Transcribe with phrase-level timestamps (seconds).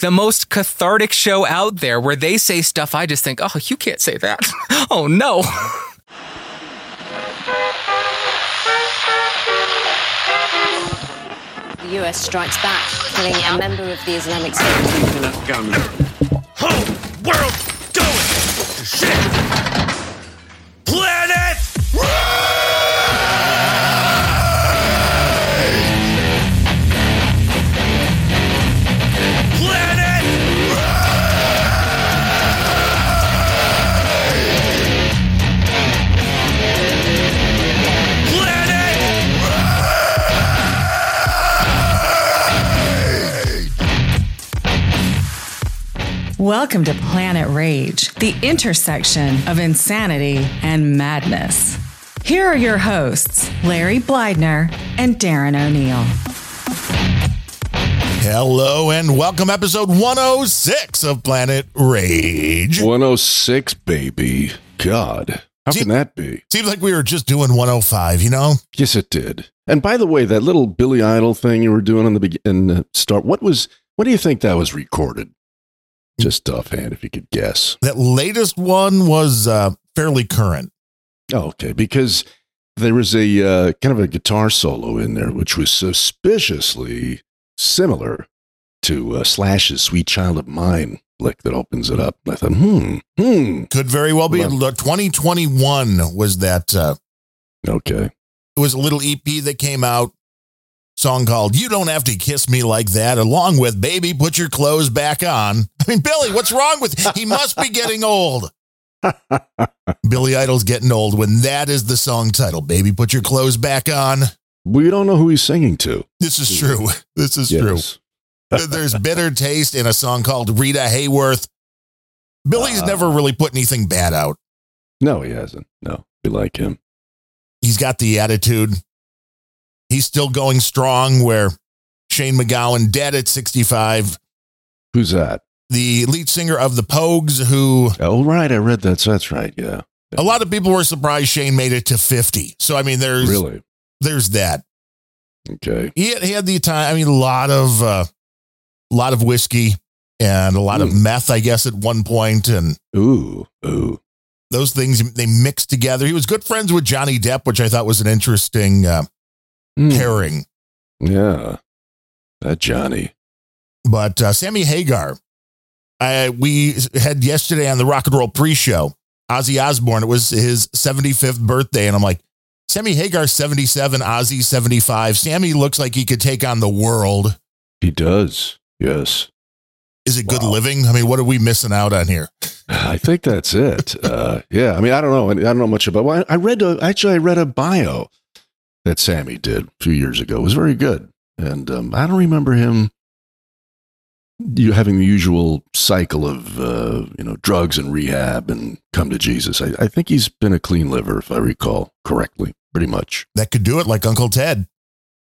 [0.00, 3.76] the most cathartic show out there where they say stuff I just think, oh, you
[3.76, 4.40] can't say that.
[4.90, 5.42] oh, no.
[11.82, 14.66] The US strikes back, killing a member of the Islamic State.
[16.56, 16.84] Whole
[17.24, 17.54] world
[17.92, 19.53] going to shit.
[46.44, 51.78] Welcome to Planet Rage, the intersection of insanity and madness.
[52.22, 56.04] Here are your hosts, Larry Bleidner and Darren O'Neill.
[58.20, 62.82] Hello and welcome, episode 106 of Planet Rage.
[62.82, 64.52] 106, baby.
[64.76, 65.44] God.
[65.64, 66.42] How See- can that be?
[66.52, 68.56] Seems like we were just doing 105, you know?
[68.76, 69.48] Yes, it did.
[69.66, 72.84] And by the way, that little Billy Idol thing you were doing in the beginning,
[72.92, 75.30] start, what was, what do you think that was recorded?
[76.20, 77.76] Just offhand, if you could guess.
[77.82, 80.70] That latest one was uh, fairly current.
[81.32, 81.72] Oh, okay.
[81.72, 82.24] Because
[82.76, 87.22] there was a uh, kind of a guitar solo in there, which was suspiciously
[87.58, 88.26] similar
[88.82, 92.16] to uh, Slash's Sweet Child of Mine lick that opens it up.
[92.28, 93.64] I thought, hmm, hmm.
[93.64, 94.40] Could very well be.
[94.40, 96.74] Well- 2021 was that.
[96.74, 96.96] Uh,
[97.66, 98.10] Okay.
[98.56, 100.12] it was a little EP that came out,
[101.04, 104.48] song called You Don't Have to Kiss Me Like That, along with Baby, Put Your
[104.48, 105.28] Clothes Back On.
[105.82, 108.50] I mean, Billy, what's wrong with He must be getting old.
[110.08, 112.62] Billy Idol's getting old when that is the song title.
[112.62, 114.20] Baby, put your clothes back on.
[114.64, 116.06] We don't know who he's singing to.
[116.20, 116.88] This is true.
[117.16, 117.78] This is true.
[118.66, 121.48] There's bitter taste in a song called Rita Hayworth.
[122.48, 124.38] Billy's Uh, never really put anything bad out.
[125.02, 125.66] No, he hasn't.
[125.82, 126.78] No, we like him.
[127.60, 128.70] He's got the attitude.
[129.94, 131.50] He's still going strong where
[132.10, 134.18] Shane MacGowan, dead at 65,
[134.92, 135.42] Who's that?
[135.70, 138.50] the lead singer of the Pogues, who Oh, right.
[138.50, 139.00] I read that.
[139.00, 139.54] So that's right.
[139.56, 139.82] Yeah.
[140.16, 142.56] a lot of people were surprised Shane made it to 50.
[142.58, 143.62] So, I mean, there's, Really?
[144.00, 144.64] there's that.
[145.50, 145.92] Okay.
[145.94, 148.04] He had, he had the time, I mean, a lot of, uh,
[148.92, 149.72] a lot of whiskey
[150.20, 151.02] and a lot of Mm.
[151.02, 153.46] meth, I guess, at one point, And Ooh.
[153.66, 154.00] Ooh.
[154.50, 156.06] those things, they mixed together.
[156.06, 159.02] He was good friends with Johnny Depp, which I thought was an interesting uh,
[159.78, 159.96] Mm.
[159.96, 160.46] pairing.
[161.00, 161.58] Yeah.
[162.40, 163.12] That Johnny.
[163.84, 165.18] But uh, Sammy Hagar,
[166.00, 168.94] I, we had yesterday on the Rock and Roll pre-show,
[169.30, 170.02] Ozzy Osbourne.
[170.02, 172.20] It was his 75th birthday, and I'm like,
[172.68, 175.18] Sammy Hagar 77, Ozzy 75.
[175.18, 177.38] Sammy looks like he could take on the world.
[177.80, 178.58] He does.
[178.80, 179.30] Yes.
[180.06, 180.86] Is it good living?
[180.86, 182.28] I mean, what are we missing out on here?
[182.68, 183.94] I think that's it.
[184.04, 184.72] Uh, yeah.
[184.74, 185.30] I mean, I don't know.
[185.30, 186.04] I don't know much about.
[186.04, 188.08] Well, I I read a, actually I read a bio
[188.84, 190.40] that Sammy did a few years ago.
[190.40, 192.90] Was very good, and um, I don't remember him.
[194.40, 199.18] You having the usual cycle of uh, you know drugs and rehab and come to
[199.18, 199.62] Jesus.
[199.62, 203.26] I, I think he's been a clean liver, if I recall correctly, pretty much.
[203.34, 204.66] That could do it like Uncle Ted.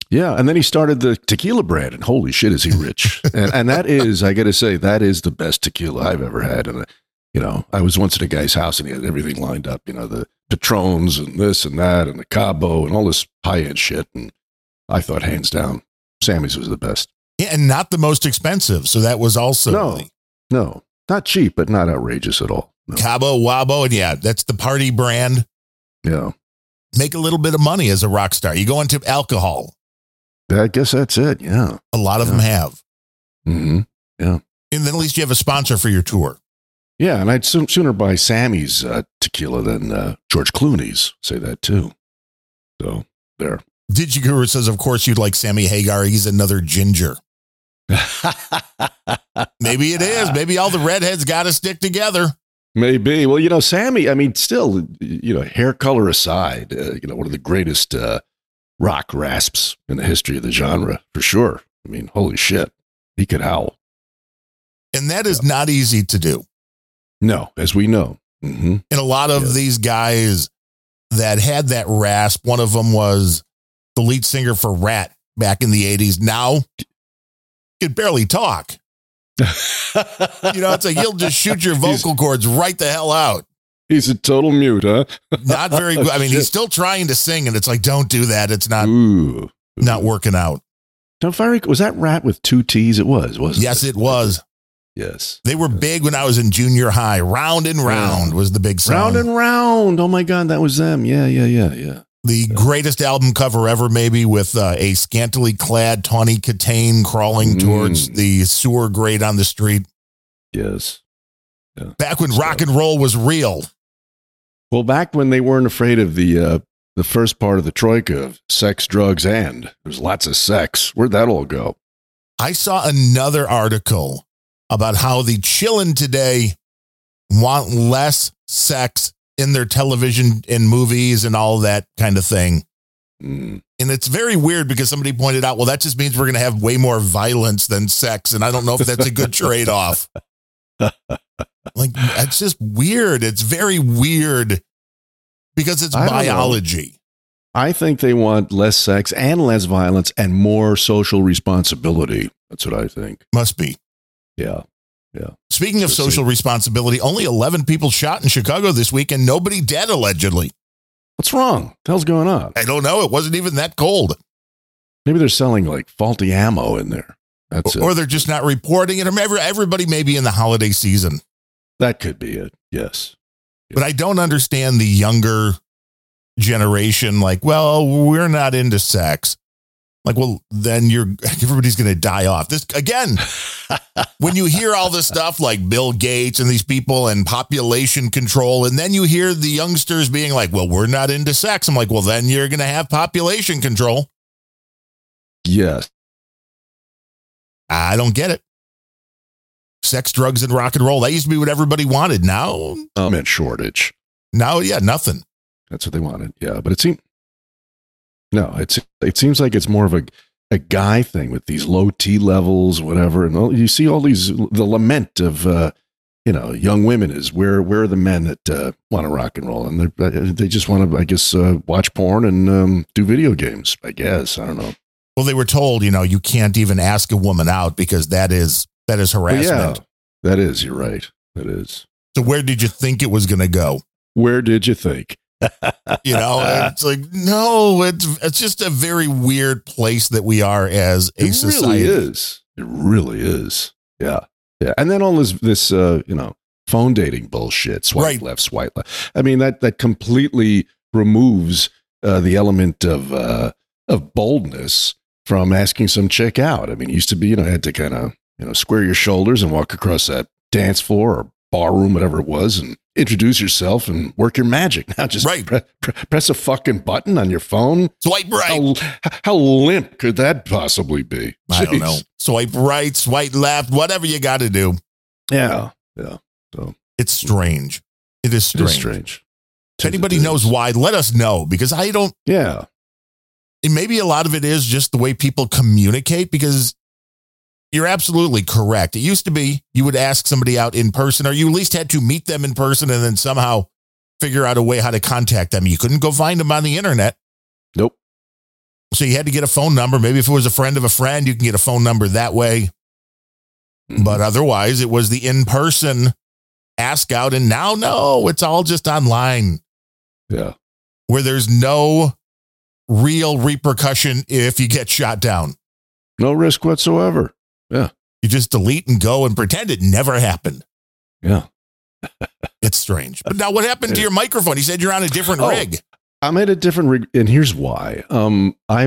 [0.09, 3.21] Yeah, and then he started the tequila brand, and holy shit, is he rich!
[3.35, 6.43] and and that is, I got to say, that is the best tequila I've ever
[6.43, 6.67] had.
[6.67, 6.85] And uh,
[7.35, 9.83] you know, I was once at a guy's house, and he had everything lined up.
[9.87, 13.61] You know, the Patrons and this and that, and the Cabo, and all this high
[13.63, 14.07] end shit.
[14.15, 14.33] And
[14.89, 15.83] I thought, hands down,
[16.23, 17.11] Sammy's was the best.
[17.39, 18.89] Yeah, and not the most expensive.
[18.89, 20.01] So that was also No.
[20.51, 22.73] No, not cheap, but not outrageous at all.
[22.87, 22.97] No.
[22.97, 23.85] Cabo Wabo.
[23.85, 25.45] And yeah, that's the party brand.
[26.05, 26.31] Yeah,
[26.97, 28.55] Make a little bit of money as a rock star.
[28.55, 29.75] You go into alcohol.
[30.51, 31.41] I guess that's it.
[31.43, 31.79] Yeah.
[31.93, 32.31] A lot of Yeah.
[32.33, 32.83] them have.
[33.49, 33.81] Mm-hmm.
[34.21, 34.39] Yeah.
[34.73, 36.39] And then at least you have a sponsor for your tour.
[36.99, 41.15] Yeah, and I'd soon, sooner buy Sammy's uh, tequila than uh, George Clooney's.
[41.23, 41.93] Say that too.
[42.81, 43.05] So
[43.39, 43.61] there.
[43.93, 46.05] Digi Guru says, of course, you'd like Sammy Hagar.
[46.05, 47.17] He's another ginger.
[49.61, 50.33] Maybe it is.
[50.33, 52.37] Maybe all the redheads got to stick together.
[52.75, 53.27] Maybe.
[53.27, 57.15] Well, you know, Sammy, I mean, still, you know, hair color aside, uh, you know,
[57.15, 58.21] one of the greatest uh,
[58.79, 61.63] rock rasps in the history of the genre, for sure.
[61.87, 62.73] I mean, holy shit.
[63.17, 63.79] He could howl.
[64.93, 66.45] And that is not easy to do.
[67.21, 68.19] No, as we know.
[68.43, 69.55] hmm And a lot of Yes.
[69.55, 70.49] these guys
[71.13, 73.43] that had that rasp, one of them was
[73.95, 76.21] the lead singer for Ratt back in the 80s.
[76.21, 76.63] Now,
[77.81, 78.73] could barely talk.
[80.55, 83.47] You know, it's like he'll just shoot your He's- vocal cords right the hell out.
[83.89, 85.05] He's a total mute, huh?
[85.45, 86.09] Not very good.
[86.11, 88.51] I mean, he's still trying to sing, and it's like, don't do that.
[88.51, 89.49] It's not Ooh.
[89.77, 90.61] not working out.
[91.23, 92.99] Now, if I rec- was that Ratt with two T's?
[92.99, 93.91] It was, wasn't Yes, it?
[93.91, 94.43] it was.
[94.97, 95.41] Yes.
[95.45, 97.21] They were big when I was in junior high.
[97.21, 98.95] Round and round was the big song.
[98.97, 100.01] Round and round.
[100.01, 101.05] Oh my God, that was them.
[101.05, 102.01] Yeah, yeah, yeah, yeah.
[102.25, 107.61] the greatest album cover ever, maybe with uh, a scantily clad Tawny Kitaen crawling Mm.
[107.61, 109.87] towards the sewer grate on the street.
[110.53, 111.03] Yes.
[111.99, 113.63] Back when rock and roll was real.
[114.73, 116.59] Well, back when they weren't afraid of the uh,
[116.97, 120.97] the first part of the troika of sex, drugs, and there's lots of sex.
[120.97, 121.77] Where'd that all go?
[122.41, 124.26] I saw another article
[124.71, 126.53] about how the chillin' today
[127.31, 132.65] want less sex in their television and movies and all that kind of thing.
[133.23, 133.63] Mm.
[133.79, 136.41] And it's very weird because somebody pointed out, well, that just means we're going to
[136.41, 138.33] have way more violence than sex.
[138.33, 140.09] And I don't know if that's a good trade off.
[140.81, 143.23] like, it's just weird.
[143.23, 144.63] It's very weird
[145.55, 147.01] because it's I biology.
[147.55, 152.31] I think they want less sex and less violence and more social responsibility.
[152.51, 153.25] That's what I think.
[153.35, 153.77] Must be.
[154.37, 154.63] Yeah.
[155.15, 155.31] Yeah.
[155.51, 159.89] Speaking of social responsibility, only 11 people shot in Chicago this week and nobody dead,
[159.89, 160.51] allegedly.
[161.17, 161.69] What's wrong?
[161.69, 162.53] What the hell's going on?
[162.57, 163.03] I don't know.
[163.03, 164.17] It wasn't even that cold.
[165.07, 167.17] Maybe they're selling like faulty ammo in there.
[167.51, 167.83] That's it.
[167.83, 169.07] Or they're just not reporting it.
[169.07, 171.21] Or maybe everybody may be in the holiday season.
[171.79, 172.53] that could be it.
[172.71, 173.17] Yes.
[173.71, 175.53] But I don't understand the younger
[176.39, 177.21] generation.
[177.21, 179.37] Like, well, we're not into sex.
[180.07, 182.49] Like, well, then you're everybody's going to die off.
[182.49, 183.17] This again,
[184.19, 188.65] when you hear all this stuff like Bill Gates and these people and population control,
[188.65, 191.67] and then you hear the youngsters being like, well, we're not into sex.
[191.67, 194.09] I'm like, well, then you're going to have population control.
[195.45, 195.91] Yes.
[197.69, 198.43] I don't get it.
[199.83, 201.01] Sex, drugs, and rock and roll.
[201.01, 202.25] That used to be what everybody wanted.
[202.25, 203.93] Now, I meant shortage.
[204.33, 205.23] now, yeah, nothing.
[205.71, 206.33] That's what they wanted.
[206.41, 206.99] Yeah, but it seems
[208.33, 208.55] no.
[208.59, 210.05] It's it seems like it's more of a
[210.51, 213.27] a guy thing with these low T levels, whatever.
[213.27, 215.73] And all, you see all these the lament of uh,
[216.25, 219.39] you know young women is where where are the men that uh, want to rock
[219.39, 222.87] and roll and they they just want to I guess uh, watch porn and um,
[222.95, 223.77] do video games.
[223.83, 224.75] I guess I don't know.
[225.17, 228.31] Well, they were told, you know, you can't even ask a woman out because that
[228.31, 229.79] is that is harassment.
[229.79, 229.85] yeah,
[230.23, 230.63] that is.
[230.63, 231.11] You're right.
[231.35, 231.87] That is.
[232.17, 233.81] So where did you think it was going to go?
[234.15, 235.17] Where did you think?
[236.05, 236.41] You know,
[236.73, 241.25] it's like no, it's it's just a very weird place that we are as a
[241.27, 241.85] it society.
[241.85, 242.43] really is.
[242.57, 243.73] It really is.
[244.01, 244.21] Yeah.
[244.61, 244.73] Yeah.
[244.79, 246.35] And then all this this uh, you know,
[246.67, 248.23] phone dating bullshit, swipe Right.
[248.23, 249.13] left, swipe left.
[249.15, 251.69] I mean, that that completely removes
[252.03, 253.53] uh, the element of uh
[253.89, 254.95] of boldness
[255.27, 256.71] from asking some chick out.
[256.71, 258.83] I mean, it used to be, you know, had to kind of, you know, square
[258.85, 262.77] your shoulders and walk across that dance floor or bar room, whatever it was, and
[262.97, 264.87] introduce yourself and work your magic.
[264.99, 265.45] Now just Right.
[265.47, 267.89] pre- pre- press a fucking button on your phone.
[268.03, 268.79] Swipe right.
[269.03, 271.35] How, how limp could that possibly be?
[271.51, 271.97] I don't know.
[272.19, 274.75] Swipe right, swipe left, whatever you got to do.
[275.31, 276.19] Yeah, yeah.
[276.55, 277.83] So It's strange.
[278.23, 278.71] It is strange.
[278.71, 279.25] is strange.
[279.79, 282.13] If anybody knows why, let us know because I don't.
[282.27, 282.65] yeah,
[283.63, 286.75] and maybe a lot of it is just the way people communicate because
[287.73, 288.97] you're absolutely correct.
[288.97, 291.73] It used to be you would ask somebody out in person, or you at least
[291.73, 293.67] had to meet them in person and then somehow
[294.21, 295.67] figure out a way how to contact them.
[295.67, 297.17] You couldn't go find them on the internet.
[297.77, 297.97] nope.
[298.95, 299.99] So you had to get a phone number.
[299.99, 302.09] Maybe if it was a friend of a friend, you can get a phone number
[302.09, 302.71] that way.
[303.91, 304.05] Mm-hmm.
[304.05, 306.15] But otherwise, it was the in person
[306.79, 307.35] ask out.
[307.35, 309.59] And now, no, it's all just online
[310.31, 310.55] yeah,
[311.09, 312.13] where there's no
[312.89, 315.55] real repercussion if you get shot down.
[316.19, 317.35] no risk whatsoever.
[317.71, 320.65] You just delete and go and pretend it never happened.
[321.23, 321.47] Yeah,
[322.63, 323.23] It's strange.
[323.25, 324.57] But now, what happened to your microphone?
[324.57, 325.49] You said you're on a different Oh.
[325.51, 325.79] rig.
[326.23, 328.03] I'm at a different rig, and here's why.
[328.11, 328.87] Um, I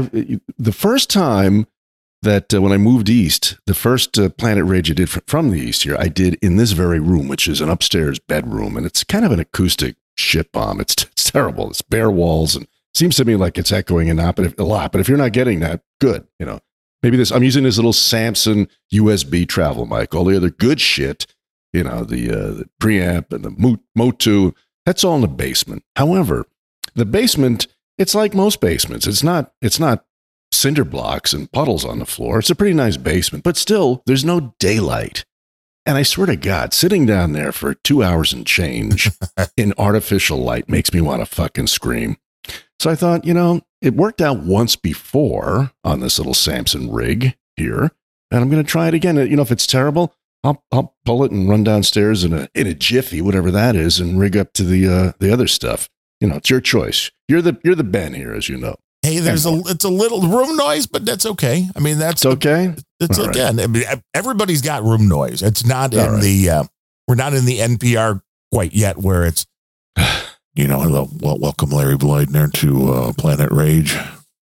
[0.57, 1.67] the first time
[2.24, 5.51] that uh, when I moved east, the first uh, Planet Rage I did fr- from
[5.51, 8.86] the east here, I did in this very room, which is an upstairs bedroom, and
[8.86, 10.81] it's kind of an acoustic shit bomb.
[10.81, 11.69] It's, it's terrible.
[11.69, 14.36] It's bare walls, and seems to me like it's echoing a lot.
[14.36, 14.91] But if, a lot.
[14.91, 16.27] But if you're not getting that, good.
[16.39, 16.59] You know,
[17.03, 17.32] maybe this.
[17.32, 20.13] I'm using this little Samson USB travel mic.
[20.13, 21.25] All the other good shit,
[21.74, 24.53] you know, the uh, the preamp and the Mo- Motu.
[24.86, 25.84] That's all in the basement.
[25.96, 26.46] However,
[26.96, 30.06] the basement it's like most basements it's not it's not
[30.51, 34.25] cinder blocks and puddles on the floor it's a pretty nice basement but still there's
[34.25, 35.24] no daylight
[35.86, 39.12] and i swear to god sitting down there for two hours and change
[39.58, 42.18] in artificial light makes me want to fucking scream
[42.79, 47.36] so i thought you know it worked out once before on this little samson rig
[47.55, 47.91] here
[48.31, 51.24] and i'm going to try it again you know if it's terrible I'll, I'll pull
[51.24, 54.53] it and run downstairs in a in a jiffy, whatever that is, and rig up
[54.53, 55.89] to the uh, the other stuff.
[56.22, 57.12] You know, it's your choice.
[57.27, 58.75] You're the you're the Ben here, as you know.
[59.01, 61.67] Hey, there's a it's a little room noise, but that's okay.
[61.75, 62.74] I mean, that's It's okay.
[63.00, 63.36] It's All right.
[63.36, 63.60] again.
[63.60, 65.41] I mean, everybody's got room noise.
[65.41, 66.22] It's not All in right.
[66.22, 66.50] the.
[66.50, 66.63] Uh,
[67.08, 68.22] we're not in the NPR
[68.53, 69.46] quite yet, where it's.
[70.56, 73.96] You know, hello, well, welcome Larry Bleidner to uh, Planet Rage,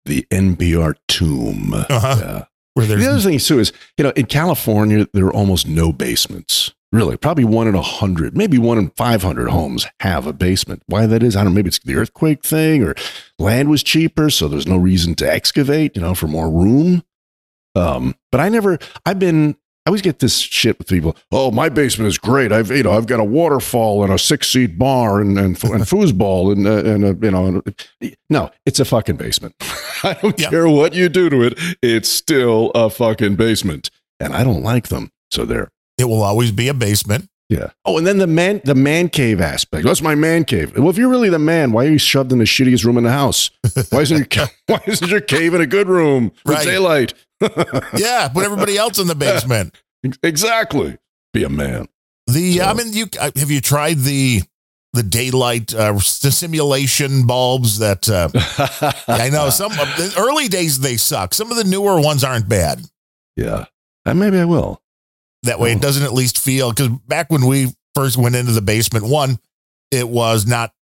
[0.04, 1.74] The NPR tomb.
[1.74, 2.16] Uh-huh.
[2.18, 2.44] Yeah.
[2.74, 6.72] where The other thing too is, you know, in California, there are almost no basements.
[6.90, 10.82] Really, probably one in a hundred, maybe one in five hundred homes have a basement.
[10.86, 11.56] Why that is, I don't know.
[11.56, 12.94] Maybe it's the earthquake thing, or
[13.38, 17.02] land was cheaper, so there's no reason to excavate, you know, for more room.
[17.74, 18.78] Um, but I never.
[19.06, 19.56] I've been.
[19.84, 21.16] I always get this shit with people.
[21.32, 22.52] Oh, my basement is great.
[22.52, 25.82] I've you know I've got a waterfall and a six seat bar and and, and
[25.82, 27.62] foosball and uh, and a, you know.
[28.30, 29.54] No, it's a fucking basement.
[30.04, 30.50] I don't Yeah.
[30.50, 31.58] care what you do to it.
[31.82, 35.10] It's still a fucking basement, and I don't like them.
[35.32, 35.70] So there.
[35.98, 37.28] it will always be a basement.
[37.48, 37.70] Yeah.
[37.84, 39.84] Oh, and then the man, the man cave aspect.
[39.84, 40.76] That's my man cave.
[40.78, 43.04] Well, if you're really the man, why are you shoved in the shittiest room in
[43.04, 43.50] the house?
[43.90, 46.64] Why isn't your Why isn't your cave in a good room with Right.
[46.64, 47.14] daylight?
[47.96, 49.74] Yeah, put everybody else in the basement.
[50.22, 50.98] exactly.
[51.32, 51.88] Be a man.
[52.26, 54.42] The So- I mean, you uh, have you tried the
[54.92, 58.28] the daylight uh, the simulation bulbs that uh,
[59.08, 61.32] I know some of the early days they suck.
[61.34, 62.82] Some of the newer ones aren't bad.
[63.36, 63.64] Yeah.
[64.04, 64.82] and maybe I will.
[65.44, 65.76] That way, Oh.
[65.76, 69.38] it doesn't at least feel because back when we first went into the basement, one,
[69.90, 70.72] it was not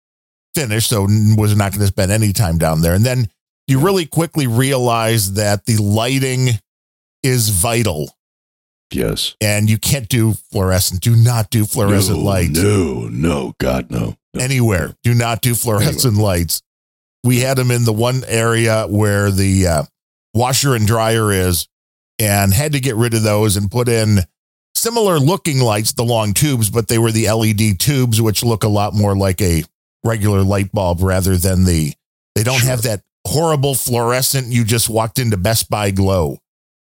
[0.53, 1.03] finished, so
[1.37, 2.93] was not going to spend any time down there.
[2.93, 3.29] And then
[3.67, 6.49] you really quickly realize that the lighting
[7.23, 8.15] is vital,
[8.91, 9.35] Yes.
[9.39, 11.01] and you can't do fluorescent.
[11.01, 14.15] Do not do fluorescent no, lights No, no, God, no.
[14.33, 14.41] no.
[14.43, 14.95] anywhere.
[15.03, 16.61] Do not do fluorescent lights.
[17.23, 19.83] We had them in the one area where the uh,
[20.33, 21.67] washer and dryer is,
[22.19, 24.19] and had to get rid of those and put in
[24.75, 28.67] similar looking lights, the long tubes, but they were the LED tubes, which look a
[28.67, 29.63] lot more like a
[30.03, 31.93] regular light bulb rather than the.
[32.35, 32.69] They don't Sure.
[32.69, 34.47] have that horrible fluorescent.
[34.47, 36.37] You just walked into Best Buy glow.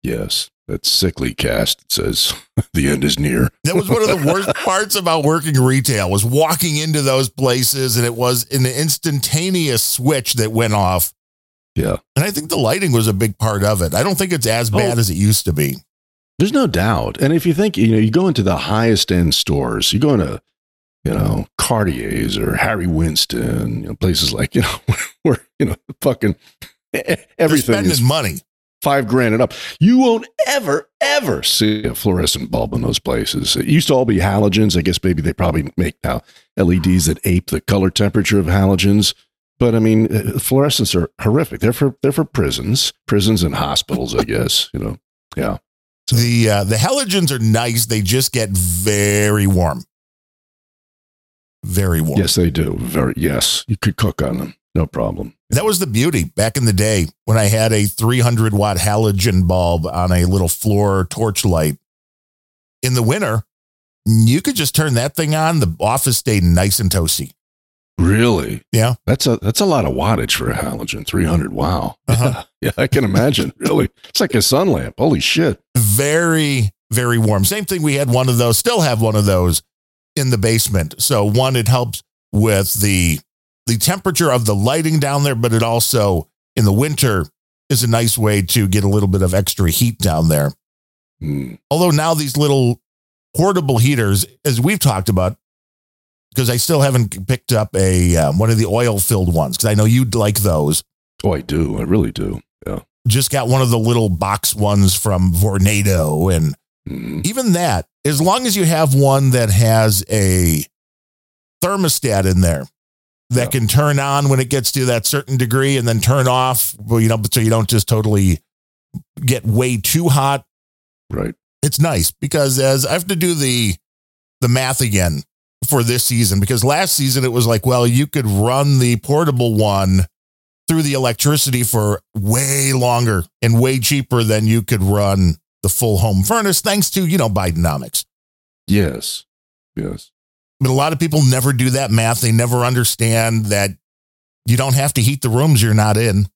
[0.04, 0.50] Yes.
[0.68, 2.34] That sickly cast that says
[2.74, 3.50] the end is near.
[3.66, 7.98] That was one of the worst parts about working retail was walking into those places
[7.98, 11.14] and it was an instantaneous switch that went off.
[11.76, 11.98] Yeah.
[12.16, 13.94] And I think the lighting was a big part of it.
[13.94, 14.78] I don't think it's as oh.
[14.78, 15.00] bad Oh.
[15.02, 15.78] as it used to be.
[16.40, 17.22] There's no doubt.
[17.22, 20.14] And if you think, you know, you go into the highest end stores, you go
[20.14, 20.42] into,
[21.04, 24.76] you know, Cartier's or Harry Winston, you know, places like, you know,
[25.24, 26.36] where, you know, fucking
[27.38, 28.40] everything spending is money.
[28.82, 29.54] five grand and up.
[29.80, 33.56] You won't ever, ever see a fluorescent bulb in those places.
[33.56, 34.78] It used to all be halogens.
[34.78, 36.22] I guess maybe they probably make now
[36.58, 39.14] LEDs that ape the color temperature of halogens.
[39.58, 41.62] But I mean, uh, fluorescents are horrific.
[41.62, 44.14] They're for they're for prisons, prisons and hospitals.
[44.14, 44.98] I guess you know.
[45.38, 45.60] Yeah.
[46.12, 47.86] The uh, the halogens are nice.
[47.86, 49.86] They just get very warm.
[51.64, 52.20] Very warm.
[52.20, 52.76] Yes, they do.
[52.78, 53.64] Very yes.
[53.68, 54.56] You could cook on them.
[54.76, 55.36] No problem.
[55.50, 59.48] That was the beauty back in the day when I had a 300 watt halogen
[59.48, 61.78] bulb on a little floor torch light.
[62.82, 63.44] In the winter,
[64.06, 65.60] you could just turn that thing on.
[65.60, 67.32] The office stayed nice and toasty.
[68.00, 68.64] Really?
[68.72, 68.96] Yeah.
[69.06, 71.06] That's a that's a lot of wattage for a halogen.
[71.06, 71.54] Three hundred.
[71.54, 71.96] Wow.
[72.08, 72.44] Uh-huh.
[72.64, 73.52] Yeah, I can imagine.
[73.58, 74.96] really, it's like a sun lamp.
[74.98, 75.60] Holy shit.
[75.76, 77.44] Very, very warm.
[77.44, 77.82] Same thing.
[77.82, 79.62] We had one of those, still have one of those
[80.16, 80.96] in the basement.
[81.02, 83.20] So one, it helps with the
[83.66, 87.26] the temperature of the lighting down there, but it also in the winter
[87.70, 90.52] is a nice way to get a little bit of extra heat down there.
[91.22, 91.58] Mm.
[91.72, 92.82] Although now these little
[93.36, 95.38] portable heaters, as we've talked about,
[96.34, 99.70] because I still haven't picked up a um, one of the oil filled ones because
[99.70, 100.84] I know you'd like those.
[101.24, 101.78] Oh, I do.
[101.80, 102.42] I really do.
[102.66, 102.80] Yeah.
[103.08, 106.56] Just got one of the little box ones from Vornado, and
[106.90, 107.26] Mm.
[107.26, 110.66] even that, as long as you have one that has a
[111.64, 112.68] thermostat in there
[113.30, 113.60] that Yeah.
[113.60, 117.00] can turn on when it gets to that certain degree and then turn off, well,
[117.00, 118.42] you know, so you don't just totally
[119.26, 120.46] get way too hot
[121.10, 121.34] Right.
[121.64, 123.76] it's nice because as I have to do the
[124.42, 125.24] the math again
[125.68, 129.56] for this season because last season it was like, well, you could run the portable
[129.56, 130.06] one
[130.68, 135.98] through the electricity for way longer and way cheaper than you could run the full
[135.98, 138.06] home furnace, thanks to, you know, Bidenomics.
[138.68, 139.26] Yes.
[139.76, 140.12] Yes.
[140.60, 142.22] But a lot of people never do that math.
[142.22, 143.72] They never understand that
[144.46, 146.28] you don't have to heat the rooms you're not in.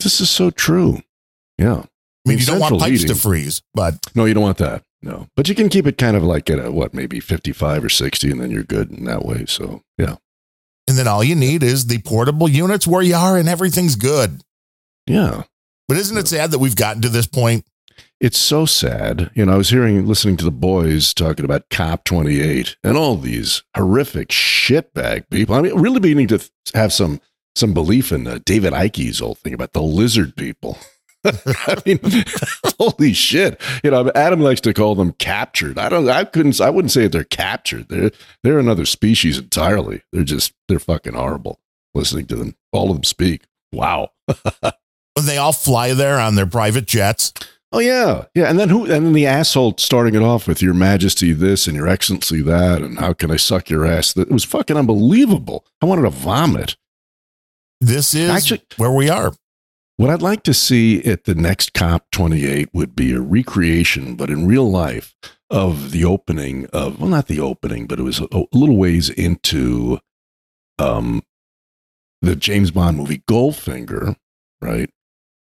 [0.00, 1.02] This is so true.
[1.58, 1.82] Yeah.
[2.26, 4.82] I mean, you don't want pipes heating- to freeze, but No, you don't want that.
[5.02, 5.28] No.
[5.36, 8.30] But you can keep it kind of like at a, what, maybe 55 or 60,
[8.30, 9.44] and then you're good in that way.
[9.46, 10.16] So, yeah.
[10.88, 14.42] and then all you need is the portable units where you are and everything's good.
[15.06, 15.44] Yeah.
[15.86, 17.64] But isn't it sad that we've gotten to this point?
[18.20, 19.30] It's so sad.
[19.34, 23.16] You know, I was hearing, listening to the boys talking about COP 28 and all
[23.16, 25.54] these horrific shitbag people.
[25.54, 27.20] I mean, really beginning to have some
[27.54, 30.78] some belief in uh, David Icke's old thing about the lizard people.
[31.24, 32.00] I mean,
[32.78, 33.60] holy shit!
[33.82, 35.78] You know, Adam likes to call them captured.
[35.78, 36.08] I don't.
[36.08, 36.60] I couldn't.
[36.60, 37.88] I wouldn't say that they're captured.
[37.88, 38.10] They're
[38.42, 40.02] they're another species entirely.
[40.12, 41.60] They're just they're fucking horrible.
[41.94, 43.42] Listening to them, all of them speak.
[43.72, 44.10] Wow.
[45.20, 47.32] they all fly there on their private jets.
[47.70, 48.48] Oh yeah, yeah.
[48.48, 48.84] And then who?
[48.84, 52.80] And then the asshole starting it off with "Your Majesty" this and "Your Excellency" that,
[52.82, 55.66] and "How can I suck your ass?" That it was fucking unbelievable.
[55.82, 56.76] I wanted to vomit.
[57.80, 59.34] This is Actually- where we are.
[59.98, 64.30] What I'd like to see at the next COP 28 would be a recreation, but
[64.30, 65.14] in real life,
[65.50, 69.10] of the opening of, well, not the opening, but it was a, a little ways
[69.10, 69.98] into
[70.78, 71.22] um,
[72.22, 74.14] the James Bond movie Goldfinger,
[74.60, 74.88] right?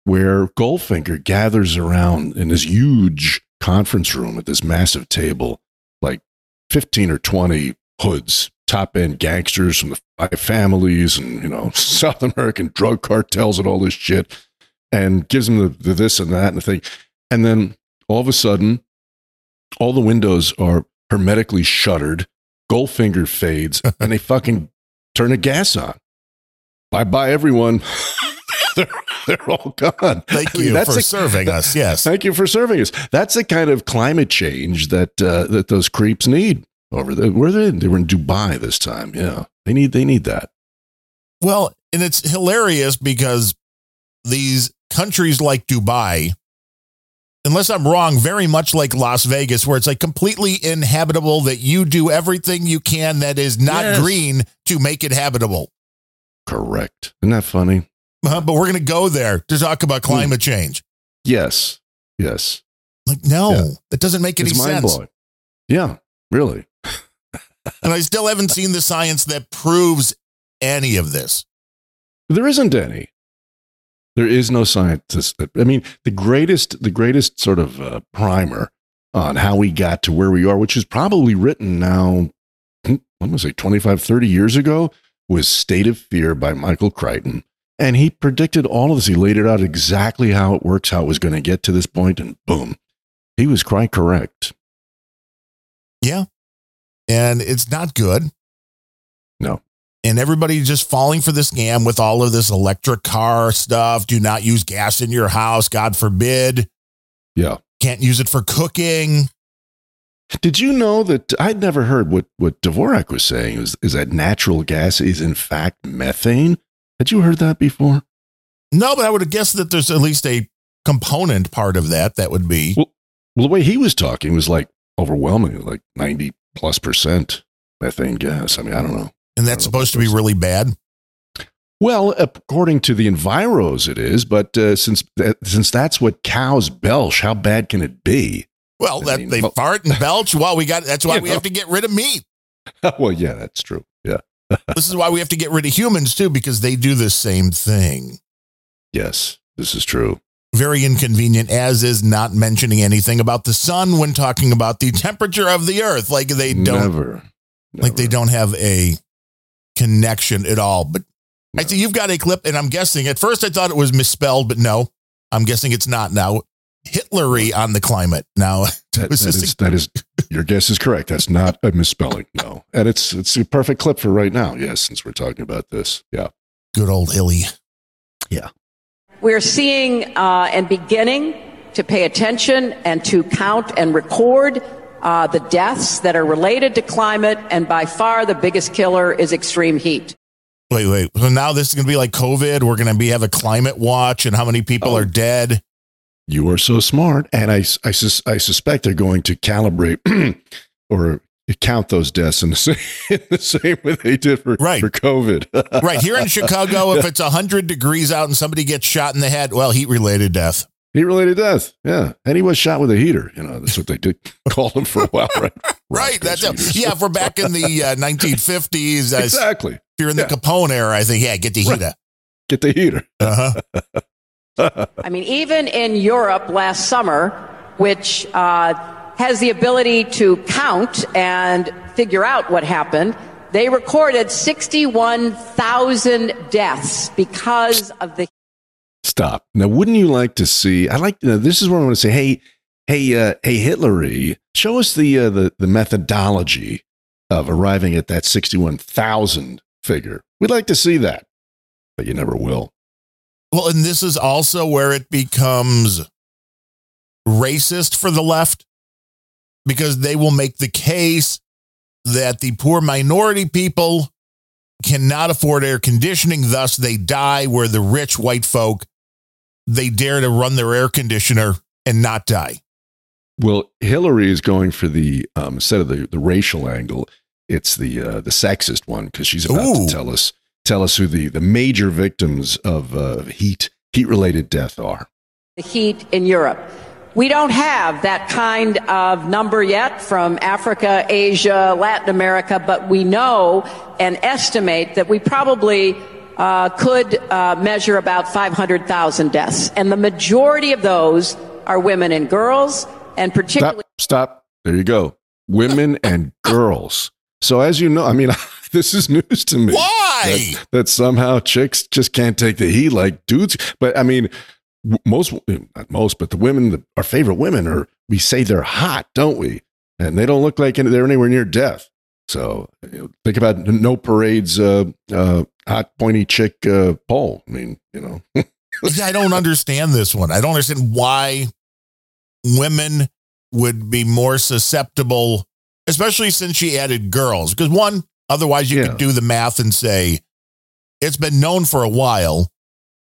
[0.05, 5.59] Where Goldfinger gathers around in this huge conference room at this massive table,
[6.01, 6.21] like
[6.69, 12.21] 15 or 20 hoods, top end gangsters from the five families and, you know, South
[12.23, 14.47] American drug cartels and all this shit,
[14.91, 16.81] and gives them the, the this and that and the thing.
[17.31, 17.75] And then
[18.07, 18.81] all of a sudden,
[19.79, 22.27] all the windows are hermetically shuttered,
[22.71, 24.69] Goldfinger fades, and they fucking
[25.13, 25.97] turn the gas on.
[26.91, 27.81] Bye bye, everyone.
[28.85, 28.89] they're,
[29.27, 30.21] they're all gone.
[30.27, 31.75] Thank I mean, you that's for a- serving us.
[31.75, 32.03] Yes.
[32.03, 32.91] Thank you for serving us.
[33.11, 37.31] That's the kind of climate change that uh, that those creeps need over there.
[37.31, 39.13] Where they they were in Dubai this time.
[39.15, 40.49] Yeah, they need they need that.
[41.41, 43.55] Well, and it's hilarious because
[44.23, 46.31] these countries like Dubai,
[47.45, 51.85] unless I'm wrong, very much like Las Vegas, where it's like completely inhabitable, that you
[51.85, 53.99] do everything you can that is not Yes.
[53.99, 55.69] green to make it habitable.
[56.47, 57.13] Correct.
[57.21, 57.87] Isn't that funny?
[58.27, 60.11] Uh, But we're going to go there to talk about Hmm.
[60.11, 60.83] climate change.
[61.23, 61.79] Yes.
[62.17, 62.61] Yes.
[63.07, 63.67] Like, no, Yeah.
[63.91, 64.97] that doesn't make any it's sense.
[65.67, 65.97] Yeah.
[66.31, 66.65] Really.
[67.81, 70.15] And I still haven't seen the science that proves
[70.61, 71.45] any of this.
[72.29, 73.09] There isn't any.
[74.15, 75.37] There is no scientist.
[75.39, 78.71] That, I mean, the greatest, the greatest sort of uh, primer
[79.13, 82.29] on how we got to where we are, which is probably written now,
[82.85, 84.91] hmm, I'm going to say 25, 30 years ago,
[85.27, 87.43] was State of Fear by Michael Crichton.
[87.77, 89.07] And he predicted all of this.
[89.07, 91.71] He laid it out exactly how it works, how it was going to get to
[91.71, 92.75] this point, and boom,
[93.35, 94.53] he was quite correct.
[96.01, 96.25] Yeah.
[97.07, 98.23] And it's not good.
[99.39, 99.61] No.
[100.03, 104.07] And everybody just falling for this scam with all of this electric car stuff.
[104.07, 106.69] Do not use gas in your house, God forbid.
[107.35, 107.57] Yeah.
[107.81, 109.29] Can't use it for cooking.
[110.41, 114.11] Did you know that I'd never heard what, what Dvorak was saying is, is that
[114.11, 116.57] natural gas is in fact methane?
[116.99, 118.03] Had you heard that before?
[118.71, 120.49] No, but I would have guessed that there's at least a
[120.85, 122.73] component part of that that would be.
[122.75, 122.91] Well,
[123.35, 127.43] well, the way he was talking was like overwhelmingly, like 90 plus percent
[127.81, 128.57] methane gas.
[128.57, 129.11] I mean, I don't know.
[129.37, 130.75] And that's I don't know supposed to be really bad.
[131.81, 136.69] Well, according to the Enviros, it is, but uh, since that, since that's what cows
[136.69, 138.47] belch, how bad can it be?
[138.79, 140.33] Well, I that mean, they well- fart and belch.
[140.33, 141.33] Well, we got that's why we know.
[141.33, 142.23] have to get rid of meat.
[142.99, 143.83] well, yeah, that's true.
[144.75, 147.09] This is why we have to get rid of humans too, because they do the
[147.09, 148.19] same thing.
[148.93, 150.19] Yes, this is true.
[150.55, 155.49] Very inconvenient, as is not mentioning anything about the sun when talking about the temperature
[155.49, 156.09] of the earth.
[156.09, 157.23] Like they don't Never.
[157.73, 158.93] like they don't have a
[159.75, 160.85] connection at all.
[160.85, 161.03] But
[161.57, 161.67] I No.
[161.67, 164.47] see you've got a clip, and I'm guessing at first I thought it was misspelled,
[164.47, 164.91] but no,
[165.31, 166.43] I'm guessing it's not now.
[166.87, 168.65] Hitlery on the climate now.
[168.95, 169.89] That, was that just- is, that is
[170.29, 171.09] your guess is correct.
[171.09, 172.27] That's not a misspelling.
[172.33, 174.55] No, and it's it's a perfect clip for right now.
[174.55, 176.05] Yes, since we're talking about this.
[176.13, 176.29] Yeah.
[176.73, 177.41] Good old Illy.
[178.29, 178.51] Yeah.
[179.19, 181.35] We're seeing uh, and beginning
[181.73, 184.63] to pay attention and to count and record
[185.01, 189.33] uh, the deaths that are related to climate, and by far the biggest killer is
[189.33, 190.15] extreme heat.
[190.71, 191.09] Wait, wait.
[191.17, 192.63] So now this is going to be like COVID.
[192.63, 194.97] We're going to be have a climate watch, and how many people Oh.
[194.99, 195.61] are dead?
[196.27, 199.99] You are so smart, and I I, sus- I suspect they're going to calibrate
[200.89, 201.21] or
[201.61, 202.75] count those deaths in the same
[203.09, 204.79] in the same way they did for Right.
[204.81, 205.81] for COVID.
[205.83, 209.29] Right here in Chicago, if it's hundred degrees out and somebody gets shot in the
[209.29, 210.65] head, well, heat related death.
[210.93, 211.73] Heat related death.
[211.83, 213.31] Yeah, and he was shot with a heater.
[213.35, 214.17] You know, that's what they did
[214.49, 215.53] call him for a while, right?
[215.91, 216.19] Right.
[216.21, 216.93] That's a, yeah.
[216.93, 219.77] If we're back in the uh, 1950s, uh, if exactly.
[219.99, 220.29] you're in the Yeah.
[220.29, 221.77] Capone era, I think yeah, get the Right.
[221.79, 221.93] heater.
[222.49, 223.07] Get the heater.
[223.19, 223.61] Uh-huh.
[224.57, 227.29] I mean, even in Europe last summer,
[227.77, 228.73] which uh,
[229.17, 233.15] has the ability to count and figure out what happened,
[233.51, 238.27] they recorded 61,000 deaths because of the
[239.03, 239.45] Stop.
[239.53, 240.89] Now, wouldn't you like to see?
[240.89, 241.17] I like.
[241.21, 242.41] You know, this is where I want to say, hey,
[242.87, 246.81] hey, uh, hey, Hitlery, show us the uh, the the methodology
[247.29, 250.21] of arriving at that sixty-one thousand figure.
[250.39, 251.27] We'd like to see that.
[251.95, 252.71] but you never will.
[253.55, 256.01] Well, and this is also where it becomes
[257.25, 258.65] racist for the left
[259.65, 261.39] because they will make the case
[262.03, 264.09] that the poor minority people
[264.83, 268.83] cannot afford air conditioning, thus they die, where the rich white folk
[269.65, 271.53] they dare to run their air conditioner
[271.85, 272.55] and not die.
[273.39, 277.07] Well, Hillary is going for the um, instead of the, the racial angle,
[277.47, 279.87] it's the uh, the sexist one because she's about Ooh.
[279.87, 280.33] to tell us
[280.65, 285.07] tell us who the the major victims of uh, heat heat related death are.
[285.55, 286.59] the heat in Europe.
[287.15, 293.05] We don't have that kind of number yet from Africa, Asia, Latin America, but we
[293.05, 293.63] know
[294.01, 295.95] and estimate that we probably
[296.35, 299.69] uh, could uh, measure about 500,000 deaths.
[299.77, 303.83] And the majority of those are women and girls, and particularly.
[303.97, 304.45] Stop, stop.
[304.65, 305.15] There you go.
[305.47, 307.11] Women and girls.
[307.41, 308.29] So as you know, I mean,
[308.75, 309.73] this is news to me.
[309.73, 310.21] Why?
[310.25, 313.57] That, that somehow chicks just can't take the heat like dudes.
[313.79, 314.29] But I mean,
[315.05, 319.07] most, not most, but the women, that our favorite women are, we say they're hot,
[319.15, 319.61] don't we?
[319.97, 321.89] And they don't look like any- they're anywhere near death.
[322.27, 327.43] So you know, think about no parades, uh, uh, hot pointy chick uh, poll.
[327.47, 328.21] I mean, you know,
[329.01, 330.31] I don't understand this one.
[330.31, 331.47] I don't understand why
[332.43, 333.07] women
[333.51, 335.45] would be more susceptible,
[335.87, 337.53] especially since she added girls.
[337.53, 338.87] Because one, otherwise you Yeah.
[338.89, 340.19] could do the math and say
[341.01, 342.51] it's been known for a while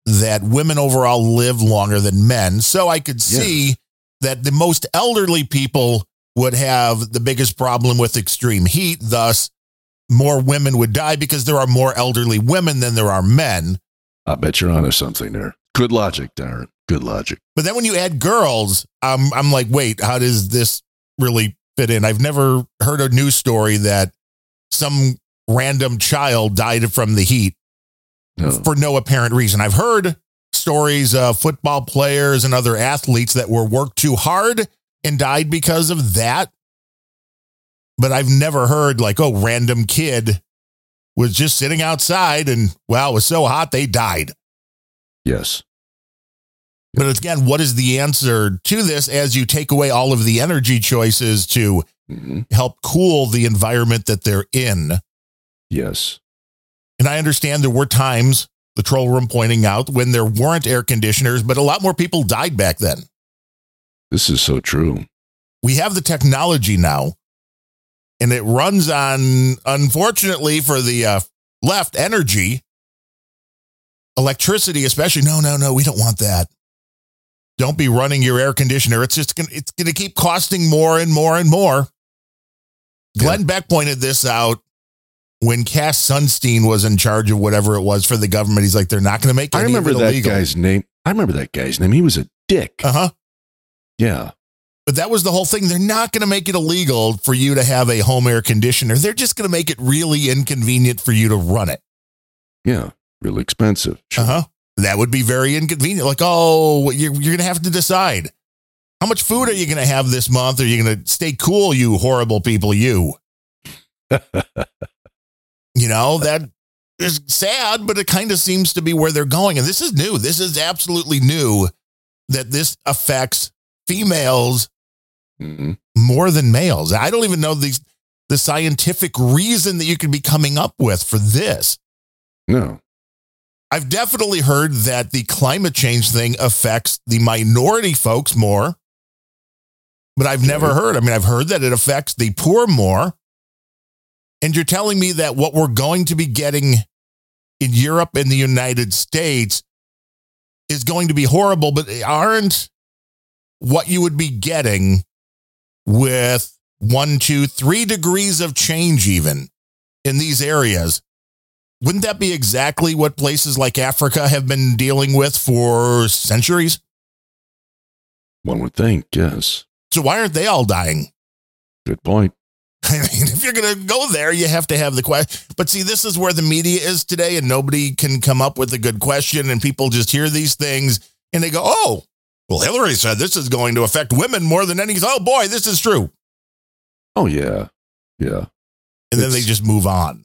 [0.06, 2.60] that women overall live longer than men.
[2.60, 3.76] So I could see
[4.20, 6.04] that the most elderly people
[6.36, 8.98] would have the biggest problem with extreme heat.
[9.00, 9.50] Thus,
[10.10, 13.78] more women would die because there are more elderly women than there are men.
[14.26, 15.54] I bet you're onto something there.
[15.74, 16.66] Good logic, Darren.
[16.88, 17.38] Good logic.
[17.56, 20.82] But then when you add girls, I'm I'm like, wait, how does this
[21.18, 22.04] really fit in?
[22.04, 24.12] I've never heard a news story that
[24.74, 25.16] some
[25.48, 27.54] random child died from the heat
[28.38, 28.50] No.
[28.50, 29.60] for no apparent reason.
[29.60, 30.16] I've heard
[30.52, 34.66] stories of football players and other athletes that were worked too hard
[35.02, 36.50] and died because of that.
[37.98, 40.40] But I've never heard like, oh, random kid
[41.16, 44.32] was just sitting outside and wow, it was so hot they died.
[45.24, 45.62] Yes.
[46.94, 50.40] But again, what is the answer to this as you take away all of the
[50.40, 54.92] energy choices to hmm help cool the environment that they're in?
[55.70, 56.20] Yes.
[56.98, 60.82] And I understand there were times, the troll room pointing out, when there weren't air
[60.82, 62.98] conditioners, but a lot more people died back then.
[64.10, 65.06] This is so true.
[65.62, 67.14] We have the technology now,
[68.20, 71.20] and it runs on, unfortunately, for the uh,
[71.62, 72.62] left, energy,
[74.16, 75.22] electricity, especially.
[75.22, 76.46] No, no, no, we don't want that.
[77.56, 79.02] Don't be running your air conditioner.
[79.02, 81.88] It's just gonna it's gonna keep costing more and more and more.
[83.18, 84.58] Glenn Beck pointed this out
[85.40, 88.62] when Cass Sunstein was in charge of whatever it was for the government.
[88.62, 90.32] He's like, they're not gonna make I remember that illegal.
[90.32, 90.84] guy's name.
[91.04, 91.92] I remember that guy's name.
[91.92, 92.80] He was a dick.
[92.82, 93.08] Uh huh.
[93.98, 94.30] yeah.
[94.86, 95.68] But that was the whole thing.
[95.68, 98.96] They're not going to make it illegal for you to have a home air conditioner.
[98.96, 101.80] They're just going to make it really inconvenient for you to run it.
[102.66, 102.90] Yeah.
[103.22, 104.02] Really expensive.
[104.18, 104.42] Uh huh.
[104.76, 106.06] That would be very inconvenient.
[106.06, 108.28] Like, oh, you're, you're going to have to decide
[109.04, 110.60] how much food are you going to have this month?
[110.60, 112.72] Are you going to stay cool, you horrible people?
[112.72, 113.12] You,
[114.10, 116.48] you know, that
[116.98, 119.58] is sad, but it kind of seems to be where they're going.
[119.58, 120.16] And this is new.
[120.16, 121.68] This is absolutely new
[122.30, 123.52] that this affects
[123.86, 124.70] females
[125.38, 126.92] hmm more than males.
[126.94, 127.78] I don't even know the
[128.30, 131.78] the scientific reason that you could be coming up with for this.
[132.48, 132.80] No.
[133.70, 138.76] I've definitely heard that the climate change thing affects the minority folks more.
[140.16, 140.96] But I've never heard.
[140.96, 143.14] I mean, I've heard that it affects the poor more.
[144.42, 146.74] And you're telling me that what we're going to be getting
[147.60, 149.62] in Europe and the United States
[150.68, 152.68] is going to be horrible, but aren't
[153.58, 155.02] what you would be getting
[155.86, 159.48] with one, two, three degrees of change, even
[160.04, 161.02] in these areas.
[161.80, 166.80] Wouldn't that be exactly what places like Africa have been dealing with for centuries?
[168.42, 169.06] One would think.
[169.12, 169.64] Yes.
[169.94, 171.06] So why aren't they all dying?
[171.86, 172.34] Good point.
[172.84, 175.40] I mean, if you're going to go there, you have to have the question.
[175.56, 178.72] But see, this is where the media is today, and nobody can come up with
[178.72, 181.00] a good question, and people just hear these things
[181.32, 182.04] and they go, "Oh,
[182.48, 185.02] well, Hillary said this is going to affect women more than anything.
[185.06, 186.10] Oh boy, this is true,
[187.16, 187.68] Oh yeah.
[188.18, 188.46] Yeah.
[189.12, 190.24] and then they just move on.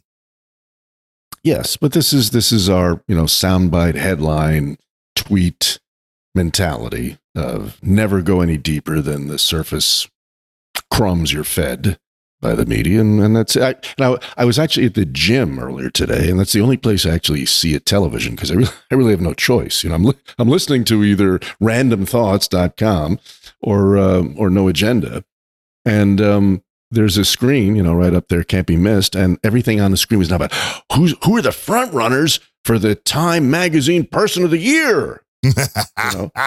[1.43, 4.77] Yes, but this is this is our you know soundbite headline
[5.15, 5.79] tweet
[6.35, 10.07] mentality of never go any deeper than the surface
[10.91, 11.97] crumbs you're fed,
[12.41, 15.89] by the media, and, and that's I, and I, was actually at the gym earlier
[15.89, 18.95] today, and that's the only place I actually see a television because I really, I
[18.95, 19.83] really have no choice.
[19.83, 23.19] You know, I'm li- I'm listening to either randomthoughts.com
[23.61, 25.25] or uh, or no agenda,
[25.83, 29.81] and um, there's a screen, you know, right up there, can't be missed, and everything
[29.81, 30.53] on the screen was now about
[30.93, 35.23] who's who are the front runners for the Time Magazine Person of the Year.
[35.43, 36.31] Know?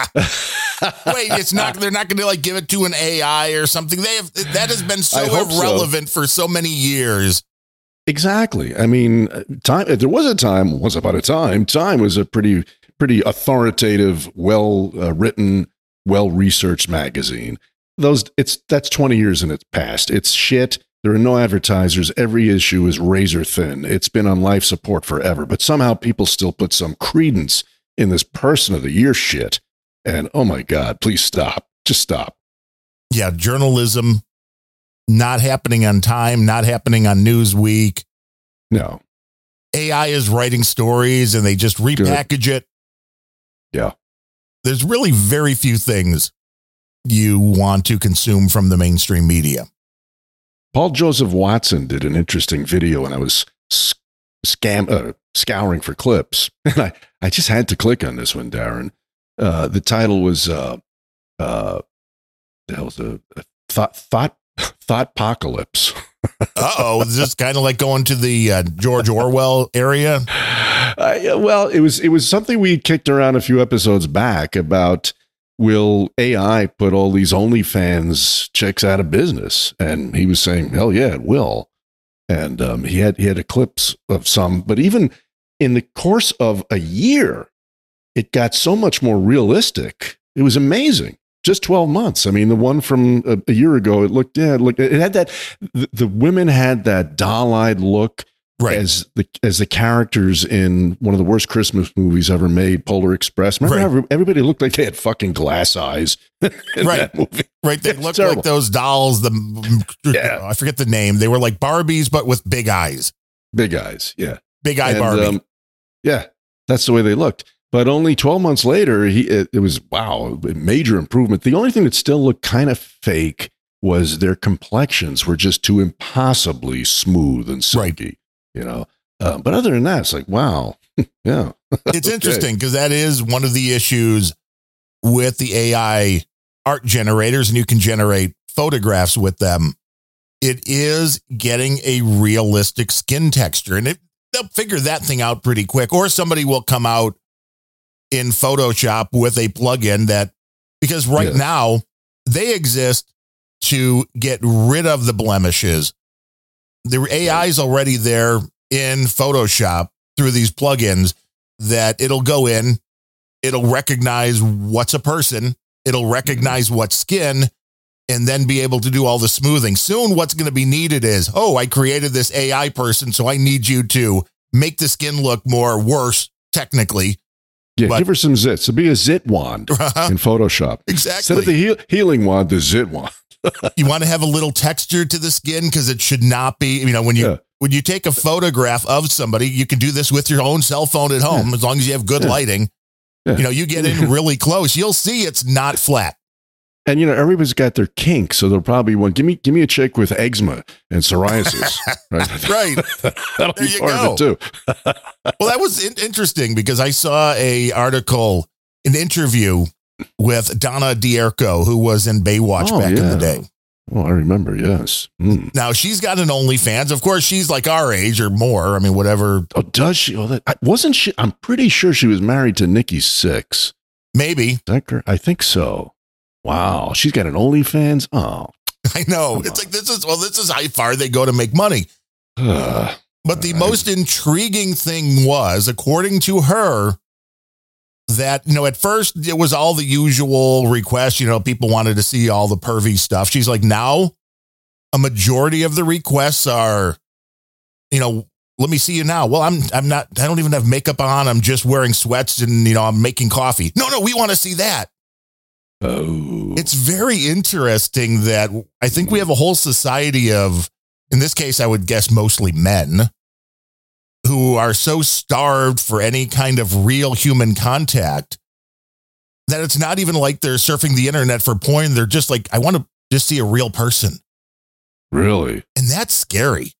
[1.07, 1.75] Wait, it's not.
[1.75, 4.01] They're not going to like give it to an AI or something.
[4.01, 5.59] They have that has been so I hope so.
[5.59, 7.43] irrelevant for so many years.
[8.05, 8.75] Exactly.
[8.75, 9.85] I mean, uh, time.
[9.87, 10.79] There was a time.
[10.79, 12.65] Once upon a time, Time was a pretty,
[12.99, 15.67] pretty authoritative, well uh, written,
[16.05, 17.57] well researched magazine.
[17.97, 18.25] Those.
[18.37, 20.11] It's that's twenty years in its past.
[20.11, 20.79] It's shit.
[21.03, 22.11] There are no advertisers.
[22.15, 23.83] Every issue is razor thin.
[23.83, 25.45] It's been on life support forever.
[25.45, 27.63] But somehow people still put some credence
[27.97, 29.59] in this person of the year shit.
[30.05, 31.67] And oh my God, please stop.
[31.85, 32.35] Just stop.
[33.11, 34.21] Yeah, journalism
[35.07, 38.03] not happening on time, not happening on Newsweek.
[38.71, 39.01] No.
[39.75, 42.65] AI is writing stories and they just repackage it.
[43.71, 43.93] Yeah.
[44.63, 46.31] There's really very few things
[47.03, 49.65] you want to consume from the mainstream media.
[50.73, 53.45] Paul Joseph Watson did an interesting video and I was
[54.45, 56.49] scam, uh, scouring for clips.
[56.65, 58.91] And I, I just had to click on this one, Darren.
[59.37, 60.77] Uh, the title was, uh,
[61.39, 61.81] uh,
[62.67, 65.93] the hell's a, a thought, thought, thought apocalypse.
[66.55, 70.21] Uh oh, is this kind of like going to the uh, George Orwell area?
[70.97, 75.11] Uh, well, it was it was something we kicked around a few episodes back about
[75.57, 80.93] will AI put all these OnlyFans chicks out of business, and he was saying, hell
[80.93, 81.69] yeah, it will.
[82.29, 85.11] And um, he had he had clips of some, but even
[85.59, 87.49] in the course of a year,
[88.15, 90.17] it got so much more realistic.
[90.35, 91.17] It was amazing.
[91.43, 92.25] Just 12 months.
[92.25, 94.93] I mean, the one from a, a year ago, it looked, yeah, it looked, it
[94.93, 95.29] had that,
[95.73, 98.23] the, the women had that doll eyed look
[98.61, 98.77] Right.
[98.77, 103.13] as the as the characters in one of the worst Christmas movies ever made, Polar
[103.13, 103.59] Express.
[103.59, 104.01] Remember Right.
[104.03, 106.51] how everybody looked like they had fucking glass eyes in
[106.85, 106.99] Right.
[106.99, 107.43] that movie?
[107.63, 107.81] Right.
[107.81, 108.35] They It's look terrible.
[108.37, 109.21] like those dolls.
[109.21, 110.39] The Yeah.
[110.43, 111.17] I forget the name.
[111.17, 113.11] They were like Barbies, but with big eyes.
[113.55, 114.37] Big eyes, yeah.
[114.63, 115.23] Big eye And, Barbie.
[115.25, 115.41] um,
[116.03, 116.25] yeah,
[116.67, 117.43] that's the way they looked.
[117.71, 121.41] But only 12 months later, he it, it was wow, a major improvement.
[121.41, 123.49] The only thing that still looked kind of fake
[123.81, 128.17] was their complexions were just too impossibly smooth and silky,
[128.53, 128.85] you know.
[129.19, 130.75] Uh, but other than that, it's like wow,
[131.23, 131.51] yeah.
[131.87, 132.13] it's Okay.
[132.13, 134.33] interesting because that is one of the issues
[135.03, 136.21] with the AI
[136.65, 139.73] art generators, and you can generate photographs with them.
[140.41, 143.99] It is getting a realistic skin texture, and it,
[144.33, 145.93] they'll figure that thing out pretty quick.
[145.93, 147.15] Or somebody will come out
[148.11, 150.31] in Photoshop with a plugin that,
[150.81, 151.37] because right Yes.
[151.37, 151.81] now
[152.25, 153.11] they exist
[153.61, 155.93] to get rid of the blemishes.
[156.85, 161.13] The AI is already there in Photoshop through these plugins
[161.59, 162.77] that it'll go in,
[163.41, 166.13] it'll recognize what's a person, it'll mm-hmm.
[166.13, 167.43] recognize what skin,
[168.09, 169.75] and then be able to do all the smoothing.
[169.75, 173.37] Soon, what's going to be needed is, oh, I created this AI person, so I
[173.37, 177.17] need you to make the skin look more worse technically.
[177.77, 178.63] Yeah, But- give her some zits.
[178.63, 180.09] It'll be a zit wand uh-huh.
[180.11, 180.81] in Photoshop.
[180.87, 181.37] Instead exactly.
[181.37, 183.11] of the heal- healing wand, the zit wand.
[183.77, 186.79] you want to have a little texture to the skin because it should not be
[186.79, 187.37] you know when you Yeah.
[187.59, 190.85] when you take a photograph of somebody you can do this with your own cell
[190.85, 192.29] phone at home as long as you have good Yeah.
[192.29, 192.69] lighting
[193.25, 193.37] Yeah.
[193.37, 196.15] you know you get in really close you'll see it's not flat
[196.85, 199.61] And you know, everybody's got their kink, so they'll probably want give me give me
[199.61, 201.77] a chick with eczema and psoriasis.
[202.11, 202.49] right.
[202.49, 202.75] right
[203.37, 204.37] That'll There be you part of it too.
[205.39, 208.47] well that was in- interesting because i saw a article
[208.85, 209.65] an interview
[210.19, 213.43] with Donna D'Errico who was in baywatch Oh, back in the day
[213.93, 215.09] Oh, I remember, yes.
[215.21, 215.53] Mm.
[215.53, 218.93] now she's got an onlyfans of course she's like our age or more i mean
[218.95, 220.15] whatever Oh, does she?
[220.15, 221.13] Oh, that I, wasn't she?
[221.17, 223.73] I'm pretty sure she was married to Nikki Sixx.
[224.15, 225.07] maybe Is that correct?
[225.09, 225.93] I think so.
[226.45, 228.07] Wow, she's got an OnlyFans.
[228.11, 228.47] Oh,
[228.95, 229.65] i know Come it's on.
[229.65, 231.87] like this is well this is how far they go to make money.
[233.25, 233.59] But the Right.
[233.59, 236.97] most intriguing thing was, according to her,
[238.09, 241.19] that, you know, at first it was all the usual requests.
[241.19, 243.29] You know, people wanted to see all the pervy stuff.
[243.29, 244.11] She's like, now
[244.93, 246.97] a majority of the requests are,
[247.91, 248.27] you know,
[248.59, 249.25] let me see you now.
[249.25, 251.27] Well, I'm, I'm not, I don't even have makeup on.
[251.27, 253.71] I'm just wearing sweats and, you know, I'm making coffee.
[253.75, 254.85] No, no, we want to see that.
[255.81, 258.49] oh, It's very interesting that
[258.81, 260.69] I think we have a whole society of,
[261.09, 263.09] in this case, I would guess mostly men,
[264.27, 268.37] who are so starved for any kind of real human contact
[269.47, 271.93] that it's not even like they're surfing the internet for porn.
[271.93, 274.13] They're just like, I want to just see a real person.
[275.11, 275.63] Really?
[275.75, 276.71] And that's scary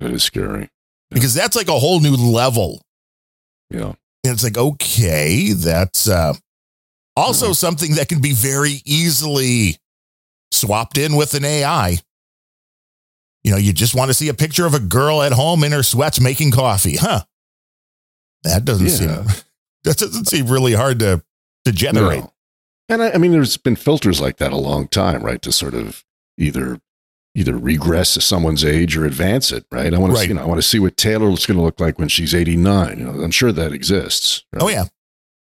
[0.00, 0.68] That is scary.
[1.10, 2.80] because that's like a whole new level.
[3.70, 3.92] Yeah.
[4.24, 6.32] And it's like, okay, that's uh,
[7.16, 9.76] also something that can be very easily
[10.50, 11.98] swapped in with an AI.
[13.44, 15.72] You know, you just want to see a picture of a girl at home in
[15.72, 17.24] her sweats making coffee, huh?
[18.42, 19.24] That doesn't Yeah.
[19.24, 19.42] seem
[19.84, 21.22] that doesn't seem really hard to
[21.64, 22.20] to generate.
[22.24, 22.32] No.
[22.90, 25.40] And I, I mean, there's been filters like that a long time, right?
[25.42, 26.04] To sort of
[26.38, 26.80] either
[27.34, 29.92] either regress to someone's age or advance it, right?
[29.94, 30.22] I want Right.
[30.22, 32.34] to, you know, I want to see what Taylor's going to look like when she's
[32.34, 32.98] 89.
[32.98, 34.44] You know, I'm sure that exists.
[34.52, 34.62] right?
[34.62, 34.84] Oh yeah,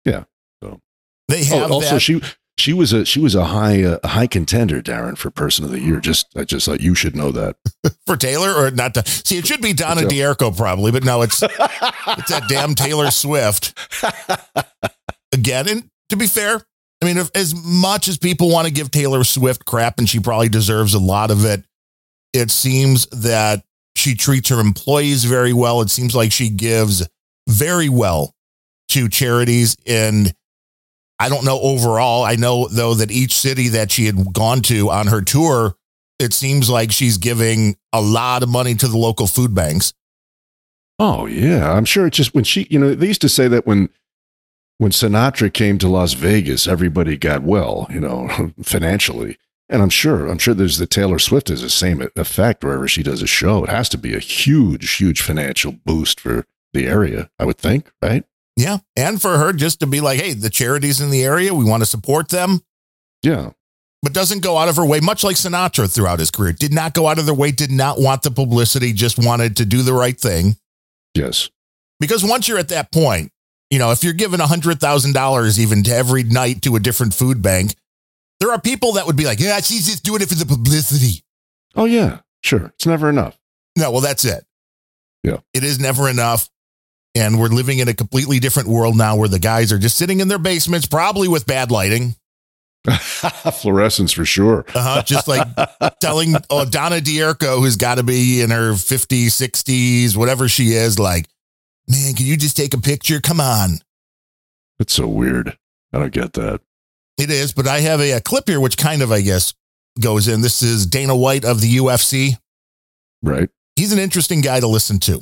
[0.04, 0.24] Yeah.
[0.62, 0.80] So-
[1.28, 2.00] they Oh, have also, that.
[2.00, 2.20] she
[2.58, 5.70] she was a she was a high uh, a high contender, Darren, for Person of
[5.70, 6.00] the Year.
[6.00, 7.56] Just I just thought you should know that.
[8.06, 11.42] for Taylor or not to see it should be Donna D'Errico probably, but no, it's
[11.42, 13.78] it's that damn Taylor Swift
[15.32, 15.68] again.
[15.68, 16.60] And to be fair,
[17.02, 20.20] I mean, if, as much as people want to give Taylor Swift crap, and she
[20.20, 21.64] probably deserves a lot of it,
[22.32, 23.64] it seems that
[23.96, 25.80] she treats her employees very well.
[25.80, 27.08] It seems like she gives
[27.48, 28.34] very well
[28.90, 30.34] to charities and.
[31.20, 32.24] I don't know overall.
[32.24, 35.76] I know though that each city that she had gone to on her tour,
[36.18, 39.92] it seems like she's giving a lot of money to the local food banks.
[40.98, 42.06] Oh yeah, I'm sure.
[42.06, 43.90] It's just when she, you know, they used to say that when
[44.78, 49.36] when Sinatra came to Las Vegas, everybody got well, you know, financially.
[49.68, 53.02] And I'm sure, I'm sure there's the Taylor Swift has the same effect wherever she
[53.02, 53.62] does a show.
[53.62, 57.92] It has to be a huge, huge financial boost for the area, I would think,
[58.02, 58.24] right?
[58.56, 58.78] Yeah.
[58.96, 61.82] And for her just to be like, hey, the charities in the area, we want
[61.82, 62.60] to support them,
[63.22, 63.50] Yeah.
[64.02, 66.52] but doesn't go out of her way, much like Sinatra throughout his career.
[66.52, 69.64] Did not go out of their way, did not want the publicity, just wanted to
[69.64, 70.56] do the right thing.
[71.14, 71.48] Yes.
[72.00, 73.32] Because once you're at that point,
[73.70, 77.74] you know, if you're giving $100,000 even to every night to a different food bank,
[78.40, 81.22] there are people that would be like, yeah, she's just doing it for the publicity.
[81.76, 82.20] Oh yeah.
[82.42, 82.72] Sure.
[82.74, 83.38] It's never enough.
[83.76, 84.44] No, well, that's it.
[85.22, 85.36] Yeah.
[85.54, 86.48] It is never enough.
[87.20, 90.20] And we're living in a completely different world now where the guys are just sitting
[90.20, 92.16] in their basements, probably with bad lighting,
[93.52, 94.64] Fluorescence for sure.
[94.74, 95.46] uh-huh, just like
[96.00, 100.98] telling oh, Donna D'Errico, who's got to be in her 50s, 60s, whatever she is,
[100.98, 101.26] like,
[101.86, 103.20] man, can you just take a picture?
[103.20, 103.80] Come on.
[104.78, 105.58] It's so weird.
[105.92, 106.62] I don't get that.
[107.18, 109.52] It is, but I have a, a clip here, which kind of, I guess,
[110.00, 110.40] goes in.
[110.40, 112.38] This is Dana White of the UFC.
[113.22, 113.50] Right.
[113.76, 115.20] He's an interesting guy to listen to.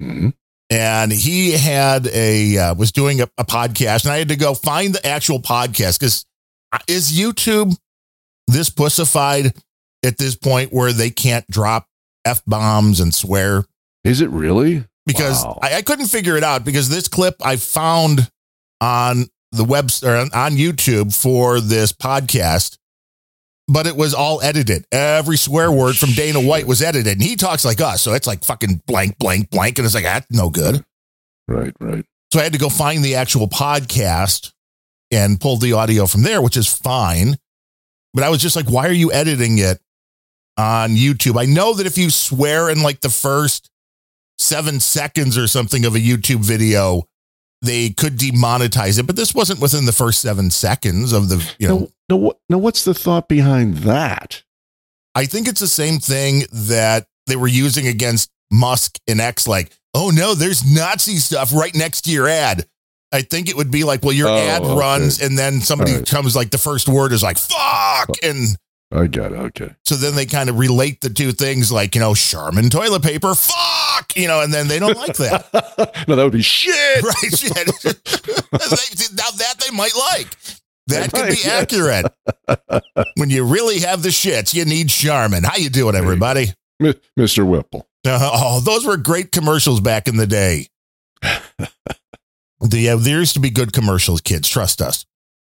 [0.00, 0.30] hmm
[0.70, 4.54] and he had a uh, was doing a, a podcast and i had to go
[4.54, 6.24] find the actual podcast because
[6.88, 7.76] is youtube
[8.46, 9.52] this pussified
[10.04, 11.86] at this point where they can't drop
[12.24, 13.64] f-bombs and swear
[14.04, 14.84] Is it really?
[15.06, 15.58] because Wow.
[15.62, 18.30] I, I couldn't figure it out because this clip i found
[18.80, 22.77] on the web or on on youtube for this podcast
[23.68, 24.84] but it was all edited.
[24.90, 28.26] Every swear word from Dana White was edited, and he talks like us, so it's
[28.26, 30.84] like fucking blank, blank, blank, and it's like that's no good.
[31.46, 31.74] Right.
[31.78, 32.04] Right.
[32.32, 34.52] So I had to go find the actual podcast
[35.10, 37.36] and pull the audio from there, which is fine.
[38.12, 39.78] But I was just like, why are you editing it
[40.56, 41.40] on YouTube?
[41.40, 43.70] I know that if you swear in like the first
[44.38, 47.04] seven seconds or something of a YouTube video,
[47.62, 49.06] they could demonetize it.
[49.06, 52.58] But this wasn't within the first seven seconds of the, you know, Now, now, now,
[52.58, 54.42] what's the thought behind that?
[55.14, 59.70] I think it's the same thing that they were using against Musk and X, like,
[59.94, 62.66] oh no, there's Nazi stuff right next to your ad.
[63.12, 64.74] I think it would be like, well, your Oh, ad okay.
[64.76, 66.06] runs and then somebody All right.
[66.08, 68.10] comes like the first word is like, fuck.
[68.22, 68.56] And
[68.90, 69.36] I got it.
[69.36, 69.74] Okay.
[69.84, 73.34] so then they kind of relate the two things like, you know, Charmin toilet paper,
[73.34, 76.04] fuck, you know, and then they don't like that.
[76.08, 77.02] no, that would be shit.
[77.02, 77.14] right?
[77.36, 77.54] Shit.
[79.12, 80.34] Now that they might like.
[80.88, 82.06] That could be accurate.
[83.16, 85.44] when you really have the shits, you need Charmin.
[85.44, 86.48] How you doing, everybody?
[86.80, 87.46] Mi- Mr.
[87.46, 87.86] Whipple.
[88.06, 90.68] Uh, oh, those were great commercials back in the day.
[92.60, 94.48] the, uh, there used to be good commercials, kids.
[94.48, 95.04] Trust us.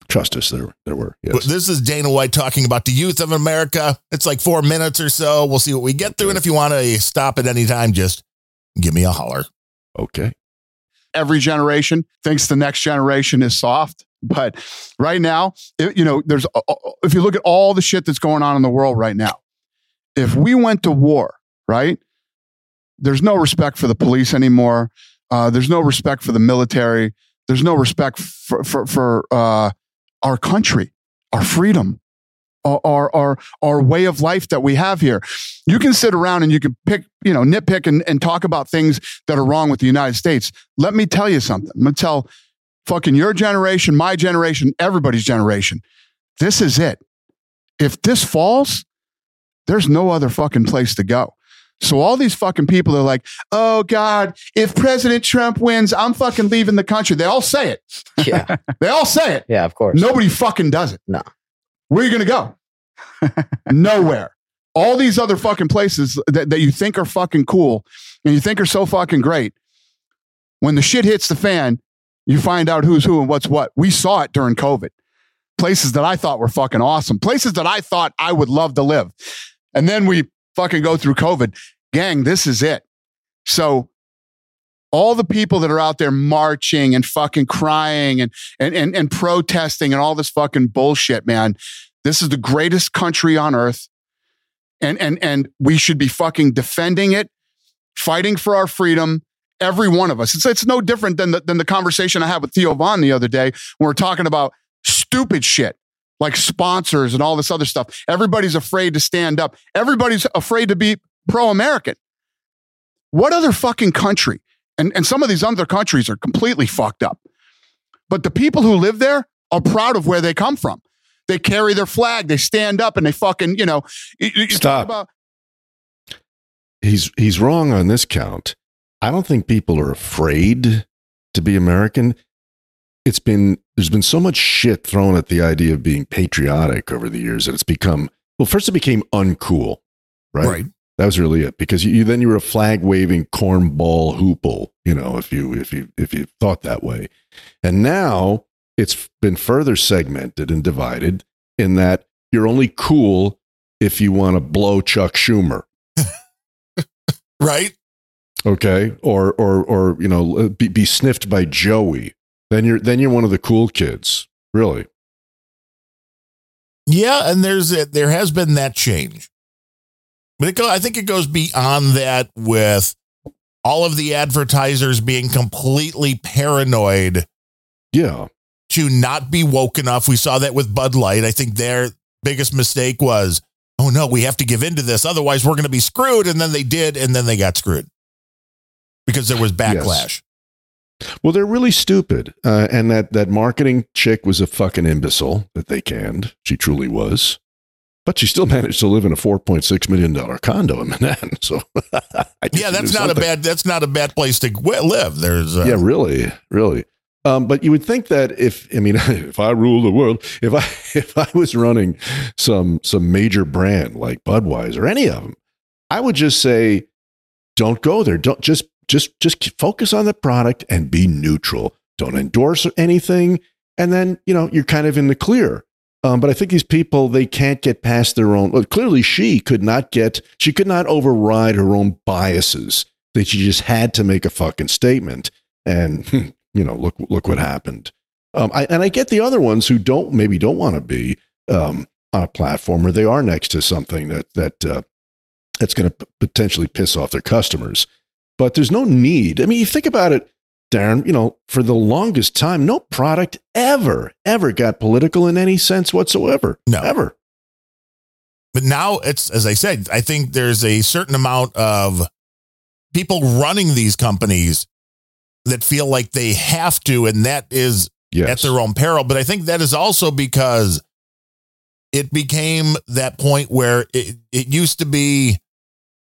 [0.08, 0.48] Trust us.
[0.50, 1.16] There, there were.
[1.22, 1.44] Yes.
[1.44, 3.98] this is Dana White talking about the youth of America.
[4.10, 5.44] It's like four minutes or so.
[5.44, 6.30] We'll see what we get through.
[6.30, 8.24] And if you want to stop at any time, just
[8.80, 9.44] give me a holler.
[9.98, 10.32] Okay.
[11.14, 14.04] every generation thinks the next generation is soft.
[14.22, 14.56] But
[14.98, 16.60] right now, it- you know, there's uh,
[17.02, 19.40] if you look at all the shit that's going on in the world right now,
[20.16, 21.34] if we went to war,
[21.68, 21.98] right?
[22.98, 24.90] There's no respect for the police anymore.
[25.30, 27.12] Uh, there's no respect for the military.
[27.46, 29.70] There's no respect for for, for uh,
[30.22, 30.92] our country,
[31.32, 32.00] our freedom,
[32.64, 35.22] our, our our way of life that we have here.
[35.66, 38.68] You can sit around and you can pick, you know, nitpick and, and talk about
[38.68, 40.52] things that are wrong with the United States.
[40.76, 41.70] Let me tell you something.
[41.74, 42.28] I'm gonna tell
[42.86, 45.80] fucking your generation, my generation, everybody's generation.
[46.40, 46.98] This is it.
[47.78, 48.84] If this falls,
[49.66, 51.34] there's no other fucking place to go.
[51.80, 56.48] So all these fucking people are like, oh God, if President Trump wins, I'm fucking
[56.48, 57.14] leaving the country.
[57.14, 58.04] They all say it.
[58.26, 58.56] Yeah.
[58.80, 59.44] They all say it.
[59.48, 60.00] Yeah, of course.
[60.00, 61.00] Nobody fucking does it.
[61.08, 61.20] No.
[61.88, 62.54] Where are you going to
[63.28, 63.42] go?
[63.72, 64.36] Nowhere.
[64.74, 67.84] All these other fucking places that, that you think are fucking cool
[68.24, 69.52] and you think are so fucking great.
[70.60, 71.80] When the shit hits the fan,
[72.26, 73.72] you find out who's who and what's what.
[73.74, 74.90] We saw it during COVID.
[75.56, 77.18] Places that I thought were fucking awesome.
[77.18, 79.10] Places that I thought I would love to live.
[79.74, 80.28] And then we
[80.58, 81.56] fucking go through COVID.
[81.92, 82.82] Gang, this is it.
[83.46, 83.90] So
[84.90, 89.08] all the people that are out there marching and fucking crying and, and, and, and
[89.08, 91.56] protesting and all this fucking bullshit, man.
[92.02, 93.88] This is the greatest country on earth.
[94.80, 97.30] And, and, and we should be fucking defending it,
[97.96, 99.22] fighting for our freedom.
[99.60, 100.34] Every one of us.
[100.34, 103.12] It's, it's no different than the, than the conversation I had with Theo Von the
[103.12, 104.52] other day when we're talking about
[104.84, 105.76] stupid shit
[106.20, 108.04] like sponsors and all this other stuff.
[108.08, 109.56] Everybody's afraid to stand up.
[109.74, 110.96] Everybody's afraid to be
[111.28, 111.94] pro American.
[113.10, 114.40] What other fucking country?
[114.76, 117.18] And, and some of these other countries are completely fucked up.
[118.08, 120.82] But the people who live there are proud of where they come from.
[121.26, 123.82] They carry their flag, they stand up and they fucking, you know,
[124.18, 124.86] you- you Stop.
[124.86, 125.08] about-
[126.80, 128.54] he's he's wrong on this count.
[129.02, 130.86] I don't think people are afraid
[131.34, 132.14] to be American.
[133.08, 137.08] It's been there's been so much shit thrown at the idea of being patriotic over
[137.08, 138.44] the years that it's become well.
[138.44, 139.78] First, it became uncool,
[140.34, 140.46] right?
[140.46, 140.66] Right.
[140.98, 144.72] That was really it because you, then you were a flag waving cornball hoople.
[144.84, 147.08] You know, if you if you if you thought that way,
[147.62, 148.44] and now
[148.76, 151.24] it's been further segmented and divided
[151.56, 153.40] in that you're only cool
[153.80, 155.62] if you want to blow Chuck Schumer
[157.40, 157.74] Right?
[158.46, 162.14] okay or or or you know be, be sniffed by joey
[162.50, 164.86] then you're then you're one of the cool kids really
[166.86, 169.30] Yeah, and there's a, there has been that change,
[170.38, 172.94] but it go, I think it goes beyond that with
[173.64, 177.26] all of the advertisers being completely paranoid
[177.92, 178.28] yeah
[178.70, 180.08] to not be woke enough.
[180.08, 181.24] We saw that with Bud Light.
[181.24, 181.88] I think their
[182.22, 183.40] biggest mistake was,
[183.78, 186.26] oh no, we have to give in to this, otherwise we're going to be screwed.
[186.26, 187.88] And then they did, and then they got screwed
[189.06, 190.22] because there was backlash.
[191.22, 195.66] Well they're really stupid uh, and that that marketing chick was a fucking imbecile that
[195.68, 197.38] they canned she truly was
[198.04, 201.60] but she still managed to live in a 4.6 million dollar condo in manhattan so
[202.52, 203.42] Yeah, that's not a bad.
[203.42, 205.16] That's not a bad place to live.
[205.16, 206.84] There's uh, yeah, really, really.
[207.24, 210.54] Um, but you would think that if I mean, if I rule the world, if
[210.54, 211.98] I if I was running
[212.36, 215.34] some some major brand like Budweiser, or any of them,
[215.90, 216.86] I would just say,
[217.56, 218.18] don't go there.
[218.18, 221.74] Don't just just just focus on the product and be neutral.
[221.96, 223.40] Don't endorse anything,
[223.76, 225.64] and then you know you're kind of in the clear.
[226.04, 228.50] Um, but I think these people they can't get past their own.
[228.50, 230.20] Well, clearly, she could not get.
[230.38, 232.86] She could not override her own biases.
[233.14, 235.30] That she just had to make a fucking statement,
[235.66, 236.10] and
[236.54, 237.92] you know, look look what happened.
[238.34, 241.18] Um, I, and I get the other ones who don't maybe don't want to be
[241.48, 244.82] um, on a platform or they are next to something that that uh,
[245.58, 247.86] that's going to p- potentially piss off their customers.
[248.38, 249.40] But there's no need.
[249.40, 250.30] I mean, you think about it,
[250.72, 251.04] Darren.
[251.06, 255.92] You know, for the longest time, no product ever ever got political in any sense
[255.92, 256.58] whatsoever.
[256.66, 256.80] No.
[256.80, 257.16] ever.
[258.54, 262.02] But now it's, as I said, I think there's a certain amount of
[262.94, 264.66] people running these companies
[265.44, 268.28] that feel like they have to, and that is Yes.
[268.30, 269.04] at their own peril.
[269.04, 270.82] But I think that is also because
[271.92, 275.38] it became that point where it, it used to be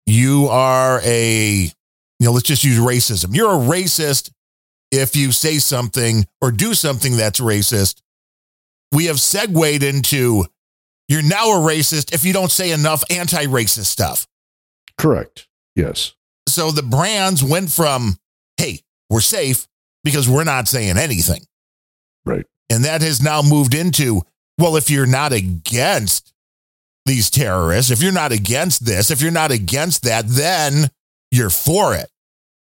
[0.04, 1.70] you are a,
[2.18, 3.34] you know, let's just use racism.
[3.34, 4.30] You're a racist
[4.90, 8.00] if you say something or do something that's racist.
[8.92, 10.46] We have segued into
[11.08, 14.26] you're now a racist if you don't say enough anti racist stuff.
[14.98, 15.46] Correct.
[15.74, 16.14] Yes.
[16.48, 18.16] So the brands went from,
[18.56, 19.66] hey, we're safe
[20.04, 21.42] because we're not saying anything.
[22.24, 22.46] Right.
[22.70, 24.22] And that has now moved into,
[24.58, 26.32] well, if you're not against
[27.04, 30.90] these terrorists, if you're not against this, if you're not against that, then
[31.36, 32.08] you're for it.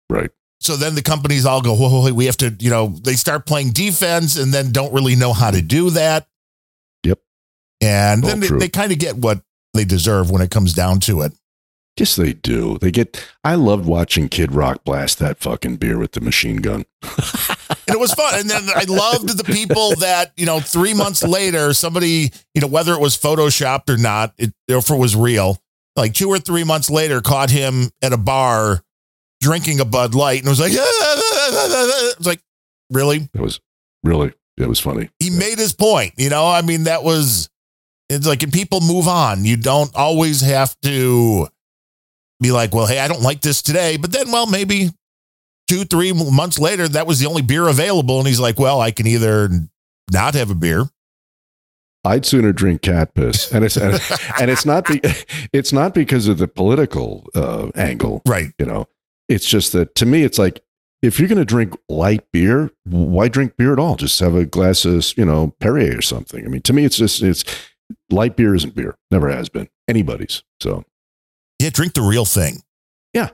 [0.09, 0.31] Right.
[0.61, 3.15] So then the companies all go, whoa, whoa, whoa, we have to, you know, they
[3.15, 6.27] start playing defense and then don't really know how to do that.
[7.05, 7.21] Yep.
[7.81, 9.43] And All then they, they kind of get what
[9.75, 11.33] they deserve when it comes down to it.
[11.99, 12.77] Yes, they do.
[12.79, 13.27] They get.
[13.43, 16.85] I loved watching Kid Rock blast that fucking beer with the machine gun.
[17.03, 18.39] and it was fun.
[18.39, 22.67] And then I loved the people that you know three months later, somebody you know
[22.67, 25.57] whether it was photoshopped or not, it, or if it was real,
[25.97, 28.83] like two or three months later, caught him at a bar
[29.41, 32.41] drinking a Bud Light, and was like, it's like,
[32.91, 33.29] really?
[33.35, 33.61] It was
[34.03, 34.33] really.
[34.57, 35.11] It was funny.
[35.21, 36.15] He made his point.
[36.17, 37.51] You know, I mean, that was
[38.09, 39.45] It's like and people move on.
[39.45, 41.49] You don't always have to
[42.41, 44.91] be like, well, hey, I don't like this today, but then, well, maybe
[45.69, 48.91] two, three months later, that was the only beer available, and he's like, well, I
[48.91, 49.49] can either
[50.13, 50.85] not have a beer.
[52.07, 54.01] I'd sooner drink cat piss, and it's and,
[54.41, 55.01] and it's not be,
[55.53, 58.53] it's not because of the political uh, angle, Right.
[58.59, 58.87] You know,
[59.29, 60.63] it's just that to me, it's like
[61.03, 63.97] if you're going to drink light beer, why drink beer at all?
[63.97, 66.45] Just have a glass of you know Perrier or something.
[66.45, 67.45] I mean, to me, it's just it's
[68.11, 70.43] light beer isn't beer, never has been anybody's.
[70.61, 70.85] So
[71.61, 72.63] Yeah, drink the real thing.
[73.13, 73.31] Yeah.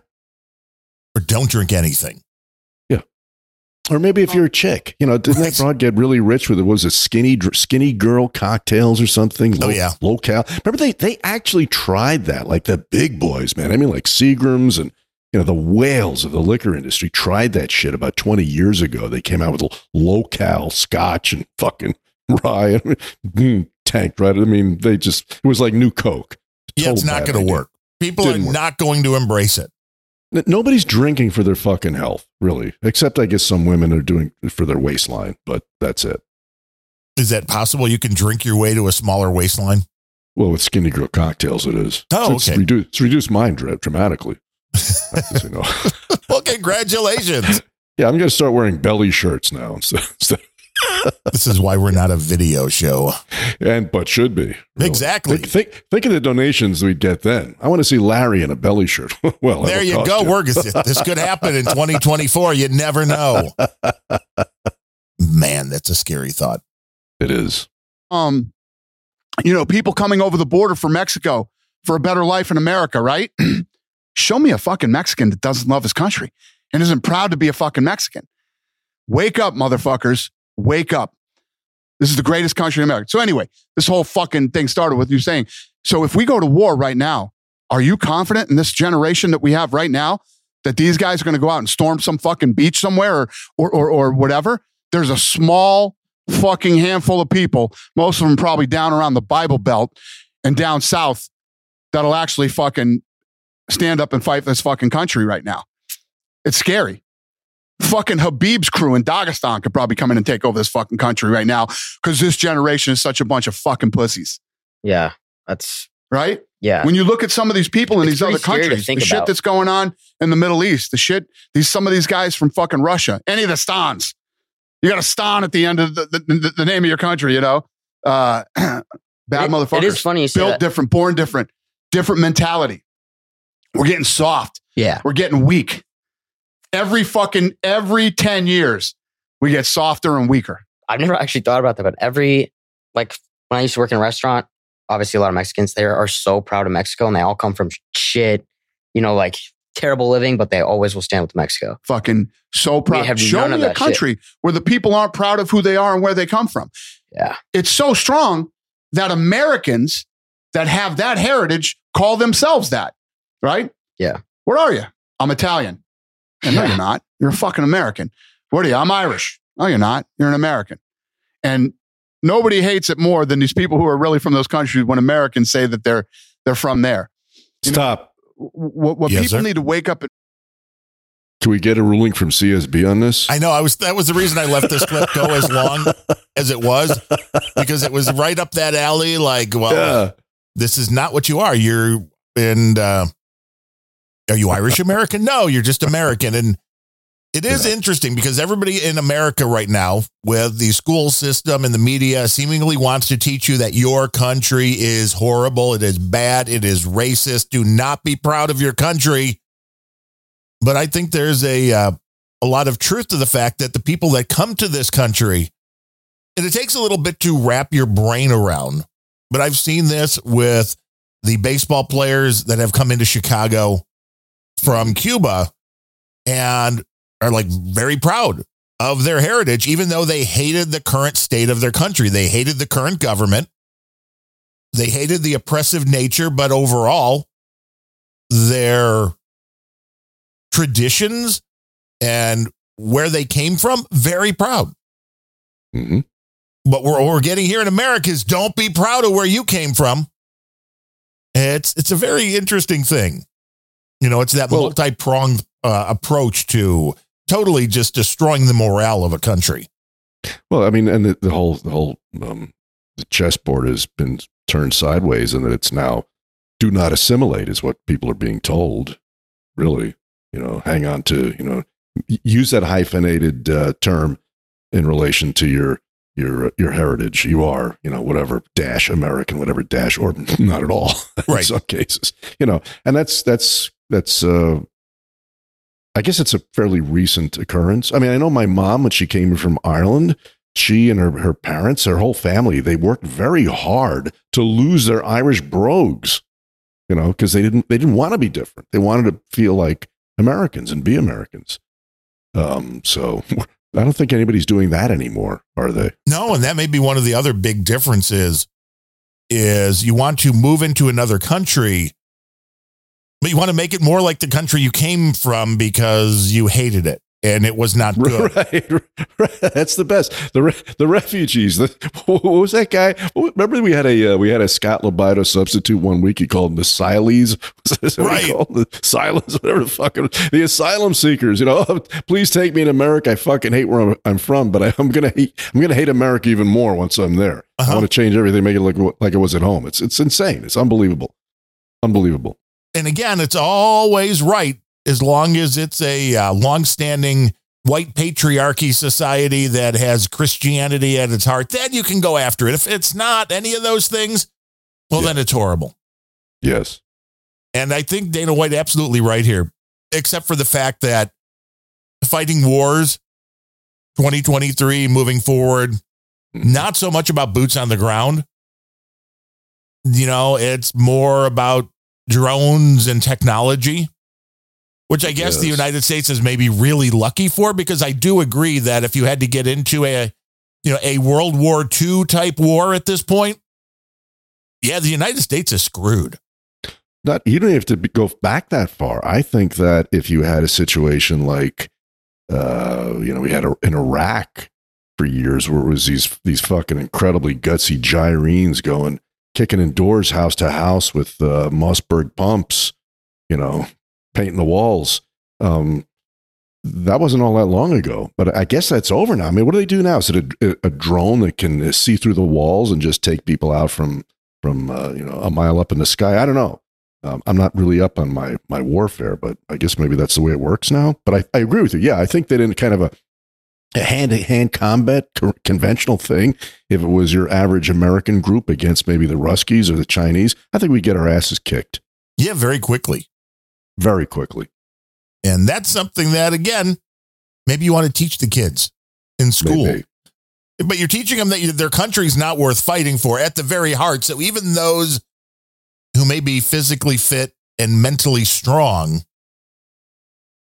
[1.14, 2.22] Or don't drink anything.
[3.93, 6.59] Or maybe if you're a chick, you know, didn't that broad get really rich with
[6.59, 6.62] it?
[6.62, 9.62] Was it skinny, skinny girl cocktails or something?
[9.62, 9.90] Oh, yeah.
[10.01, 10.47] low cal.
[10.64, 13.70] Remember they they actually tried that, like the big boys, man.
[13.70, 14.93] I mean, like Seagrams and
[15.32, 19.09] you know the whales of the liquor industry tried that shit about 20 years ago.
[19.09, 21.95] They came out with low cal scotch and fucking
[22.45, 24.36] rye, I mean, mm, tanked right.
[24.36, 26.38] I mean, they just it was like new Coke.
[26.76, 27.70] Yeah, it's not going to work.
[28.01, 28.55] People Didn't are work.
[28.55, 29.70] not going to embrace it.
[30.47, 34.51] Nobody's drinking for their fucking health, really, except I guess some women are doing it
[34.51, 36.22] for their waistline, but that's it.
[37.18, 37.87] Is that possible?
[37.87, 39.80] You can drink your way to a smaller waistline?
[40.35, 42.07] Well, with skinny girl cocktails, it is.
[42.12, 42.59] Oh, it's, okay.
[42.59, 44.39] reduced, it's reduced mine dra- dramatically.
[45.51, 45.62] Know.
[46.30, 47.61] Well, congratulations.
[47.99, 49.74] yeah, I'm going to start wearing belly shirts now.
[49.74, 50.41] instead- instead-
[51.33, 53.12] this is why we're not a video show.
[53.61, 54.89] and but should be really.
[54.89, 55.37] Exactly.
[55.39, 57.55] Think, think think of the donations we'd get then.
[57.61, 59.12] I want to see Larry in a belly shirt.
[59.43, 60.22] well, There that'll you cost go.
[60.30, 62.55] We're, this could happen in 2024.
[62.55, 63.51] You never know.
[65.18, 66.61] Man, that's a scary thought.
[67.20, 67.68] It is.
[68.11, 68.53] um,
[69.45, 71.49] you know, people coming over the border from Mexico
[71.85, 73.30] for a better life in America, right?
[74.14, 76.33] Show me a fucking Mexican that doesn't love his country
[76.72, 78.28] and isn't proud to be a fucking Mexican.
[79.09, 80.30] Wake up, motherfuckers.
[80.57, 81.14] Wake up.
[82.00, 83.09] This is the greatest country in America.
[83.09, 85.46] So, anyway, this whole fucking thing started with you saying,
[85.84, 87.32] so if we go to war right now,
[87.70, 90.18] are you confident in this generation that we have right now
[90.64, 93.28] that these guys are going to go out and storm some fucking beach somewhere or,
[93.57, 94.64] or, or, or whatever?
[94.90, 95.96] There's a small
[96.28, 99.98] fucking handful of people, most of them probably down around the Bible Belt
[100.44, 101.28] and down south,
[101.92, 103.03] that'll actually fucking
[103.70, 105.64] stand up and fight for this fucking country right now.
[106.44, 107.05] It's scary.
[107.83, 111.30] Fucking Khabib's crew in Dagestan could probably come in and take over this fucking country
[111.30, 111.66] right now
[112.03, 114.41] because this generation is such a bunch of fucking pussies,
[114.83, 115.12] Yeah,
[115.47, 116.41] that's right?
[116.61, 116.85] yeah.
[116.87, 118.68] When you look at some of these people in It's these other pretty scary to
[118.68, 121.87] countries, the think shit that's going on in the Middle East, the shit, these some
[121.87, 124.14] of these guys from fucking Russia, any of the stans.
[124.80, 127.35] You got a stan at the end of the, the, the, name of your country,
[127.35, 127.66] you know?
[128.05, 128.85] Uh, bad
[129.30, 129.78] It- motherfuckers.
[129.78, 131.51] It is funny you say Built different, born different,
[131.93, 132.83] different mentality.
[133.74, 134.61] We're getting soft.
[134.74, 135.83] Yeah, We're getting weak.
[136.72, 138.94] Every fucking, every 10 years,
[139.40, 140.64] we get softer and weaker.
[140.88, 142.52] I've never actually thought about that, but every
[142.94, 143.16] like
[143.48, 144.46] when I used to work in a restaurant,
[144.88, 147.54] obviously a lot of Mexicans there are so proud of Mexico, and they all come
[147.54, 148.46] from shit,
[148.94, 149.36] you know, like
[149.74, 151.78] terrible living, but they always will stand with Mexico.
[151.84, 153.18] Fucking so proud.
[153.18, 153.76] Show me a that shit.
[153.76, 156.70] country where the people aren't proud of who they are and where they come from.
[157.10, 158.50] Yeah, it's so strong
[158.92, 160.06] that Americans
[160.52, 162.94] that have that heritage call themselves that,
[163.42, 163.70] right?
[163.98, 164.18] Yeah.
[164.44, 164.82] Where are you?
[165.18, 165.82] I'm Italian.
[166.43, 167.03] And no, you're not.
[167.20, 168.11] You're a fucking American.
[168.51, 168.74] What are you?
[168.74, 169.40] I'm Irish.
[169.57, 170.07] No, you're not.
[170.18, 170.78] You're an American.
[171.43, 171.72] And
[172.22, 175.51] nobody hates it more than these people who are really from those countries when Americans
[175.51, 176.07] say that they're
[176.45, 177.11] they're from there.
[177.64, 178.12] Stop.
[178.36, 179.43] What, what Yes, people sir.
[179.43, 180.11] need to wake up and
[181.40, 183.30] Can we get a ruling from CSB on this?
[183.30, 183.51] I know.
[183.51, 183.76] I was.
[183.76, 185.84] That was the reason I left this clip go as long
[186.36, 186.99] as it was
[187.57, 189.18] because it was right up that alley.
[189.18, 190.11] Like, well, yeah.
[190.57, 191.55] this is not what you are.
[191.55, 192.01] You're
[192.36, 193.07] and uh,
[194.33, 195.24] are you Irish American?
[195.24, 196.35] No, you're just American.
[196.35, 196.57] And
[197.33, 201.78] it is interesting because everybody in America right now, with the school system and the
[201.78, 206.62] media, seemingly wants to teach you that your country is horrible, it is bad, it
[206.62, 207.49] is racist.
[207.49, 209.41] Do not be proud of your country.
[210.61, 211.93] But I think there's a uh,
[212.43, 215.49] a lot of truth to the fact that the people that come to this country,
[216.37, 218.85] and it takes a little bit to wrap your brain around.
[219.30, 220.76] But I've seen this with
[221.22, 223.80] the baseball players that have come into Chicago
[224.62, 225.50] from Cuba
[226.26, 226.84] and
[227.20, 228.42] are like very proud
[228.80, 232.08] of their heritage, even though they hated the current state of their country.
[232.08, 233.48] They hated the current government.
[234.72, 237.26] They hated the oppressive nature, but overall,
[238.30, 239.08] their
[240.52, 241.42] traditions
[242.00, 244.72] and where they came from, very proud.
[245.74, 246.00] hmm
[246.64, 249.74] But what we're getting here in America is don't be proud of where you came
[249.74, 250.06] from.
[251.34, 253.24] It's it's a very interesting thing.
[254.03, 256.94] You know, it's that Well- multi-pronged uh, approach to
[257.28, 259.68] totally just destroying the morale of a country.
[260.50, 262.53] Well, I mean, and the, the whole the whole um,
[262.96, 266.05] the chessboard has been turned sideways and that it's now
[266.59, 268.98] do not assimilate is what people are being told.
[269.57, 269.94] Really,
[270.32, 271.62] you know, hang on to you know,
[272.24, 274.18] use that hyphenated uh, term
[274.72, 275.80] in relation to your
[276.16, 277.24] your your heritage.
[277.24, 280.92] You are, you know, whatever dash American, whatever dash, or not at all.
[281.28, 281.38] Right.
[281.38, 284.24] in some cases, you know, and that's that's that's.
[284.24, 284.61] uh
[285.95, 287.93] I guess it's a fairly recent occurrence.
[287.93, 290.16] I mean, I know my mom when she came from Ireland,
[290.57, 295.05] she and her, her parents, her whole family, they worked very hard to lose their
[295.05, 296.22] Irish brogues,
[296.88, 298.68] you know, because they didn't they didn't want to be different.
[298.72, 299.88] They wanted to feel like
[300.18, 301.59] Americans and be Americans.
[302.34, 303.22] Um, so
[303.76, 305.93] I don't think anybody's doing that anymore, are they?
[306.07, 308.47] No, and that may be one of the other big differences
[309.30, 311.93] is you want to move into another country,
[313.22, 316.48] but you want to make it more like the country you came from because you
[316.48, 318.32] hated it and it was not good.
[318.52, 318.70] Right,
[319.18, 319.52] right.
[319.54, 320.32] That's the best.
[320.32, 321.56] The re- the refugees.
[321.56, 321.68] The,
[322.06, 322.94] what was that guy?
[323.14, 326.18] Remember we had a uh, we had a Scott LoBaido substitute one week.
[326.18, 327.36] He called them the Sileys.
[327.98, 328.26] Right.
[328.50, 329.94] the silence, whatever the fuck.
[329.94, 331.38] The asylum seekers.
[331.40, 333.12] You know, "Oh, please take me to America.
[333.12, 335.32] I fucking hate where I'm, I'm from, but I, I'm gonna hate.
[335.54, 337.44] I'm gonna hate America even more once I'm there.
[337.58, 337.72] I Uh-huh.
[337.74, 339.66] want to change everything, make it look like it was at home.
[339.66, 340.42] It's it's insane.
[340.44, 341.14] It's unbelievable.
[341.84, 342.36] Unbelievable.
[342.74, 347.32] And again, it's always right as long as it's a uh, long-standing
[347.64, 351.50] white patriarchy society that has Christianity at its heart.
[351.50, 352.54] Then you can go after it.
[352.54, 354.26] If it's not any of those things,
[354.90, 355.08] well, Yeah.
[355.08, 355.76] then it's horrible.
[356.40, 356.80] Yes.
[357.54, 359.52] And I think Dana White absolutely right here,
[359.92, 361.12] except for the fact that
[362.04, 362.98] fighting wars
[363.96, 365.74] 2023 moving forward,
[366.34, 368.24] not so much about boots on the ground.
[369.84, 371.68] You know, it's more about
[372.09, 373.88] drones and technology,
[374.88, 378.59] which I guess the United States is maybe really lucky for because I do agree
[378.61, 380.12] that if you had to get into a
[380.62, 383.38] you know a World War II type war at this point,
[384.62, 386.18] yeah, the United States is screwed.
[387.05, 389.00] not you don't have to go back that far.
[389.05, 391.70] I think that if you had a situation like,
[392.32, 394.50] uh, you know, we had a, in Iraq
[394.98, 399.00] for years where it was these these fucking incredibly gutsy gyrenes going
[399.35, 402.72] kicking in doors house to house with uh, Mossberg pumps,
[403.28, 403.66] you know,
[404.14, 405.03] painting the walls.
[405.41, 405.87] Um,
[406.64, 409.26] that wasn't all that long ago, but I guess that's over now.
[409.26, 409.99] I mean, what do they do now?
[409.99, 413.51] Is it a, a drone that can see through the walls and just take people
[413.51, 414.05] out from
[414.43, 416.22] from uh, you know a mile up in the sky?
[416.22, 416.61] I don't know.
[417.03, 420.22] Um, I'm not really up on my my warfare, but I guess maybe that's the
[420.22, 420.95] way it works now.
[421.05, 421.80] But I, I agree with you.
[421.80, 422.97] Yeah, I think that in kind of a a
[423.80, 426.36] hand to hand combat co- conventional thing,
[426.68, 430.58] if it was your average American group against maybe the Ruskies or the Chinese, I
[430.58, 431.80] think we'd get our asses kicked
[432.18, 433.06] Yeah, very quickly.
[433.78, 434.48] very quickly.
[435.24, 436.76] And that's something that, again,
[437.46, 438.70] maybe you want to teach the kids
[439.18, 439.64] in school.
[439.66, 439.84] Maybe.
[440.58, 444.04] But you're teaching them that their country's not worth fighting for at the very heart.
[444.04, 445.00] So even those
[445.96, 449.02] who may be physically fit and mentally strong,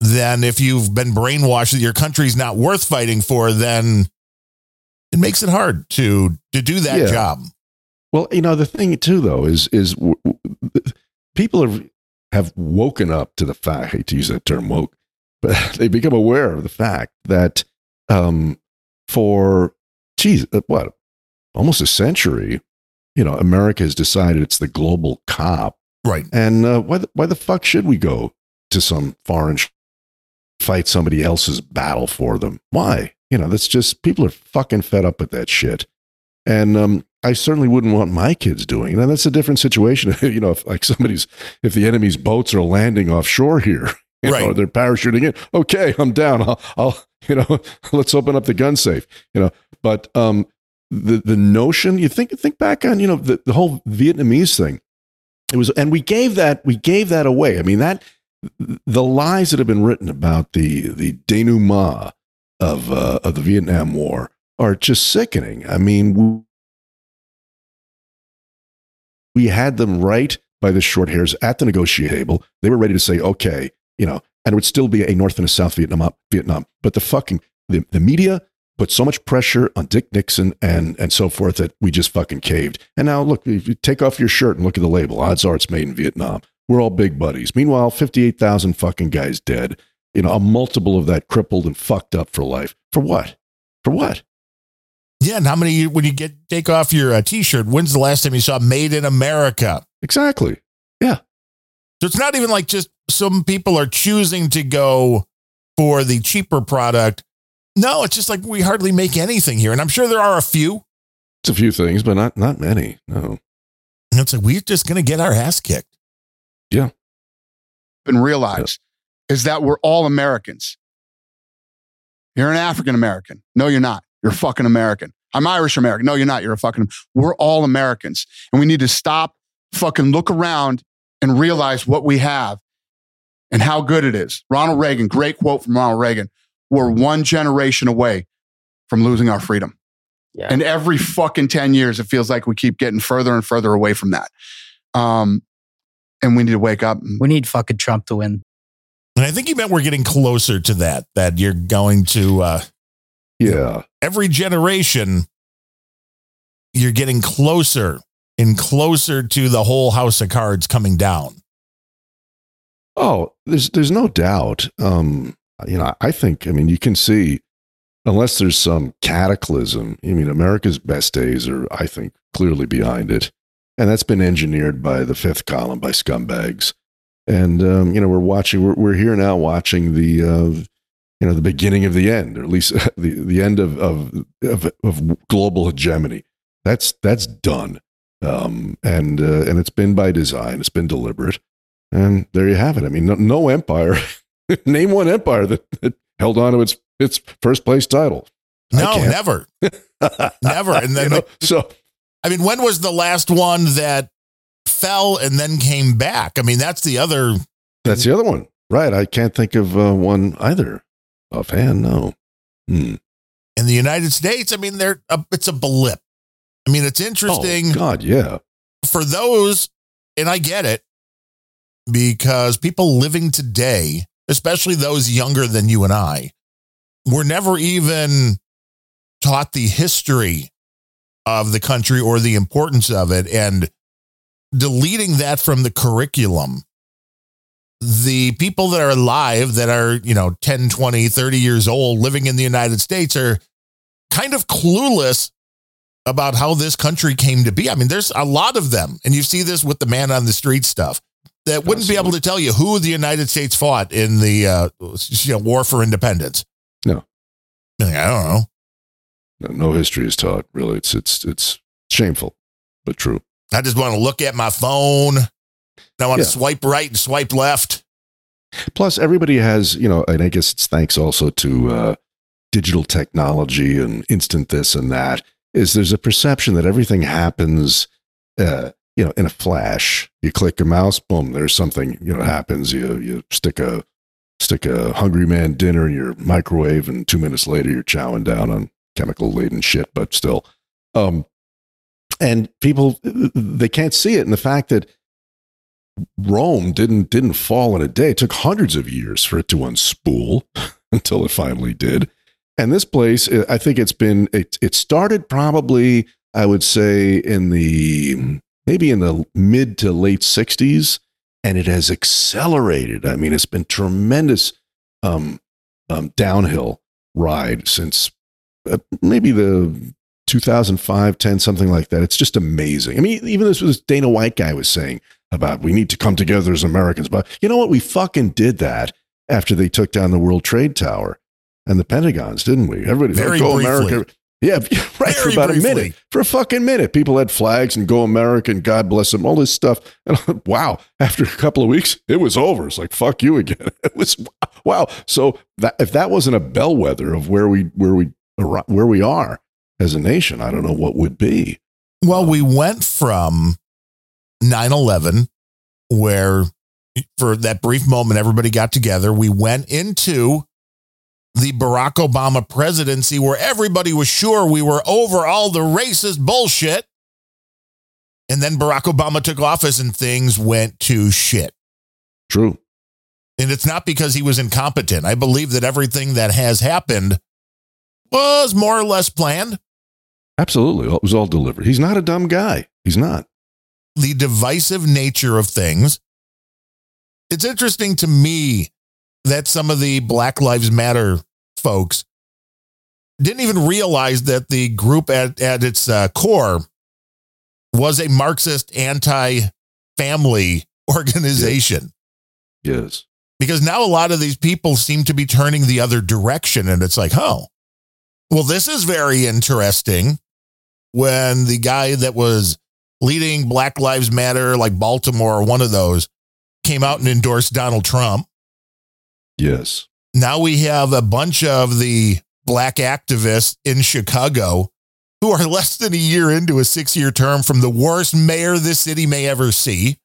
[0.01, 4.07] then if you've been brainwashed that your country's not worth fighting for, then
[5.13, 7.07] it makes it hard to to do that Yeah.
[7.11, 7.43] job.
[8.13, 10.39] Well, you know, the thing too, though, is is w- w-
[11.35, 11.89] people have
[12.33, 13.95] have woken up to the fact.
[13.95, 14.95] I hate to use that term woke,
[15.43, 17.65] but they become aware of the fact that
[18.09, 18.59] um,
[19.09, 19.75] for
[20.19, 20.93] geez, uh, what
[21.55, 22.61] almost a century,
[23.15, 26.27] you know, America has decided it's the global cop, Right.
[26.33, 28.33] and uh, why the, why the fuck should we go
[28.71, 29.69] to some foreign sh-
[30.61, 32.61] fight somebody else's battle for them?
[32.71, 33.15] Why?
[33.31, 35.87] You know, that's just people are fucking fed up with that shit.
[36.45, 39.01] And um, I certainly wouldn't want my kids doing it.
[39.01, 40.15] And that's a different situation.
[40.23, 41.27] you know, if like somebody's,
[41.63, 43.89] if the enemy's boats are landing offshore here,
[44.23, 44.47] you Right.
[44.47, 45.35] know, they're parachuting in.
[45.53, 46.43] Okay, I'm down.
[46.43, 47.61] I'll, I'll, you know,
[47.93, 49.07] let's open up the gun safe.
[49.35, 49.51] You know,
[49.83, 50.47] but um,
[50.91, 54.81] the the notion you think think back on, you know, the, the whole Vietnamese thing.
[55.53, 57.59] It was, and we gave that we gave that away.
[57.59, 58.03] I mean that
[58.87, 62.13] the lies that have been written about the the denouement
[62.61, 65.69] of uh, of the Vietnam War are just sickening.
[65.69, 66.45] I mean,
[69.35, 72.43] we, had them right by the short hairs at the negotiating table.
[72.63, 75.39] They were ready to say, okay, you know, and it would still be a North
[75.39, 76.11] and a South Vietnam.
[76.33, 78.41] Vietnam, but the fucking the, the media
[78.79, 82.41] put so much pressure on Dick Nixon and and so forth that we just fucking
[82.41, 82.79] caved.
[82.97, 85.45] And now look, if you take off your shirt and look at the label, odds
[85.45, 86.41] are it's made in Vietnam.
[86.69, 87.55] We're all big buddies.
[87.55, 89.81] Meanwhile, fifty eight thousand fucking guys dead.
[90.15, 92.75] You know, a multiple of that crippled and fucked up for life.
[92.93, 93.37] For what?
[93.85, 94.23] For what?
[95.21, 97.67] Yeah, and how many when you get take off your uh, t-shirt?
[97.67, 99.87] When's the last time you saw "Made in America"?
[100.03, 100.61] Exactly.
[101.01, 101.21] Yeah.
[102.01, 105.27] So it's not even like just some people are choosing to go
[105.77, 107.23] for the cheaper product.
[107.77, 109.73] No, it's just like we hardly make anything here.
[109.73, 110.85] And I'm sure there are a few.
[111.43, 112.99] It's a few things, but not not many.
[113.07, 113.39] No.
[114.13, 115.96] And it's like, we're just going to get our ass kicked.
[118.07, 118.79] And realize
[119.29, 120.77] is that we're all Americans.
[122.35, 123.43] You're an African American.
[123.55, 124.05] No, you're not.
[124.23, 125.13] You're fucking American.
[125.35, 126.07] I'm Irish American.
[126.07, 126.43] No, you're not.
[126.43, 126.89] You're a fucking.
[127.15, 129.35] We're all Americans, and we need to stop,
[129.73, 130.83] fucking look around,
[131.21, 132.59] and realize what we have,
[133.51, 134.45] and how good it is.
[134.51, 136.31] Ronald Reagan, great quote from Ronald Reagan.
[136.71, 138.27] We're one generation away
[138.89, 139.79] from losing our freedom.
[140.35, 140.49] Yeah.
[140.51, 143.95] And every fucking 10 years, it feels like we keep getting further and further away
[143.95, 144.31] from that.
[144.93, 145.43] Um,
[146.27, 146.99] and we need to wake up.
[147.21, 148.43] We need fucking Trump to win.
[149.17, 152.63] And I think you meant we're getting closer to that, that you're going to, uh,
[153.39, 153.83] Yeah.
[154.03, 155.25] every generation,
[156.75, 158.01] you're getting closer
[158.37, 161.37] and closer to the whole house of cards coming down.
[162.97, 164.69] Oh, there's there's no doubt.
[164.79, 165.35] Um,
[165.67, 167.41] you know, I think I mean you can see
[168.05, 169.99] unless there's some cataclysm.
[170.05, 173.31] I mean, America's best days are, I think, clearly behind it,
[173.79, 176.75] and that's been engineered by the fifth column by scumbags.
[177.27, 178.63] And um, you know, we're watching.
[178.63, 180.63] We're, we're here now watching the uh,
[181.21, 184.27] you know the beginning of the end, or at least the the end of of
[184.43, 186.25] of, of global hegemony.
[186.65, 187.81] That's that's done,
[188.23, 190.61] um, and uh, and it's been by design.
[190.61, 191.39] It's been deliberate.
[191.93, 192.85] And there you have it.
[192.85, 193.95] I mean, no, no empire.
[194.67, 198.29] Name one empire that, that held on to its its first place title.
[198.73, 199.47] No, never,
[200.43, 200.73] never.
[200.73, 201.69] And then, You know, so
[202.27, 204.09] I mean, when was the last one that
[204.67, 206.41] fell and then came back?
[206.41, 207.37] I mean, that's the other.
[207.85, 208.93] that's the other one, right?
[208.93, 210.83] I can't think of uh, one either
[211.31, 211.83] offhand.
[211.83, 212.15] No.
[212.69, 212.97] Hmm.
[213.57, 216.01] In the United States, I mean, they're a, it's a blip.
[216.67, 218.39] I mean, it's Oh interesting God, yeah.
[218.85, 219.71] for those,
[220.17, 220.83] and I get it,
[221.89, 226.33] because people living today, especially those younger than you and I,
[227.07, 228.39] were never even
[229.23, 230.51] taught the history
[231.27, 233.29] of the country or the importance of it.
[233.29, 233.69] And
[234.57, 236.63] deleting that from the curriculum,
[237.81, 242.27] the people that are alive, that are, you know, 10, 20, 30 years old, living
[242.27, 243.39] in the United States are
[244.11, 245.31] kind of clueless
[246.07, 247.69] about how this country came to be.
[247.69, 250.25] I mean, there's a lot of them, and you see this with the man on
[250.25, 251.01] the street stuff
[251.47, 254.69] that wouldn't be able to tell you who the United States fought in the uh,
[254.81, 256.45] you know, war for independence.
[256.85, 257.05] No.
[257.81, 258.41] I don't know.
[259.41, 260.47] No, history is taught.
[260.53, 261.59] Really, it's it's it's
[261.91, 262.37] shameful,
[262.85, 263.21] but true.
[263.53, 265.19] I just want to look at my phone.
[266.01, 266.25] I want Yeah.
[266.25, 267.85] to swipe right and swipe left.
[268.75, 271.95] Plus, everybody has, you know, and I guess it's thanks also to uh,
[272.53, 275.23] digital technology and instant this and that.
[275.53, 277.89] Is there's a perception that everything happens,
[278.39, 280.11] uh, you know, in a flash.
[280.23, 282.73] You click a mouse, boom, there's something, you know, happens.
[282.73, 283.85] You you stick a
[284.41, 288.51] stick a hungry man dinner in your microwave, and two minutes later you're chowing down
[288.51, 289.93] on chemical laden shit.
[289.95, 290.45] But still,
[290.95, 291.27] um,
[292.21, 294.87] and people they can't see it, and the fact that
[296.19, 298.11] Rome didn't didn't fall in a day.
[298.11, 300.43] It took hundreds of years for it to unspool
[300.93, 302.11] until it finally did.
[302.59, 307.51] And this place, I think it's been it it started probably I would say in
[307.51, 310.99] the maybe in the mid to late 60s
[311.43, 313.07] and it has accelerated.
[313.07, 314.53] I mean, it's been tremendous
[315.03, 315.41] um,
[315.89, 316.83] um, downhill
[317.15, 318.11] ride since
[318.71, 319.95] Uh, maybe the
[320.27, 322.03] 2005, 10, something like that.
[322.03, 322.99] It's just amazing.
[322.99, 325.01] I mean, even this was Dana White guy was saying
[325.33, 327.09] about we need to come together as Americans.
[327.09, 327.71] But you know what?
[327.71, 328.93] We fucking did that
[329.29, 331.19] after they took down the World Trade Tower
[331.67, 332.85] and the Pentagons, didn't we?
[332.85, 333.87] Everybody, Very go briefly.
[333.87, 334.13] America.
[334.43, 334.55] Yeah,
[335.01, 335.15] right.
[335.15, 335.71] for about briefly.
[335.71, 336.03] a minute.
[336.13, 336.93] For a fucking minute.
[336.93, 339.81] People had flags and go America and God bless them, all this stuff.
[340.05, 342.67] And wow, after a couple of weeks, it was over.
[342.67, 343.57] It's like, fuck you again.
[343.85, 344.17] It was
[344.65, 344.89] wow.
[345.07, 349.41] So that, if that wasn't a bellwether of where we where we where we are
[349.81, 351.59] as a nation, I don't know what would be.
[352.05, 353.57] Well, we went from
[354.43, 355.29] 9 11,
[355.89, 356.45] where
[357.19, 359.13] for that brief moment everybody got together.
[359.13, 360.45] We went into
[361.35, 366.87] the Barack Obama presidency, where everybody was sure we were over all the racist bullshit.
[368.29, 371.53] And then Barack Obama took office and things went to shit.
[372.31, 372.59] True.
[373.39, 375.05] And it's not because he was incompetent.
[375.05, 377.19] I believe that everything that has happened
[378.11, 379.59] was more or less planned.
[380.39, 380.95] Absolutely.
[380.95, 381.67] It was all delivered.
[381.67, 382.69] He's not a dumb guy.
[382.85, 383.27] He's not.
[383.97, 386.01] the divisive nature of things.
[387.31, 388.69] It's interesting to me
[389.25, 391.19] that some of the Black Lives Matter
[391.57, 392.05] folks
[393.21, 396.61] didn't even realize that the group at, at its uh, core
[397.73, 399.41] was a Marxist anti
[399.97, 401.93] family organization.
[402.63, 403.05] Yes.
[403.41, 406.69] Because now a lot of these people seem to be turning the other direction.
[406.69, 407.47] And it's like, oh,
[408.31, 410.19] well, this is very interesting.
[410.93, 412.59] When the guy that was
[413.01, 416.09] leading Black Lives Matter, like Baltimore, one of those,
[416.65, 418.27] came out and endorsed Donald Trump.
[419.39, 419.89] Yes.
[420.15, 422.17] Now we have a bunch of the
[422.47, 424.71] black activists in Chicago
[425.21, 428.57] who are less than a year into a six year term from the worst mayor
[428.59, 429.99] this city may ever see.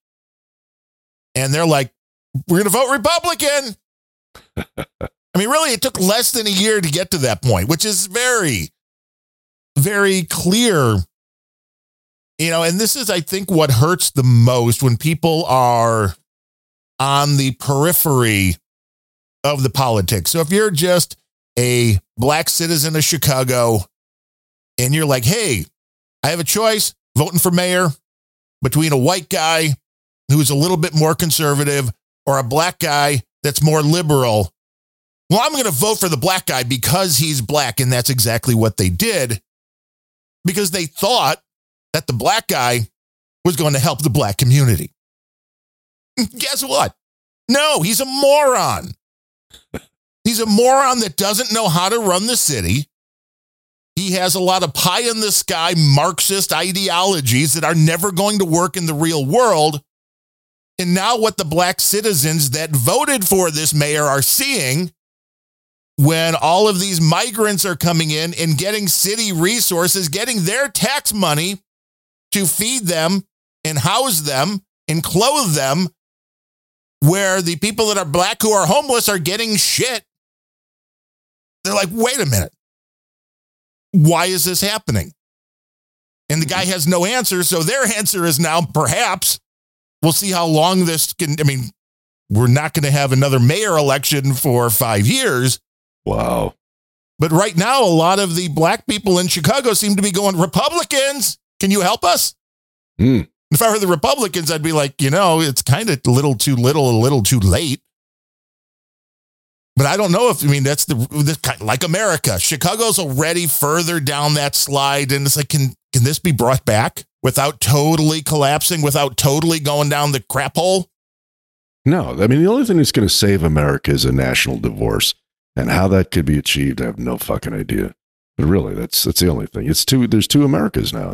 [1.34, 1.93] And they're like,
[2.47, 3.76] we're going to vote Republican.
[5.34, 7.86] I mean, really, it took less than a year to get to that point, which
[7.86, 8.70] is very,
[9.78, 10.98] very clear.
[12.38, 16.16] You know, and this is, I think, what hurts the most when people are
[17.00, 18.56] on the periphery
[19.44, 20.32] of the politics.
[20.32, 21.16] So if you're just
[21.58, 23.80] a black citizen of Chicago
[24.78, 25.66] and you're like, hey,
[26.24, 27.90] I have a choice voting for mayor
[28.62, 29.70] between a white guy
[30.30, 31.90] who's a little bit more conservative
[32.26, 34.52] or a black guy that's more liberal.
[35.32, 37.80] Well, I'm going to vote for the black guy because he's black.
[37.80, 39.42] And that's exactly what they did
[40.44, 41.42] because they thought
[41.94, 42.82] that the black guy
[43.46, 44.94] was going to help the black community.
[46.38, 46.98] Guess what?
[47.48, 48.92] No, he's a moron.
[50.26, 52.90] He's a moron that doesn't know how to run the city.
[53.96, 58.40] He has a lot of pie in the sky Marxist ideologies that are never going
[58.40, 59.82] to work in the real world.
[60.78, 64.92] And now, what the black citizens that voted for this mayor are seeing
[65.98, 71.14] when all of these migrants are coming in and getting city resources, getting their tax
[71.14, 71.60] money
[72.32, 73.24] to feed them
[73.64, 75.89] and house them and clothe them,
[77.02, 80.04] where the people that are black who are homeless are getting shit.
[81.64, 82.54] They're like, wait a minute.
[83.92, 85.12] Why is this happening?
[86.30, 87.44] And the guy has no answer.
[87.44, 89.39] So their answer is now perhaps
[90.02, 91.36] we'll see how long this can.
[91.39, 91.72] I mean,
[92.30, 95.60] we're not going to have another mayor election for five years.
[96.06, 96.56] Wow.
[97.20, 100.39] But right now, a lot of the black people in Chicago seem to be going,
[100.39, 102.36] Republicans, can you help us?
[102.97, 103.22] Hmm.
[103.52, 106.36] If I were the Republicans, I'd be like, you know, it's kind of a little
[106.36, 107.82] too little, a little too late.
[109.76, 112.39] But I don't know if I mean that's the, the like America.
[112.39, 117.04] Chicago's already further down that slide, and it's like, can can this be brought back
[117.24, 120.89] without totally collapsing, without totally going down the crap hole?
[121.86, 125.16] No, I mean the only thing that's going to save America is a national divorce,
[125.56, 127.95] and how that could be achieved, I have no fucking idea.
[128.38, 129.70] But really, that's that's the only thing.
[129.70, 130.08] It's two.
[130.08, 131.12] There's two Americas now.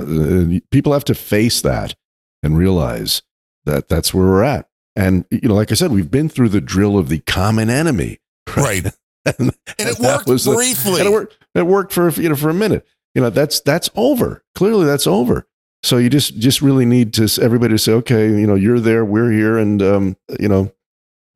[0.71, 1.95] People have to face that
[2.43, 3.21] and realize
[3.65, 4.69] that that's where we're at.
[4.95, 8.19] And you know, like I said, we've been through the drill of the common enemy.
[8.55, 8.85] Right.
[9.25, 11.01] and, and, it worked the- briefly.
[11.01, 11.38] and it worked.
[11.53, 12.88] It worked for you know for a minute.
[13.13, 14.43] You know that's that's over.
[14.55, 15.47] Clearly, that's over.
[15.83, 19.03] So you just just really need to everybody to say, okay, you know, you're there,
[19.03, 20.71] we're here, and um, you know,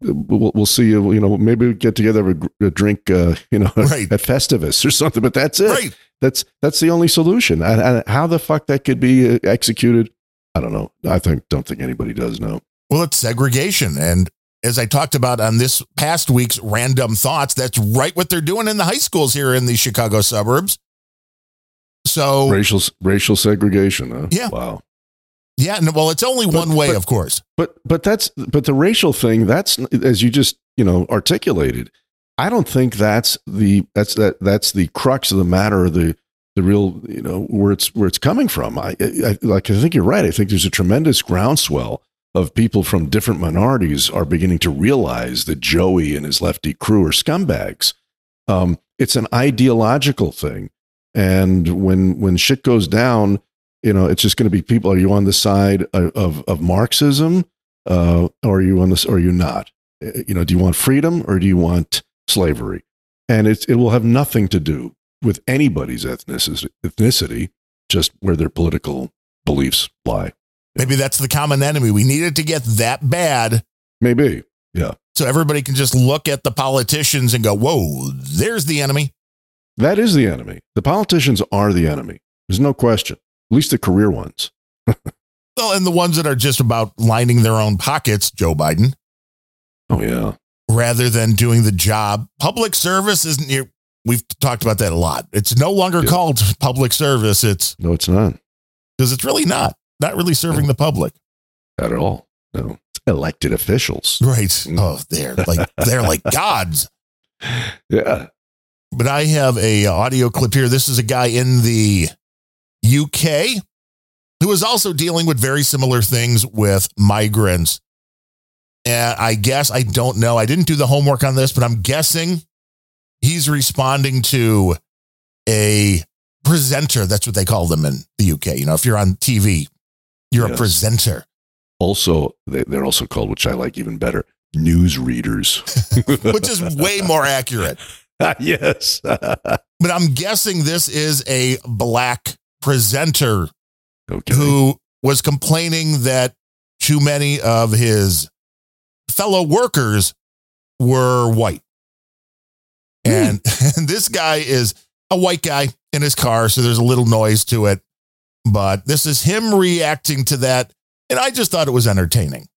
[0.02, 1.12] we'll, we'll see you.
[1.12, 4.12] You know, maybe we get together, a, a drink, uh, you know, Right.
[4.12, 5.22] at Festivus or something.
[5.22, 5.70] But that's it.
[5.70, 5.96] Right.
[6.22, 7.62] That's that's the only solution.
[7.62, 10.12] And, and how the fuck that could be uh, executed,
[10.54, 10.92] I don't know.
[11.10, 12.62] I think don't think anybody does know.
[12.90, 13.96] Well, it's segregation.
[13.98, 14.30] And
[14.64, 18.68] as I talked about on this past week's random thoughts, that's right what they're doing
[18.68, 20.78] in the high schools here in the Chicago suburbs.
[22.06, 24.12] So, Racial racial segregation.
[24.12, 24.28] Huh?
[24.32, 24.50] Yeah.
[24.50, 24.82] Wow.
[25.62, 27.42] Yeah, no, well, it's only one way, but- of course.
[27.58, 31.92] But but that's but the racial thing that's as you just you know articulated.
[32.38, 35.90] I don't think that's the that's that that's the crux of the matter.
[35.90, 36.16] The
[36.56, 38.78] the real you know where it's where it's coming from.
[38.80, 40.26] I, I like I think you're right.
[40.26, 42.02] I think there's a tremendous groundswell
[42.34, 47.06] of people from different minorities are beginning to realize that Joey and his lefty crew
[47.06, 47.94] are scumbags.
[48.48, 50.70] Um, it's an ideological thing,
[51.14, 53.42] and when when shit goes down,
[53.84, 54.92] you know, it's just going to be people.
[54.92, 57.46] Are you on the side of of, of Marxism,
[57.90, 59.06] uh, or are you on this?
[59.06, 59.72] Or are you not?
[60.04, 62.84] Uh, You know, do you want freedom or do you want slavery?
[63.30, 67.50] And it it will have nothing to do with anybody's ethnicity, ethnicity,
[67.90, 69.12] just where their political
[69.46, 70.34] beliefs lie.
[70.76, 71.92] Maybe that's the common enemy.
[71.92, 73.64] We need it to get that bad
[74.00, 74.94] Maybe, yeah.
[75.16, 79.12] so everybody can just look at the politicians and go, whoa, there's the enemy.
[79.78, 80.60] That is the enemy.
[80.76, 82.20] The politicians are the enemy.
[82.48, 83.18] There's no question.
[83.52, 84.52] At least the career ones.
[85.58, 88.94] Well, and the ones that are just about lining their own pockets, Joe Biden,
[89.90, 90.36] Oh yeah.
[90.70, 92.28] rather than doing the job.
[92.40, 93.70] Public service isn't your,
[94.06, 95.28] we've talked about that a lot.
[95.34, 96.10] It's no longer Yeah.
[96.10, 97.44] called public service.
[97.44, 98.40] It's No, it's not
[98.98, 101.14] because it's really not, not really serving the public.
[101.78, 102.28] at all.
[102.54, 104.20] No, it's elected officials.
[104.22, 104.48] Right.
[104.50, 104.80] Mm.
[104.80, 106.90] Oh, they're like, they're like gods.
[107.90, 108.28] Yeah.
[108.94, 110.70] But I have a audio clip here.
[110.70, 112.08] This is a guy in the
[112.86, 113.62] UK
[114.42, 117.80] who is also dealing with very similar things with migrants.
[118.86, 120.38] And I guess I don't know.
[120.38, 122.42] I didn't do the homework on this, but I'm guessing
[123.22, 124.76] he's responding to
[125.48, 126.02] a
[126.44, 127.06] presenter.
[127.06, 128.58] That's what they call them in the UK.
[128.58, 129.68] You know, if you're on TV,
[130.32, 131.26] You're a presenter.
[131.80, 134.26] Also, they're also called, which I like even better,
[134.56, 135.58] news readers.
[136.08, 137.78] which is way more accurate.
[138.40, 139.02] yes.
[139.82, 143.48] But I'm guessing this is a black presenter
[144.10, 144.34] okay.
[144.34, 146.34] who was complaining that
[146.80, 148.30] too many of his
[149.10, 150.14] fellow workers
[150.80, 151.62] were white.
[153.06, 153.12] Hmm.
[153.12, 153.42] And,
[153.78, 154.74] and this guy is
[155.10, 157.82] a white guy in his car, so there's a little noise to it.
[158.50, 160.74] But this is him reacting to that.
[161.10, 162.48] And I just thought it was entertaining.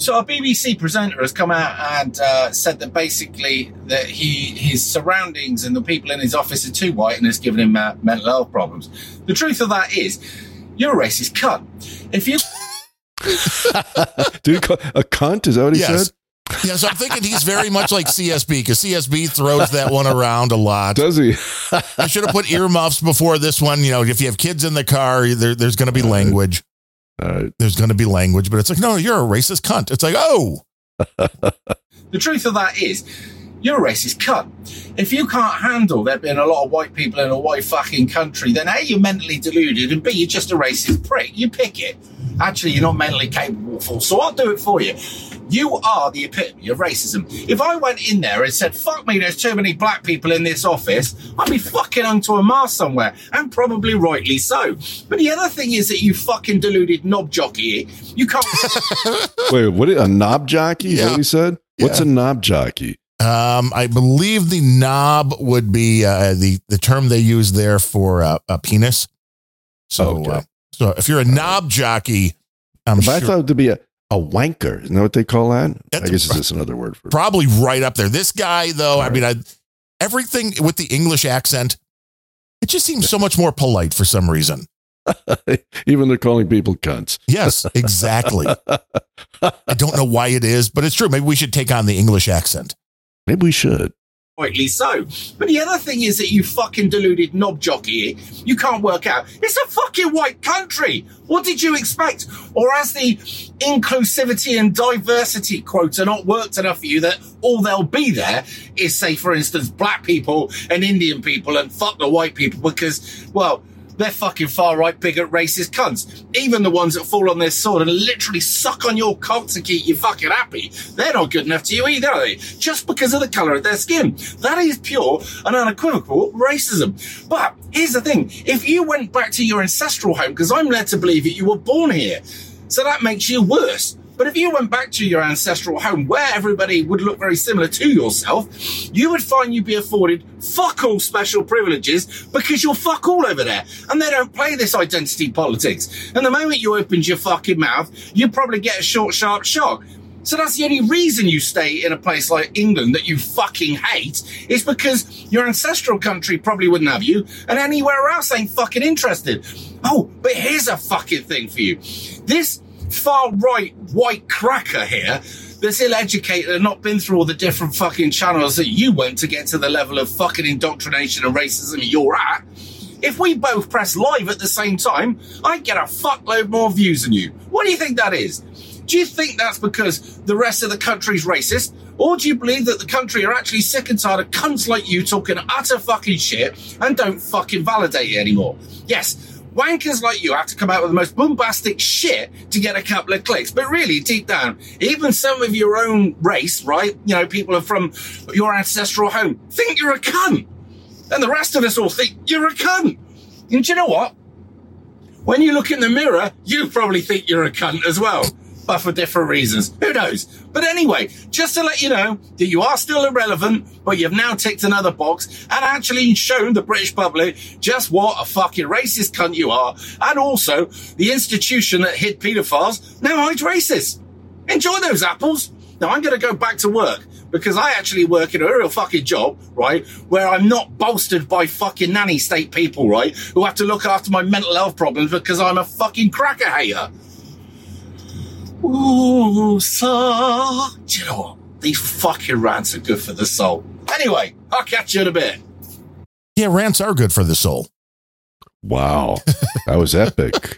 [0.00, 4.82] So a BBC presenter has come out and uh, said that basically that he his
[4.82, 7.94] surroundings and the people in his office are too white and has given him uh,
[8.02, 8.88] mental health problems.
[9.26, 10.18] The truth of that is,
[10.76, 11.66] you're a racist cunt.
[12.14, 12.38] If you
[14.42, 15.46] Did he call a cunt?
[15.46, 16.06] Is that what he Yes.
[16.06, 16.14] said?
[16.64, 20.56] Yes, I'm thinking he's very much like CSB because CSB throws that one around a
[20.56, 20.96] lot.
[20.96, 21.34] Does he?
[21.98, 23.84] I should have put earmuffs before this one.
[23.84, 26.62] You know, if you have kids in the car, there, there's going to be language.
[27.20, 29.90] Uh, There's going to be language, but it's like, no, you're a racist cunt.
[29.90, 30.62] It's like, oh,
[32.10, 33.04] The truth of that is,
[33.60, 34.98] you're a racist cunt.
[34.98, 38.08] If you can't handle there being a lot of white people in a white fucking
[38.08, 41.36] country, then A, you're mentally deluded, and B, you're just a racist prick.
[41.36, 41.96] You pick it.
[42.40, 44.94] Actually, you're not mentally capable so I'll do it for you.
[45.50, 47.26] You are the epitome of racism.
[47.48, 50.42] If I went in there and said, fuck me, there's too many black people in
[50.44, 54.76] this office, I'd be fucking hung to a mast somewhere, and probably rightly so.
[55.08, 58.44] But the other thing is that you fucking deluded knob jockey, you can't.
[59.52, 59.88] Wait, what?
[59.88, 60.92] A knob jockey?
[60.94, 61.58] Is that what he said?
[61.78, 62.96] What's a knob jockey?
[63.20, 68.22] um, I believe the knob would be uh, the the term they use there for
[68.22, 69.08] uh, a penis.
[69.90, 70.30] So, Okay.
[70.30, 70.40] uh,
[70.72, 72.34] so if you're a knob jockey,
[72.86, 73.78] I'm But sure I thought it to be a,
[74.10, 74.82] a wanker.
[74.82, 75.76] Isn't that what they call that?
[75.90, 78.08] That's I guess it's just another word for probably right up there.
[78.08, 79.34] This guy, though, I mean, I,
[80.00, 81.76] everything with the English accent,
[82.60, 84.66] it just seems so much more polite for some reason.
[85.86, 87.18] Even they're calling people cunts.
[87.26, 88.46] Yes, exactly.
[89.42, 91.08] I don't know why it is, but it's true.
[91.08, 92.74] Maybe we should take on the English accent.
[93.26, 93.92] Maybe we should.
[94.40, 95.04] Rightly so.
[95.38, 98.16] But the other thing is that you fucking deluded knob jockey.
[98.44, 99.26] You can't work out.
[99.42, 101.04] It's a fucking white country.
[101.26, 102.26] What did you expect?
[102.54, 103.16] Or as the
[103.60, 108.44] inclusivity and diversity quotes are not worked enough for you that all they'll be there
[108.76, 113.26] is say, for instance, black people and Indian people and fuck the white people because,
[113.34, 113.62] well,
[114.00, 116.24] they're fucking far right, bigot, racist cunts.
[116.36, 119.60] Even the ones that fall on their sword and literally suck on your cock to
[119.60, 122.36] keep you fucking happy, they're not good enough to you either, are they?
[122.36, 124.16] Just because of the colour of their skin.
[124.38, 127.28] That is pure and unequivocal racism.
[127.28, 130.86] But here's the thing if you went back to your ancestral home, because I'm led
[130.88, 132.20] to believe that you were born here,
[132.68, 133.96] so that makes you worse.
[134.20, 137.68] But if you went back to your ancestral home where everybody would look very similar
[137.68, 138.46] to yourself,
[138.94, 143.42] you would find you'd be afforded fuck all special privileges because you're fuck all over
[143.44, 143.64] there.
[143.88, 146.12] And they don't play this identity politics.
[146.14, 149.84] And the moment you opened your fucking mouth, you'd probably get a short, sharp shock.
[150.22, 153.76] So that's the only reason you stay in a place like England that you fucking
[153.76, 158.82] hate is because your ancestral country probably wouldn't have you and anywhere else ain't fucking
[158.82, 159.46] interested.
[159.82, 161.76] Oh, but here's a fucking thing for you.
[162.26, 162.60] This
[162.90, 165.20] far right white cracker here
[165.60, 169.18] that's ill educated and not been through all the different fucking channels that you went
[169.18, 172.44] to get to the level of fucking indoctrination and racism you're at.
[173.02, 177.02] If we both press live at the same time, I'd get a fuckload more views
[177.02, 177.30] than you.
[177.50, 178.40] What do you think that is?
[178.86, 181.74] Do you think that's because the rest of the country's racist?
[181.96, 184.88] Or do you believe that the country are actually sick and tired of cunts like
[184.88, 188.56] you talking utter fucking shit and don't fucking validate it anymore?
[188.86, 192.76] Yes, wankers like you have to come out with the most bombastic shit to get
[192.76, 193.50] a couple of clicks.
[193.50, 196.96] But really, deep down, even some of your own race, right?
[197.04, 197.92] You know, people are from
[198.32, 200.46] your ancestral home, think you're a cunt.
[201.12, 202.98] And the rest of us all think you're a cunt.
[203.50, 204.14] And do you know what?
[205.24, 208.24] When you look in the mirror, you probably think you're a cunt as well,
[208.66, 209.72] but for different reasons.
[209.80, 210.24] Who knows?
[210.52, 214.34] But anyway, just to let you know that you are still irrelevant, but you've now
[214.34, 219.34] ticked another box and actually shown the British public just what a fucking racist cunt
[219.34, 224.00] you are, and also the institution that hid paedophiles now hides racists.
[224.48, 225.50] Enjoy those apples.
[225.80, 227.00] Now I'm going to go back to work
[227.30, 229.86] because I actually work in a real fucking job, right?
[230.08, 233.16] Where I'm not bolstered by fucking nanny state people, right?
[233.34, 236.90] Who have to look after my mental health problems because I'm a fucking cracker hater.
[238.64, 240.68] Ooh, sir.
[240.86, 241.36] Do you know what?
[241.60, 243.64] These fucking rants are good for the soul.
[243.92, 245.40] Anyway, I'll catch you in a bit.
[246.36, 247.68] Yeah, rants are good for the soul.
[248.62, 249.18] Wow.
[249.66, 250.56] That was epic.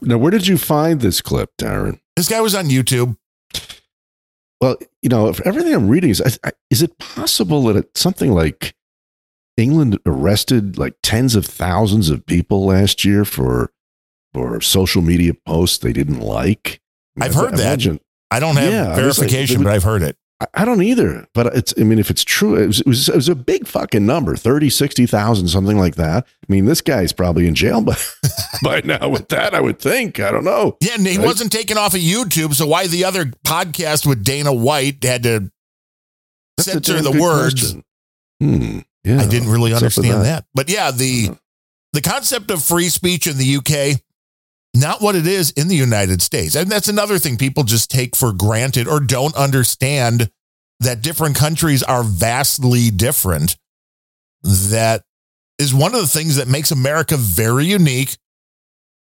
[0.00, 2.00] now, where did you find this clip, Darren?
[2.16, 3.16] This guy was on YouTube.
[4.60, 8.00] Well, you know, if everything I'm reading is, I- I- is it possible that it's
[8.00, 8.74] something like
[9.56, 13.72] England arrested like tens of thousands of people last year for
[14.32, 16.80] for social media posts they didn't like.
[17.20, 17.60] I've heard that.
[17.60, 18.00] imagine-
[18.30, 20.16] I don't have Yeah, I was like- verification, but I've heard it.
[20.54, 23.16] I- don't either, but it's, I mean, if it's true, it was, it was, it
[23.16, 26.24] was a big fucking number 30, 60,000, something like that.
[26.26, 27.96] I mean, this guy's probably in jail by,
[28.62, 30.20] by now with that, I would think.
[30.20, 30.76] I don't know.
[30.80, 31.26] Yeah, and he Right?
[31.26, 35.50] wasn't taken off of YouTube, so why the other podcast with Dana White had to
[36.56, 37.74] That's censor the words?
[38.40, 38.80] Hmm.
[39.04, 39.20] Yeah.
[39.20, 40.44] I didn't really What's up with understand that.
[40.54, 41.30] But yeah, the
[41.94, 44.00] the concept of free speech in the UK,
[44.74, 46.54] not what it is in the United States.
[46.54, 50.30] And that's another thing people just take for granted or don't understand
[50.80, 53.56] that different countries are vastly different.
[54.42, 55.02] That
[55.58, 58.16] is one of the things that makes America very unique.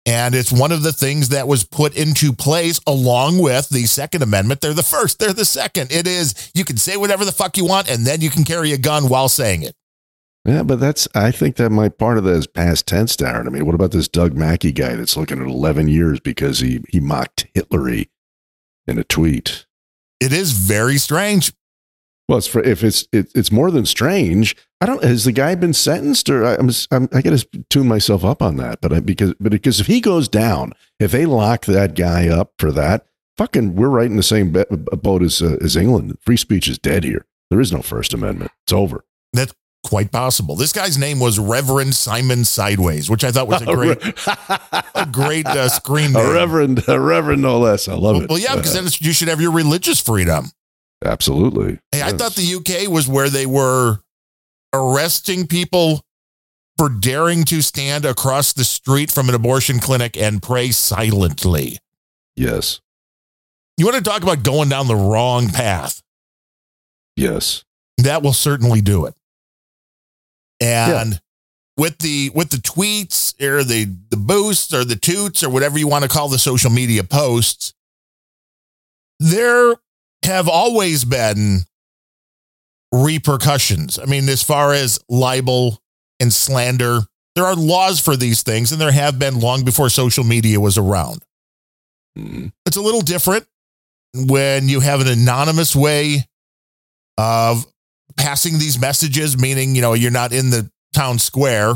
[0.04, 4.22] And it's one of the things that was put into place along with the Second
[4.22, 4.60] Amendment.
[4.60, 5.92] They're the first, they're the second.
[5.92, 8.72] It is you can say whatever the fuck you want, and then you can carry
[8.72, 9.76] a gun while saying it.
[10.44, 13.46] Yeah, but that's, I think that might part of that is past tense, Darren.
[13.46, 16.82] I mean, what about this Doug Mackey guy that's looking at 11 years because he,
[16.88, 18.08] he mocked Hitlery
[18.88, 19.66] in a tweet?
[20.18, 21.52] It is very strange.
[22.28, 24.56] Well, it's for, if it's it, it's more than strange.
[24.80, 25.02] I don't.
[25.02, 28.40] Has the guy been sentenced, or I, I'm, I'm I got to tune myself up
[28.40, 28.80] on that.
[28.80, 32.52] But I, because but because if he goes down, if they lock that guy up
[32.58, 36.16] for that, fucking, we're right in the same boat as uh, as England.
[36.20, 37.26] Free speech is dead here.
[37.50, 38.52] There is no First Amendment.
[38.64, 39.04] It's over.
[39.32, 39.52] That's
[39.84, 40.54] quite possible.
[40.56, 43.98] This guy's name was Reverend Simon Sideways, which I thought was a great,
[44.94, 46.24] a great uh, screen name.
[46.26, 47.88] A reverend, a reverend, no less.
[47.88, 48.28] I love it.
[48.28, 50.46] Well, yeah, because then you should have your religious freedom.
[51.04, 51.78] absolutely.
[51.90, 53.98] Hey, I thought the UK was where they were
[54.72, 56.04] arresting people
[56.78, 61.78] for daring to stand across the street from an abortion clinic and pray silently.
[62.36, 62.80] yes,
[63.76, 66.02] You want to talk about going down the wrong path?
[67.16, 67.64] yes.
[67.98, 69.14] that will certainly do it.
[70.62, 71.20] And
[71.76, 75.88] with the with the tweets or the the boosts or the toots or whatever you
[75.88, 77.74] want to call the social media posts,
[79.18, 79.74] there
[80.24, 81.60] have always been
[82.92, 83.98] repercussions.
[83.98, 85.80] I mean, as far as libel
[86.20, 87.00] and slander,
[87.34, 90.76] there are laws for these things, and there have been long before social media was
[90.76, 91.24] around.
[92.18, 92.52] Mhm.
[92.66, 93.46] It's a little different
[94.14, 96.28] when you have an anonymous way
[97.16, 97.66] of
[98.16, 101.74] passing these messages, meaning, you know, you're not in the town square.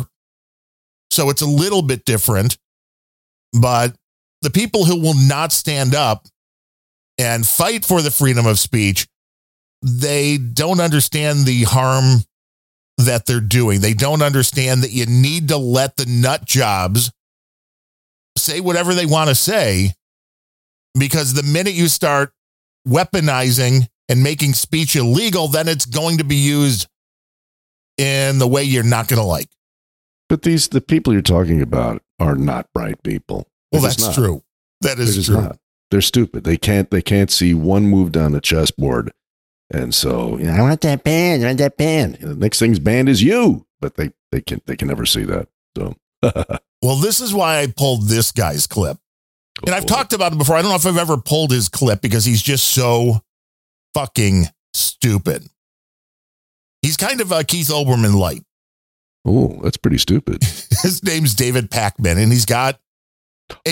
[1.10, 2.58] So it's a little bit different.
[3.52, 3.94] But
[4.42, 6.26] the people who will not stand up
[7.18, 9.06] and fight for the freedom of speech,
[9.82, 12.22] they don't understand the harm
[12.98, 13.80] that they're doing.
[13.80, 17.12] They don't understand that you need to let the nut jobs
[18.36, 19.92] say whatever they want to say
[20.98, 22.32] because the minute you start
[22.86, 26.88] weaponizing and making speech illegal, then it's going to be used
[27.98, 29.48] in the way you're not going to like.
[30.28, 33.48] But these the people you're talking about are not bright people.
[33.70, 34.42] Well, They're that's true.
[34.80, 35.40] That is true.
[35.40, 35.58] not.
[35.90, 36.44] They're stupid.
[36.44, 36.90] They can't.
[36.90, 39.12] They can't see one move down the chessboard,
[39.72, 41.44] and so you know, I want that banned.
[41.44, 42.16] I want that banned.
[42.16, 45.48] The next thing's banned is you, but they they can they can never see that.
[45.76, 45.94] So
[46.82, 48.98] Well, this is why I pulled this guy's clip.
[49.64, 50.56] And I've oh, talked about it before.
[50.56, 53.20] I don't know if I've ever pulled his clip because he's just so
[53.96, 55.46] fucking stupid.
[56.82, 58.42] He's kind of a Keith Olbermann light.
[59.26, 60.42] Oh, that's pretty stupid.
[60.82, 62.78] His name's David Pakman, and he's got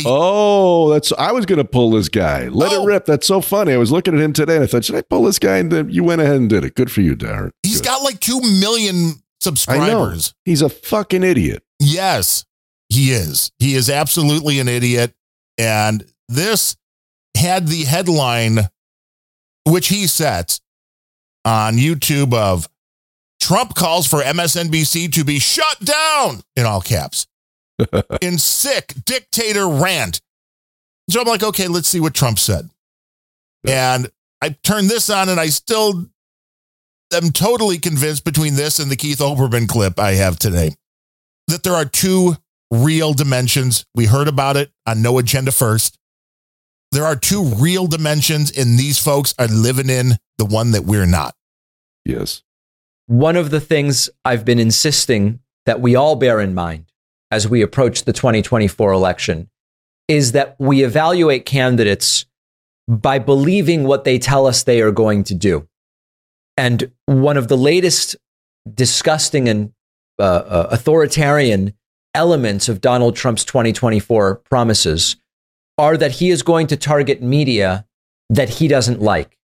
[0.06, 2.46] Oh, that's I was gonna pull this guy.
[2.48, 2.82] Let Oh.
[2.82, 3.06] it rip.
[3.06, 3.72] That's so funny.
[3.72, 5.56] I was looking at him today and I thought, should I pull this guy?
[5.58, 6.74] And then you went ahead and did it.
[6.76, 7.50] Good for you, Darren.
[7.64, 7.86] he's Good.
[7.88, 9.14] got like two million I know.
[9.42, 10.34] subscribers.
[10.44, 11.64] He's a fucking idiot.
[11.80, 12.44] Yes,
[12.88, 13.50] he is.
[13.58, 15.12] He is absolutely an idiot.
[15.58, 16.76] And this
[17.36, 18.68] had the headline,
[19.64, 20.60] which he sets
[21.44, 22.68] on YouTube of
[23.40, 27.26] Trump calls for MSNBC to be shut down in all caps
[28.22, 30.20] in sick dictator rant.
[31.10, 32.70] So I'm like, okay, let's see what Trump said.
[33.66, 34.10] And
[34.40, 36.06] I turned this on and I still
[37.12, 40.74] am totally convinced between this and the Keith Olbermann clip I have today
[41.48, 42.36] that there are two
[42.70, 43.84] real dimensions.
[43.94, 45.98] We heard about it on No Agenda First.
[46.94, 51.06] There are two real dimensions, and these folks are living in the one that we're
[51.06, 51.34] not.
[52.04, 52.44] Yes.
[53.06, 56.92] One of the things I've been insisting that we all bear in mind
[57.32, 59.50] as we approach the 2024 election
[60.06, 62.26] is that we evaluate candidates
[62.86, 65.66] by believing what they tell us they are going to do.
[66.56, 68.14] And one of the latest
[68.72, 69.72] disgusting and
[70.20, 71.74] uh, uh, authoritarian
[72.14, 75.16] elements of Donald Trump's 2024 promises
[75.78, 77.86] are that he is going to target media
[78.30, 79.38] that he doesn't like.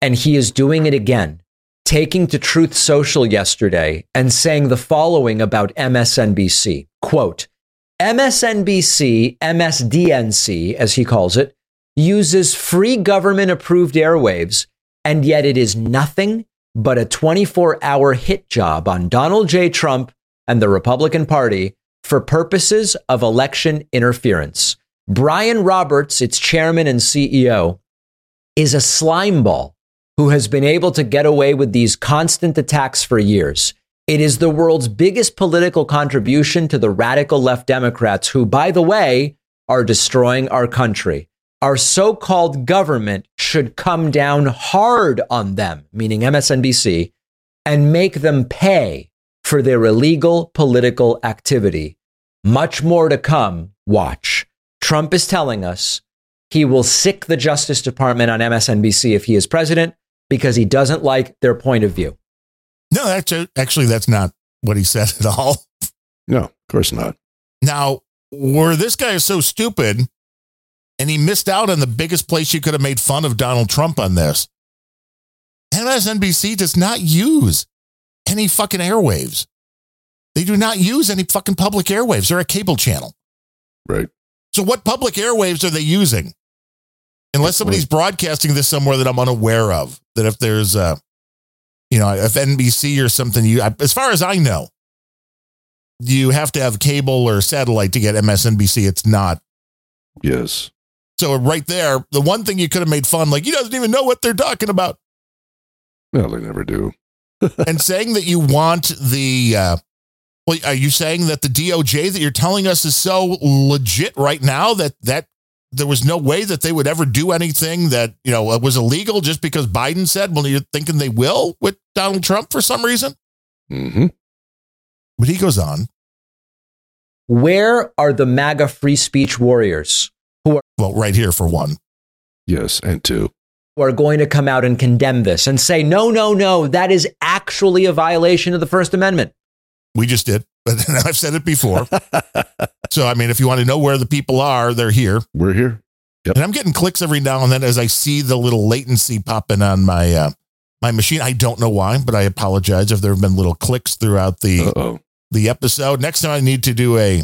[0.00, 1.42] And he is doing it again,
[1.84, 7.48] taking to Truth Social yesterday and saying the following about MSNBC quote,
[8.00, 11.54] MSNBC, MSDNC, as he calls it,
[11.96, 14.66] uses free government approved airwaves,
[15.04, 16.44] and yet it is nothing
[16.74, 19.68] but a 24 hour hit job on Donald J.
[19.68, 20.10] Trump
[20.48, 24.76] and the Republican Party for purposes of election interference.
[25.08, 27.78] Brian Roberts, its chairman and CEO,
[28.56, 29.74] is a slimeball
[30.16, 33.74] who has been able to get away with these constant attacks for years.
[34.06, 38.80] It is the world's biggest political contribution to the radical left Democrats, who, by the
[38.80, 39.36] way,
[39.68, 41.28] are destroying our country.
[41.60, 47.12] Our so called government should come down hard on them, meaning MSNBC,
[47.66, 49.10] and make them pay
[49.42, 51.98] for their illegal political activity.
[52.42, 53.72] Much more to come.
[53.86, 54.46] Watch.
[54.84, 56.02] Trump is telling us
[56.50, 59.94] he will sic the Justice Department on MSNBC if he is president
[60.28, 62.18] because he doesn't like their point of view.
[62.92, 65.64] No, actually, actually, that's not what he said at all.
[66.28, 67.16] No, of course not.
[67.62, 68.00] Now,
[68.30, 70.06] where this guy is so stupid
[70.98, 73.70] and he missed out on the biggest place you could have made fun of Donald
[73.70, 74.48] Trump on this.
[75.72, 77.66] MSNBC does not use
[78.28, 79.46] any fucking airwaves.
[80.34, 82.28] They do not use any fucking public airwaves.
[82.28, 83.14] They're a cable channel.
[83.88, 84.10] Right.
[84.54, 86.32] So, what public airwaves are they using?
[87.34, 90.00] Unless somebody's broadcasting this somewhere that I'm unaware of.
[90.14, 90.96] That if there's, a,
[91.90, 94.68] you know, if NBC or something, you, as far as I know,
[95.98, 98.86] you have to have cable or satellite to get MSNBC.
[98.86, 99.42] It's not.
[100.22, 100.70] Yes.
[101.18, 103.90] So right there, the one thing you could have made fun, like he doesn't even
[103.90, 104.98] know what they're talking about.
[106.12, 106.92] Well, they never do.
[107.66, 109.76] and saying that you want the, uh,
[110.46, 114.42] well, are you saying that the DOJ that you're telling us is so legit right
[114.42, 115.26] now that that
[115.72, 119.20] there was no way that they would ever do anything that you know was illegal
[119.20, 120.34] just because Biden said?
[120.34, 123.14] Well, you're thinking they will with Donald Trump for some reason.
[123.70, 124.06] Mm-hmm.
[125.18, 125.86] But he goes on.
[127.26, 130.10] Where are the MAGA free speech warriors
[130.44, 131.78] who are well right here for one?
[132.46, 133.30] Yes, and two
[133.76, 136.92] who are going to come out and condemn this and say, no, no, no, that
[136.92, 139.32] is actually a violation of the First Amendment.
[139.94, 140.74] We just did, but
[141.06, 141.86] I've said it before.
[142.90, 145.20] so, I mean, if you want to know where the people are, they're here.
[145.34, 145.80] We're here.
[146.26, 146.36] Yep.
[146.36, 149.60] And I'm getting clicks every now and then as I see the little latency popping
[149.60, 150.30] on my uh,
[150.80, 151.20] my machine.
[151.20, 154.72] I don't know why, but I apologize if there have been little clicks throughout the
[154.74, 155.00] Uh-oh.
[155.30, 156.00] the episode.
[156.00, 157.20] Next time I need to do a,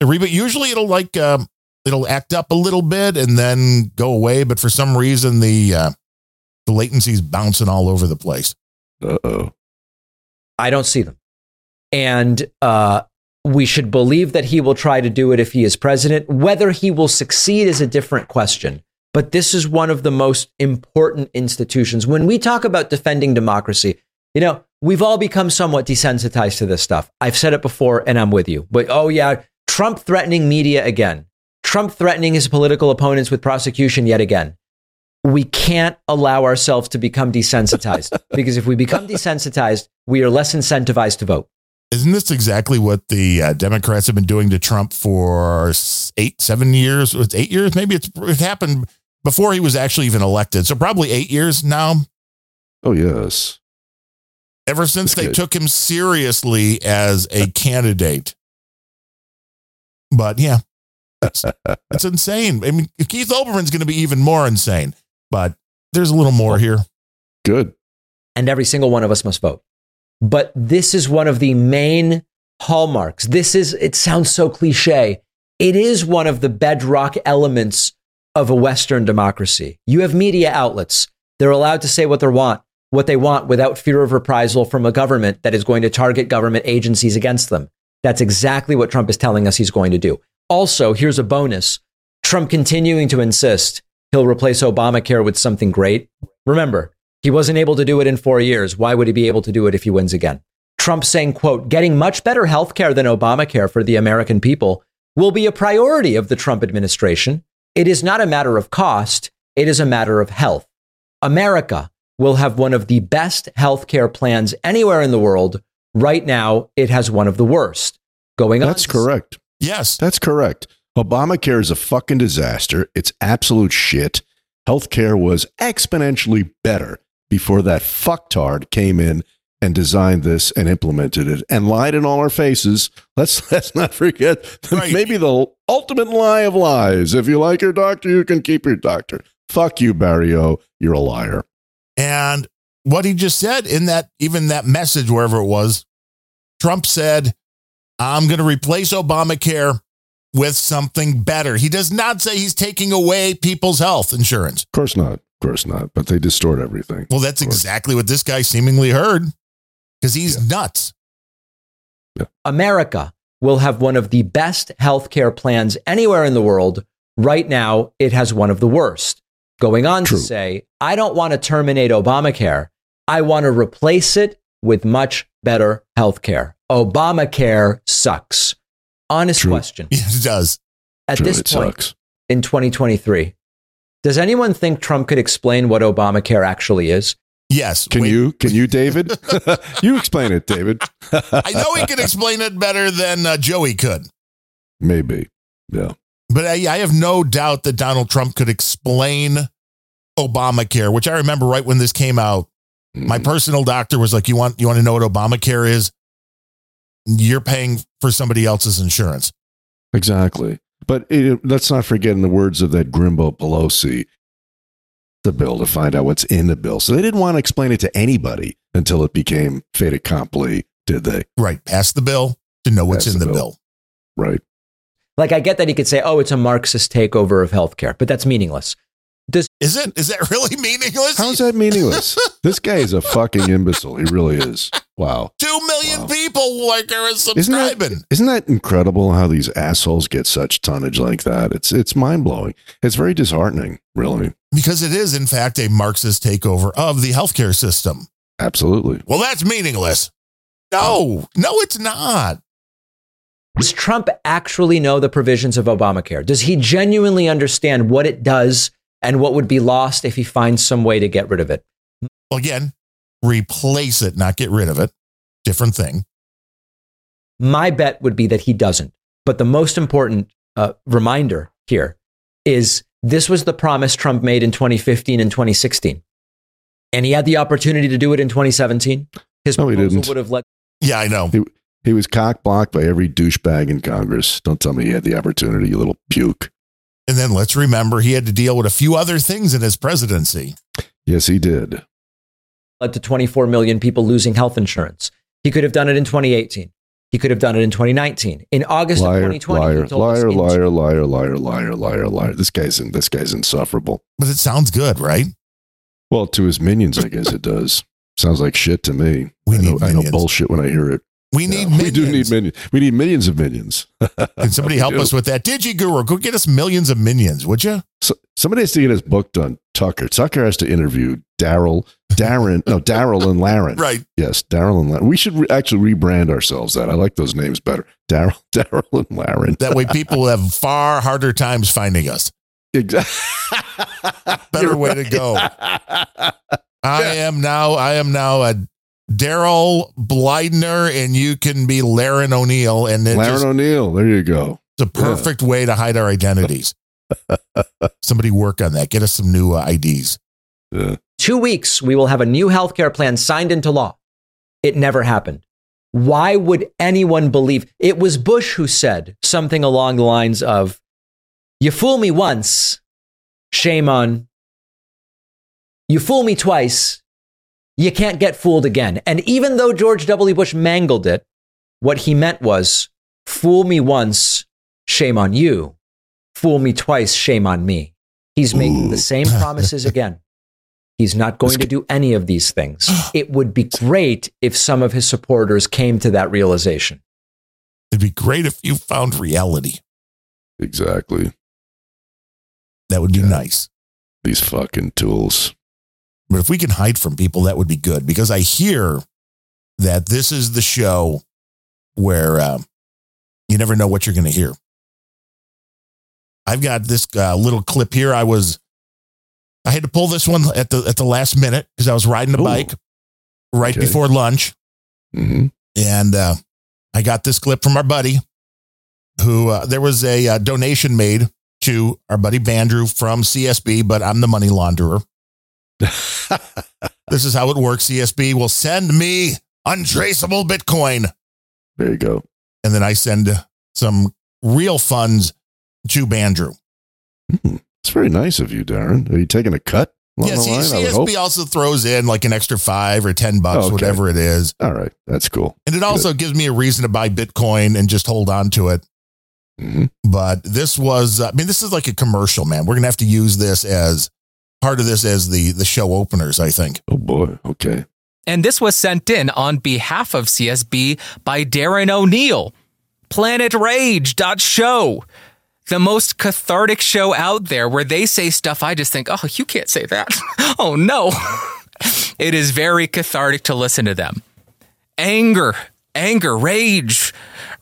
[0.00, 0.30] a reboot.
[0.30, 1.46] Usually it'll like um,
[1.84, 5.74] it'll act up a little bit and then go away, but for some reason the
[5.74, 5.90] uh,
[6.66, 8.56] the latency's bouncing all over the place.
[9.04, 9.52] Uh oh.
[10.58, 11.16] I don't see them.
[11.92, 13.02] And uh,
[13.44, 16.28] we should believe that he will try to do it if he is president.
[16.28, 18.82] Whether he will succeed is a different question.
[19.12, 22.06] But this is one of the most important institutions.
[22.06, 24.00] When we talk about defending democracy,
[24.34, 27.10] you know, we've all become somewhat desensitized to this stuff.
[27.20, 28.66] I've said it before and I'm with you.
[28.70, 31.26] But oh, yeah, Trump threatening media again,
[31.62, 34.56] Trump threatening his political opponents with prosecution yet again.
[35.24, 40.54] We can't allow ourselves to become desensitized because if we become desensitized, we are less
[40.54, 41.48] incentivized to vote.
[41.92, 45.70] Isn't this exactly what the uh, Democrats have been doing to Trump for
[46.16, 47.14] eight, seven years?
[47.14, 48.88] It's eight years, maybe it's it happened
[49.22, 50.66] before he was actually even elected.
[50.66, 51.96] So probably eight years now.
[52.82, 53.60] Oh yes.
[54.66, 58.34] Ever since they took him seriously as a candidate.
[60.10, 60.60] But yeah,
[61.20, 61.44] it's,
[61.90, 62.64] it's insane.
[62.64, 64.94] I mean, Keith Olbermann's going to be even more insane,
[65.30, 65.56] but
[65.92, 66.78] there's a little more here.
[67.44, 67.74] Good.
[68.34, 69.62] And every single one of us must vote.
[70.22, 72.24] But this is one of the main
[72.62, 73.26] hallmarks.
[73.26, 75.20] This is, it sounds so cliche.
[75.58, 77.92] It is one of the bedrock elements
[78.34, 79.80] of a Western democracy.
[79.86, 81.08] You have media outlets.
[81.38, 84.86] They're allowed to say what they want, what they want without fear of reprisal from
[84.86, 87.68] a government that is going to target government agencies against them.
[88.04, 90.20] That's exactly what Trump is telling us he's going to do.
[90.48, 91.80] Also, here's a bonus.
[92.22, 93.82] Trump continuing to insist
[94.12, 96.08] he'll replace Obamacare with something great.
[96.46, 98.76] Remember, he wasn't able to do it in four years.
[98.76, 100.40] Why would he be able to do it if he wins again?
[100.78, 104.82] Trump saying, quote, getting much better health care than Obamacare for the American people
[105.14, 107.44] will be a priority of the Trump administration.
[107.74, 109.30] It is not a matter of cost.
[109.54, 110.66] It is a matter of health.
[111.20, 115.62] America will have one of the best health care plans anywhere in the world.
[115.94, 118.00] Right now, it has one of the worst
[118.36, 118.68] going on.
[118.68, 119.38] That's correct.
[119.60, 119.96] Yes.
[119.96, 120.66] That's correct.
[120.98, 122.90] Obamacare is a fucking disaster.
[122.94, 124.22] It's absolute shit.
[124.68, 126.98] Healthcare was exponentially better
[127.32, 129.24] before that fucktard came in
[129.62, 132.90] and designed this and implemented it and lied in all our faces.
[133.16, 134.92] Let's let's not forget the, Right.
[134.92, 137.14] maybe the ultimate lie of lies.
[137.14, 139.24] If you like your doctor, you can keep your doctor.
[139.48, 140.58] Fuck you, Barrio.
[140.78, 141.44] You're a liar.
[141.96, 142.46] And
[142.82, 145.86] what he just said in that, even that message, wherever it was,
[146.60, 147.32] Trump said,
[147.98, 149.80] I'm going to replace Obamacare
[150.34, 151.56] with something better.
[151.56, 154.64] He does not say he's taking away people's health insurance.
[154.64, 155.20] Of course not.
[155.42, 155.92] Of course not.
[155.94, 157.06] But they distort everything.
[157.10, 159.24] Well, that's exactly what this guy seemingly heard
[160.00, 160.92] because he's nuts.
[162.44, 166.84] America will have one of the best healthcare plans anywhere in the world.
[167.16, 169.20] Right now, it has one of the worst.
[169.60, 170.18] Going on True.
[170.18, 172.68] to say, I don't want to terminate Obamacare.
[173.08, 176.54] I want to replace it with much better healthcare.
[176.70, 178.54] Obamacare sucks.
[179.10, 179.50] Honest True.
[179.50, 179.88] question.
[179.90, 180.60] Yes, it does.
[181.08, 181.94] At True, this point sucks.
[182.28, 183.34] in 2023,
[184.02, 187.16] does anyone think Trump could explain what Obamacare actually is?
[187.48, 187.86] Yes.
[187.86, 188.32] Can Wait, you?
[188.32, 189.12] Can you, David?
[189.82, 190.82] you explain it, David.
[191.12, 194.06] I know he can explain it better than uh, Joey could.
[194.80, 195.28] Maybe.
[195.70, 195.92] Yeah.
[196.30, 199.36] But I, I have no doubt that Donald Trump could explain
[200.18, 202.48] Obamacare, which I remember right when this came out.
[202.94, 203.24] My Mhm.
[203.24, 205.90] personal doctor was like, "You want you want to know what Obamacare is?
[207.06, 209.32] You're paying for somebody else's insurance."
[209.94, 210.58] Exactly.
[210.86, 214.06] But it, let's not forget, in the words of that Grimbo Pelosi,
[215.24, 216.80] the bill to find out what's in the bill.
[216.80, 221.04] So they didn't want to explain it to anybody until it became fait accompli, did
[221.04, 221.22] they?
[221.36, 223.58] Right, pass the bill to know what's Pass in the the bill.
[224.16, 224.26] bill.
[224.26, 224.40] Right.
[225.16, 228.08] Like, I get that he could say, oh, it's a Marxist takeover of healthcare, but
[228.08, 228.76] that's meaningless.
[229.32, 229.98] Does Is it?
[229.98, 231.16] Is that really meaningless?
[231.18, 232.16] How's that meaningless?
[232.42, 233.96] this guy is a fucking imbecile.
[233.96, 234.70] He really is.
[234.96, 235.32] Wow.
[235.38, 236.06] Two million Wow.
[236.06, 237.98] people like are Isn't subscribing.
[237.98, 241.52] that, isn't that incredible how these assholes get such tonnage like that?
[241.52, 242.54] It's it's mind blowing.
[242.82, 244.34] It's very disheartening, really.
[244.54, 248.06] because it is, in fact, a Marxist takeover of the healthcare system.
[248.38, 249.02] Absolutely.
[249.06, 250.10] Well, that's meaningless.
[250.72, 252.40] No, no, it's not.
[253.58, 256.24] Does Trump actually know the provisions of Obamacare?
[256.24, 258.70] Does he genuinely understand what it does
[259.02, 261.64] and what would be lost if he finds some way to get rid of it?
[262.30, 262.72] Well, again,
[263.22, 264.90] replace it, not get rid of it.
[265.44, 266.04] Different thing.
[267.38, 268.92] My bet would be that he doesn't.
[269.24, 271.96] But the most important uh, reminder here
[272.44, 276.02] is this was the promise Trump made in 2015 and 2016.
[276.92, 279.08] And he had the opportunity to do it in 2017.
[279.44, 280.08] His No, he proposal didn't.
[280.08, 280.44] would have led
[280.80, 281.28] Yeah, I know.
[281.28, 281.42] He,
[281.84, 284.40] he was cock blocked by every douchebag in Congress.
[284.40, 286.50] Don't tell me he had the opportunity, you little puke.
[287.12, 289.76] And then let's remember he had to deal with a few other things in his
[289.76, 290.54] presidency.
[291.04, 291.84] Yes, he did.
[292.80, 295.10] led to 24 million people losing health insurance.
[295.44, 296.72] He could have done it in 2018.
[297.10, 298.46] He could have done it in 2019.
[298.50, 302.08] In August of Liar, 2020, he liar, told liar, in- liar, liar, liar, liar, liar,
[302.08, 302.32] liar.
[302.32, 304.02] This guy's in, this guy's insufferable.
[304.18, 305.26] But it sounds good, right?
[306.10, 307.84] Well, to his minions, I guess it does.
[308.16, 309.32] Sounds like shit to me.
[309.44, 311.02] We I know, need I know bullshit when I hear it.
[311.32, 311.82] We need Yeah, millions.
[311.82, 312.56] We do need minions.
[312.72, 313.86] We need millions of minions.
[314.38, 315.44] Can somebody help us with that?
[315.44, 317.82] Digi Guru, go get us millions of minions, would you?
[318.02, 319.58] So, somebody has to get his book done.
[319.74, 320.08] Tucker.
[320.08, 323.76] Tucker has to interview Daryl, Darren, no, Daryl and Laren.
[323.76, 324.04] Right.
[324.16, 325.06] Yes, Daryl and Laren.
[325.06, 326.90] We should re- actually rebrand ourselves that.
[326.90, 327.86] I like those names better.
[328.10, 329.56] Daryl, Daryl and Laren.
[329.60, 332.30] That way people will have far harder times finding us.
[332.74, 333.58] Exactly.
[334.52, 335.36] Better way to go.
[336.84, 338.54] I am now, I am now a
[339.16, 342.86] Daryl Bleidner, and you can be Laren O'Neill.
[342.86, 343.92] And it Laren just, O'Neill.
[343.92, 344.60] There you go.
[344.78, 346.74] it's a perfect way to hide our identities.
[348.02, 348.90] Somebody work on that.
[348.90, 350.18] Get us some new uh, IDs.
[350.70, 350.96] Yeah.
[351.18, 353.98] two weeks, we will have a new healthcare plan signed into law.
[354.62, 355.44] It never happened.
[355.90, 357.70] Why would anyone believe?
[357.78, 360.80] It was Bush who said something along the lines of,
[361.60, 362.80] You fool me once,
[363.52, 364.28] shame on.
[365.88, 367.01] You fool me twice,
[367.82, 369.00] you can't get fooled again.
[369.06, 370.34] And even though George W.
[370.34, 371.24] Bush mangled it,
[371.80, 372.88] what he meant was,
[373.26, 374.44] Fool me once,
[374.86, 375.76] shame on you.
[376.34, 377.94] Fool me twice, shame on me.
[378.34, 380.20] He's making the same promises again.
[380.98, 382.90] He's not going to do any of these things.
[383.14, 387.02] It would be great if some of his supporters came to that realization.
[387.90, 389.78] It'd be great if you found reality.
[390.58, 391.32] Exactly.
[392.88, 393.68] That would be nice.
[394.24, 395.54] These fucking tools.
[396.32, 399.00] But if we can hide from people, that would be good because I hear
[399.78, 401.20] that this is the show
[401.94, 402.58] where uh,
[403.48, 404.52] you never know what you're going to hear.
[406.46, 408.12] I've got this uh, little clip here.
[408.14, 408.58] I was,
[409.66, 412.06] I had to pull this one at the at the last minute because I was
[412.06, 412.44] riding a Ooh.
[412.44, 412.72] bike
[413.52, 413.86] right Okay.
[413.86, 414.54] before lunch,
[415.14, 415.46] hmm
[415.76, 416.34] and uh,
[416.94, 418.16] I got this clip from our buddy,
[419.22, 421.28] who uh, there was a uh, donation made
[421.62, 425.04] to our buddy Bandrew from CSB, but I'm the money launderer.
[427.10, 427.84] This is how it works.
[427.90, 429.32] CSB will send me
[429.66, 431.04] untraceable Bitcoin,
[431.76, 432.22] there you go.
[432.64, 433.28] and then I send
[433.74, 435.34] some real funds
[435.88, 436.54] to Bandrew.
[437.42, 437.56] Hmm.
[437.84, 439.12] It's very nice of you, Darren.
[439.12, 439.92] Are you taking a cut?
[440.16, 440.50] along Yeah, C-.
[440.50, 443.72] CSB also throws in like an extra five or 10 bucks, Oh, okay.
[443.72, 444.54] whatever it is.
[444.60, 444.92] All right.
[445.06, 445.56] That's cool.
[445.66, 448.68] And it also gives me a reason to buy Bitcoin and just hold on to
[448.68, 448.86] it.
[449.60, 449.90] Mhm.
[450.04, 452.64] But this was, uh, I mean, this is like a commercial, man.
[452.64, 454.08] We're gonna have to use this as
[454.62, 456.40] part of this as the the show openers.
[456.40, 456.80] I think.
[456.88, 457.38] Oh boy.
[457.44, 457.84] Okay.
[458.26, 462.54] And this was sent in on behalf of CSB by Darren O'Neill.
[463.12, 465.04] Planet Rage Show,
[465.68, 469.44] the most cathartic show out there where they say stuff I just think, oh, you
[469.44, 470.08] can't say that.
[470.58, 471.12] oh, no.
[472.18, 474.22] it is very cathartic to listen to them.
[474.96, 475.54] Anger,
[475.94, 477.12] anger, rage,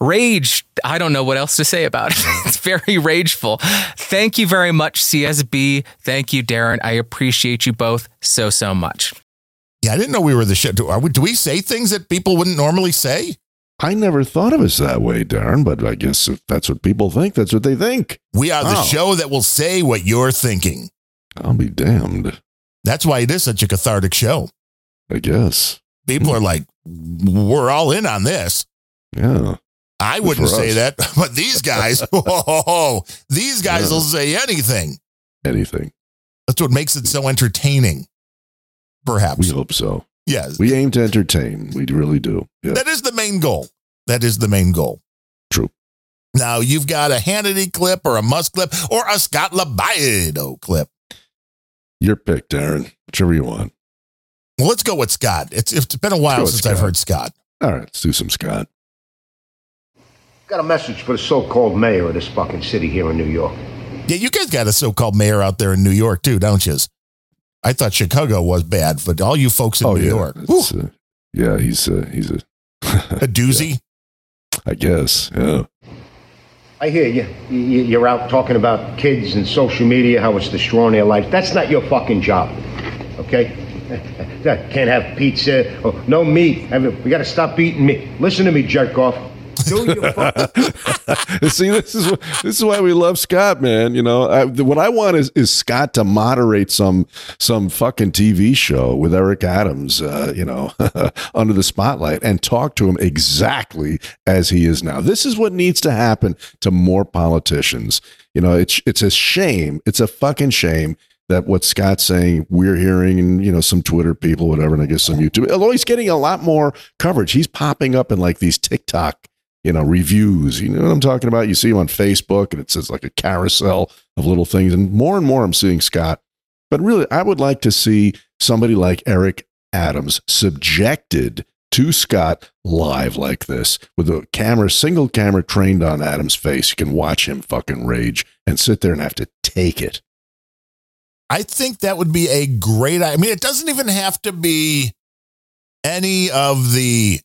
[0.00, 0.64] rage.
[0.84, 2.18] I don't know what else to say about it.
[2.46, 3.58] it's very rageful.
[3.96, 5.84] Thank you very much, CSB.
[6.00, 6.78] Thank you, Darren.
[6.82, 9.12] I appreciate you both so, so much.
[9.82, 10.72] Yeah, I didn't know we were the show.
[10.72, 13.36] Do, are we, do we say things that people wouldn't normally say?
[13.82, 17.10] I never thought of us that way, Darren, but I guess if that's what people
[17.10, 18.18] think, that's what they think.
[18.34, 18.82] We are the Oh.
[18.82, 20.90] show that will say what you're thinking.
[21.36, 22.42] I'll be damned.
[22.84, 24.50] That's why it is such a cathartic show.
[25.10, 25.80] I guess.
[26.18, 28.66] People are like, we're all in on this.
[29.16, 29.56] Yeah.
[29.98, 33.94] I Good wouldn't say that, but these guys, oh, these guys Yeah.
[33.96, 34.98] will say anything.
[35.44, 35.92] Anything.
[36.46, 38.06] That's what makes it so entertaining.
[39.06, 39.38] Perhaps.
[39.38, 40.04] We hope so.
[40.26, 40.58] yes.
[40.58, 41.70] We aim to entertain.
[41.74, 42.48] We really do.
[42.62, 42.72] Yeah.
[42.74, 43.68] That is the main goal.
[44.06, 45.00] That is the main goal.
[45.50, 45.70] True.
[46.34, 50.88] Now you've got a Hannity clip or a Musk clip or a Scott LoBaido clip.
[52.00, 52.92] Your pick, Darren.
[53.06, 53.72] Whichever you want.
[54.60, 55.48] Well, let's go with Scott.
[55.52, 57.32] It's it's been a while go with since I've heard Scott.
[57.60, 58.68] All right, let's do some Scott.
[60.46, 63.54] Got a message for the so-called mayor of this fucking city here in New York.
[64.08, 66.76] Yeah, you guys got a so-called mayor out there in New York too, don't you?
[67.62, 70.08] I thought Chicago was bad, but all you folks in oh New yeah.
[70.08, 70.88] York, It's, uh,
[71.32, 72.36] yeah, he's uh, he's a
[72.82, 73.80] a doozy.
[74.66, 75.30] I guess.
[75.34, 75.64] Yeah.
[76.80, 77.26] I hear you.
[77.50, 81.30] You- You're out talking about kids and social media, how it's destroying their life.
[81.30, 82.48] That's not your fucking job,
[83.18, 83.56] okay?
[84.42, 85.80] Can't have pizza.
[85.84, 86.72] Oh, no meat.
[86.72, 88.08] I mean, we got to stop eating meat.
[88.20, 89.16] Listen to me, jerk off.
[89.64, 90.72] Do your fucking
[91.48, 92.10] See, this is
[92.42, 93.94] this is why we love Scott, man.
[93.94, 97.06] You know, I, what I want is is Scott to moderate some
[97.38, 100.72] some fucking TV show with Eric Adams, uh, you know,
[101.34, 105.00] under the spotlight, and talk to him exactly as he is now.
[105.00, 108.00] This is what needs to happen to more politicians.
[108.34, 109.80] You know, it's it's a shame.
[109.86, 110.96] It's a fucking shame
[111.30, 114.86] that what Scott's saying we're hearing, and you know, some Twitter people, whatever, and I
[114.86, 115.50] guess some YouTube.
[115.50, 119.26] Although he's getting a lot more coverage, he's popping up in like these TikTok
[119.64, 120.60] you know, reviews.
[120.60, 121.48] You know what I'm talking about?
[121.48, 124.72] You see him on Facebook and it says like a carousel of little things.
[124.72, 126.22] And more and more I'm seeing Scott.
[126.70, 133.16] But really, I would like to see somebody like Eric Adams subjected to Scott live
[133.16, 136.70] like this with a camera, single camera trained on Adams' face.
[136.70, 140.00] You can watch him fucking rage and sit there and have to take it.
[141.30, 143.02] I think that would be a great.
[143.02, 144.92] I mean, it doesn't even have to be
[145.84, 147.20] any of the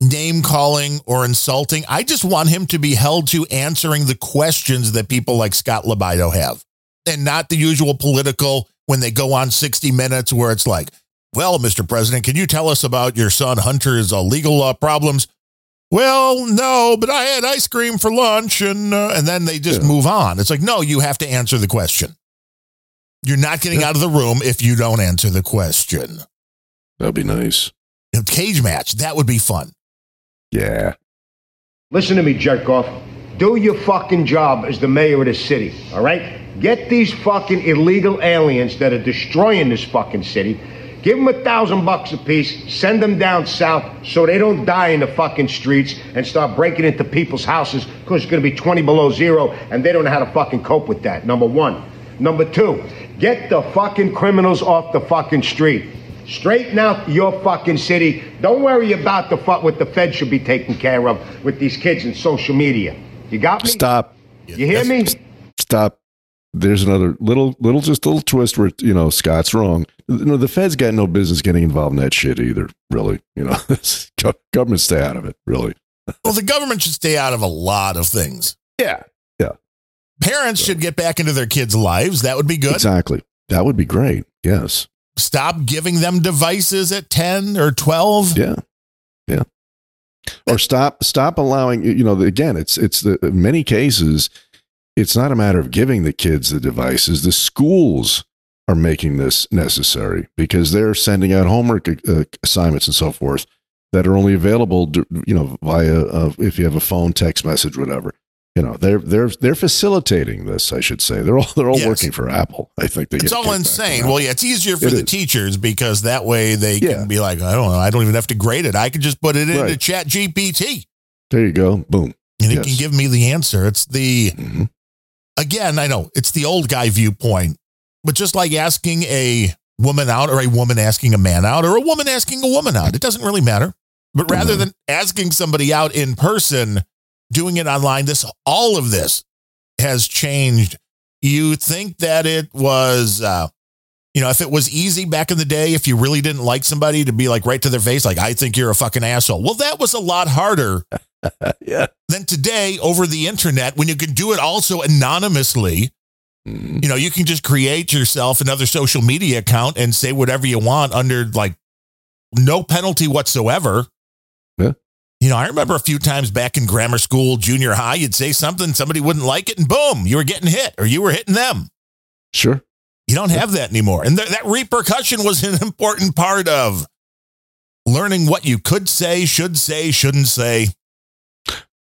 [0.00, 1.84] name calling or insulting.
[1.88, 5.84] I just want him to be held to answering the questions that people like Scott
[5.84, 6.64] LoBaido have,
[7.06, 10.88] and not the usual political when they go on 60 Minutes where it's like,
[11.34, 11.86] "Well, Mr.
[11.86, 15.28] President, can you tell us about your son Hunter's uh, legal uh, problems?"
[15.90, 19.82] Well, no, but I had ice cream for lunch, and uh, and then they just
[19.82, 19.86] Yeah.
[19.86, 20.40] move on.
[20.40, 22.16] It's like, no, you have to answer the question.
[23.26, 26.18] You're not getting out of the room if you don't answer the question.
[26.98, 27.72] That'd be nice.
[28.14, 29.72] A cage match, that would be fun.
[30.50, 30.94] Yeah.
[31.90, 33.02] Listen to me, Jerkoff.
[33.38, 36.38] Do your fucking job as the mayor of this city, all right?
[36.60, 40.60] Get these fucking illegal aliens that are destroying this fucking city.
[41.02, 42.72] Give them a thousand bucks apiece.
[42.72, 46.84] Send them down south so they don't die in the fucking streets and start breaking
[46.84, 50.10] into people's houses because it's going to be 20 below zero and they don't know
[50.10, 51.26] how to fucking cope with that.
[51.26, 51.90] Number one.
[52.18, 52.82] Number two,
[53.18, 55.90] get the fucking criminals off the fucking street.
[56.26, 58.24] Straighten out your fucking city.
[58.40, 61.76] Don't worry about the fuck what the Fed should be taking care of with these
[61.76, 62.96] kids and social media.
[63.30, 63.70] You got me?
[63.70, 64.16] Stop.
[64.46, 65.04] You hear me?
[65.58, 66.00] Stop.
[66.54, 69.86] There's another little, little, just a little twist where you know Scott's wrong.
[70.06, 72.68] You know, the Fed's got no business getting involved in that shit either.
[72.90, 73.56] Really, you know,
[74.54, 75.36] government stay out of it.
[75.46, 75.74] Really.
[76.24, 78.56] Well, the government should stay out of a lot of things.
[78.80, 79.02] Yeah.
[80.20, 82.22] Parents should get back into their kids' lives.
[82.22, 82.74] That would be good.
[82.74, 83.22] Exactly.
[83.48, 84.24] That would be great.
[84.42, 84.88] Yes.
[85.16, 88.38] Stop giving them devices at 10 or 12.
[88.38, 88.56] Yeah.
[89.26, 89.42] Yeah.
[90.46, 94.30] Or stop stop allowing you know again it's it's the in many cases
[94.96, 98.24] it's not a matter of giving the kids the devices the schools
[98.66, 103.46] are making this necessary because they're sending out homework uh, assignments and so forth
[103.92, 107.44] that are only available to, you know via uh, if you have a phone text
[107.44, 108.14] message whatever
[108.54, 111.86] you know they're they're they're facilitating this I should say they're all they're all Yes.
[111.88, 114.06] working for Apple I think they It's all insane.
[114.06, 115.04] Well, yeah, it's easier for It the is.
[115.04, 116.94] teachers because that way they Yeah.
[116.94, 118.74] can be like, I don't know, I don't even have to grade it.
[118.76, 119.80] I can just put it into Right.
[119.80, 120.86] Chat GPT.
[121.30, 123.66] there you go boom and it can give me the answer.
[123.66, 124.68] It's the Mhm.
[125.36, 127.56] again, I know it's the old guy viewpoint,
[128.04, 131.76] but just like asking a woman out or a woman asking a man out or
[131.76, 133.74] a woman asking a woman out, it doesn't really matter.
[134.14, 136.84] But rather than asking somebody out in person,
[137.34, 139.22] doing it online, this all of this
[139.78, 140.78] has changed.
[141.20, 143.48] You think that it was uh
[144.14, 146.62] you know, if it was easy back in the day, if you really didn't like
[146.64, 149.42] somebody to be like right to their face, like, I think you're a fucking asshole.
[149.42, 150.84] Well, that was a lot harder
[151.60, 151.88] yeah.
[152.08, 155.90] than today over the internet when you can do it also anonymously.
[156.46, 156.82] Mhm.
[156.82, 160.60] You know, you can just create yourself another social media account and say whatever you
[160.60, 161.56] want under like
[162.38, 163.86] no penalty whatsoever.
[164.58, 164.74] Yeah.
[165.24, 168.32] You know, I remember a few times back in grammar school, junior high, you'd say
[168.32, 171.32] something, somebody wouldn't like it, and boom, you were getting hit or you were hitting
[171.32, 171.70] them.
[172.34, 172.62] Sure.
[173.06, 174.04] You don't have that anymore.
[174.04, 176.86] And th- that repercussion was an important part of
[177.86, 180.68] learning what you could say, should say, shouldn't say.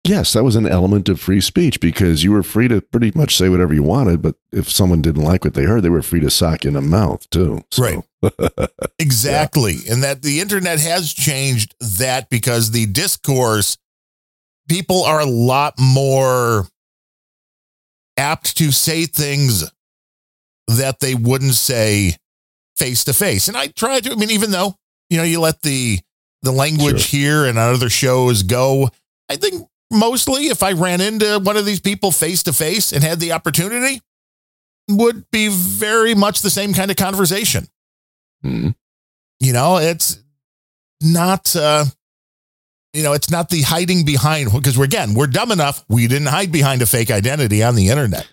[0.05, 3.37] Yes, that was an element of free speech because you were free to pretty much
[3.37, 6.19] say whatever you wanted, but if someone didn't like what they heard, they were free
[6.21, 7.63] to sock you in the mouth too.
[7.71, 8.03] So- Right.
[8.99, 9.77] Exactly.
[9.91, 13.77] And that the internet has changed that because the discourse,
[14.69, 16.67] people are a lot more
[18.17, 19.71] apt to say things
[20.69, 22.17] that they wouldn't say
[22.77, 23.49] face to face.
[23.49, 24.77] And I try to, I mean, even though,
[25.11, 25.99] you know, you let the
[26.43, 28.89] the language here and on other shows go,
[29.29, 33.05] I think mostly if I ran into one of these people face to face and
[33.05, 34.01] had the opportunity,
[34.91, 37.69] would be very much the same kind of conversation
[38.45, 38.75] Mhm.
[39.39, 40.19] you know it's
[41.01, 41.85] not uh
[42.93, 46.27] you know it's not the hiding behind because we're again we're dumb enough we didn't
[46.27, 48.27] hide behind a fake identity on the internet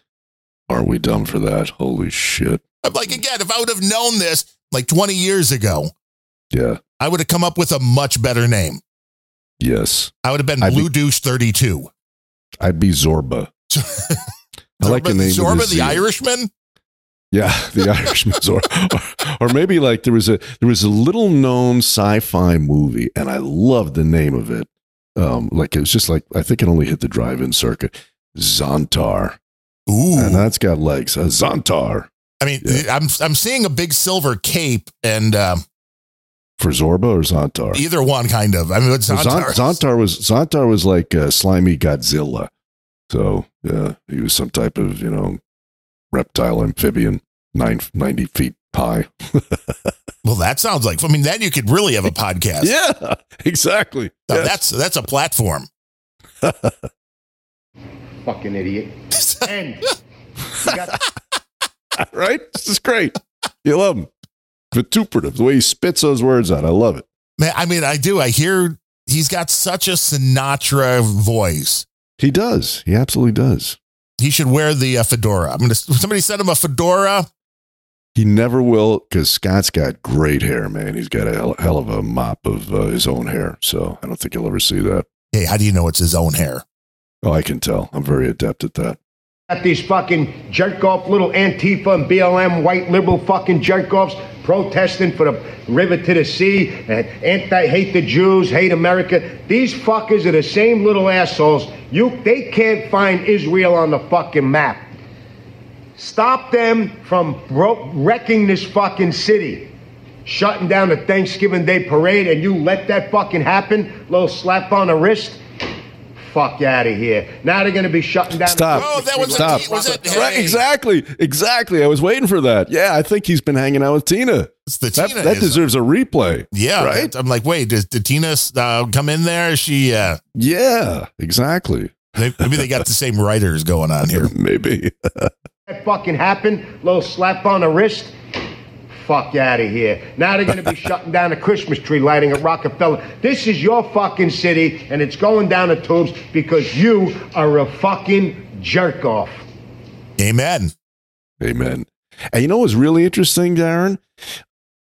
[0.70, 1.70] Are we dumb for that?
[1.70, 2.62] Holy shit.
[2.84, 5.92] I'm like again if i would have known this like 20 years ago
[6.52, 6.80] Yeah.
[7.00, 8.80] i would have come up with a much better name
[9.60, 10.12] Yes.
[10.24, 11.90] i would have been I'd be- blue douche 32
[12.62, 13.52] I'd be Zorba.
[14.82, 15.30] I like the name.
[15.30, 16.50] zorba of the irishman
[17.32, 19.38] Yeah, the Irishman, Zorba.
[19.42, 23.30] or or maybe like there was a there was a little known sci-fi movie, and
[23.30, 24.68] I loved the name of it.
[25.16, 27.96] Um, like it was just like I think it only hit the drive-in circuit.
[28.36, 29.38] Zontar,
[29.90, 31.16] ooh and that's got legs.
[31.18, 32.10] Uh, Zontar
[32.42, 35.66] i mean i'm i'm seeing a big silver cape and um
[36.60, 37.76] for Zorba or Zontar.
[37.78, 39.54] either one kind of i mean it's Zon- Zontar.
[39.56, 42.50] Zontar was Zontar was like uh, slimy Godzilla.
[43.12, 45.40] So yeah, he was some type of you know
[46.12, 47.22] reptile amphibian,
[47.54, 49.08] nine, 90 feet high.
[50.24, 53.16] well that sounds like i mean then you could really have a podcast yeah,
[53.46, 54.12] exactly.
[54.28, 54.48] Now, Yes.
[54.48, 55.64] that's that's a platform
[58.26, 58.92] Fucking idiot.
[59.48, 59.76] And
[60.66, 61.00] you got
[62.14, 62.42] right?
[62.54, 63.18] This is great.
[63.64, 64.08] You love him.
[64.74, 66.66] Vituperative, the way he spits those words out.
[66.66, 67.06] I love it.
[67.40, 68.20] Man, I mean, I do.
[68.20, 68.78] I hear
[69.08, 71.86] he's got such a Sinatra voice.
[72.18, 72.84] He does.
[72.86, 73.78] He absolutely does.
[74.20, 75.52] He should wear the uh, fedora.
[75.54, 75.76] I'm gonna.
[75.76, 77.28] Somebody send him a fedora.
[78.16, 80.96] He never will because Scott's got great hair, man.
[80.96, 83.58] He's got a hell, hell of a mop of uh, his own hair.
[83.62, 85.06] So I don't think you'll ever see that.
[85.32, 86.64] Hey, how do you know it's his own hair?
[87.24, 87.90] Oh, I can tell.
[87.94, 89.00] I'm very adept at that.
[89.50, 95.12] Got these fucking jerk off little Antifa and BLM white liberal fucking jerk offs protesting
[95.12, 99.40] for the river to the sea uh, and anti hate the Jews, hate America.
[99.48, 101.68] These fuckers are the same little assholes.
[101.90, 104.78] You they can't find Israel on the fucking map.
[105.98, 109.68] Stop them from bro- wrecking this fucking city.
[110.26, 114.06] Shutting down the Thanksgiving Day parade and you let that fucking happen?
[114.10, 115.40] Little slap on the wrist?
[116.34, 117.28] Fuck out of here.
[117.44, 118.82] Now they're gonna be shutting down Stop.
[118.86, 119.62] Oh, that was Stop.
[119.68, 120.16] A, was it?
[120.16, 121.04] Right, exactly.
[121.20, 121.84] Exactly.
[121.84, 122.70] I was waiting for that.
[122.72, 124.48] Yeah, I think he's been hanging out with Tina.
[124.68, 125.22] It's the That, Tina.
[125.24, 126.46] that is- deserves a replay.
[126.52, 127.16] yeah, Right?
[127.16, 129.56] I'm like, wait, did, did Tina uh, come in there?
[129.56, 129.94] she?
[129.94, 131.90] Uh, Yeah, exactly.
[132.14, 134.28] they, maybe they got the same writers going on here.
[134.36, 134.92] Maybe.
[135.16, 136.80] that fucking happen?
[136.84, 138.14] Little slap on the wrist?
[139.10, 140.00] Fuck out of here.
[140.18, 143.04] Now they're gonna be shutting down a Christmas tree lighting at Rockefeller.
[143.24, 147.66] This is your fucking city, and it's going down the tubes because you are a
[147.66, 149.32] fucking jerk off.
[150.22, 150.74] Amen.
[151.44, 151.88] Amen.
[152.32, 153.98] And you know what was really interesting, Darren?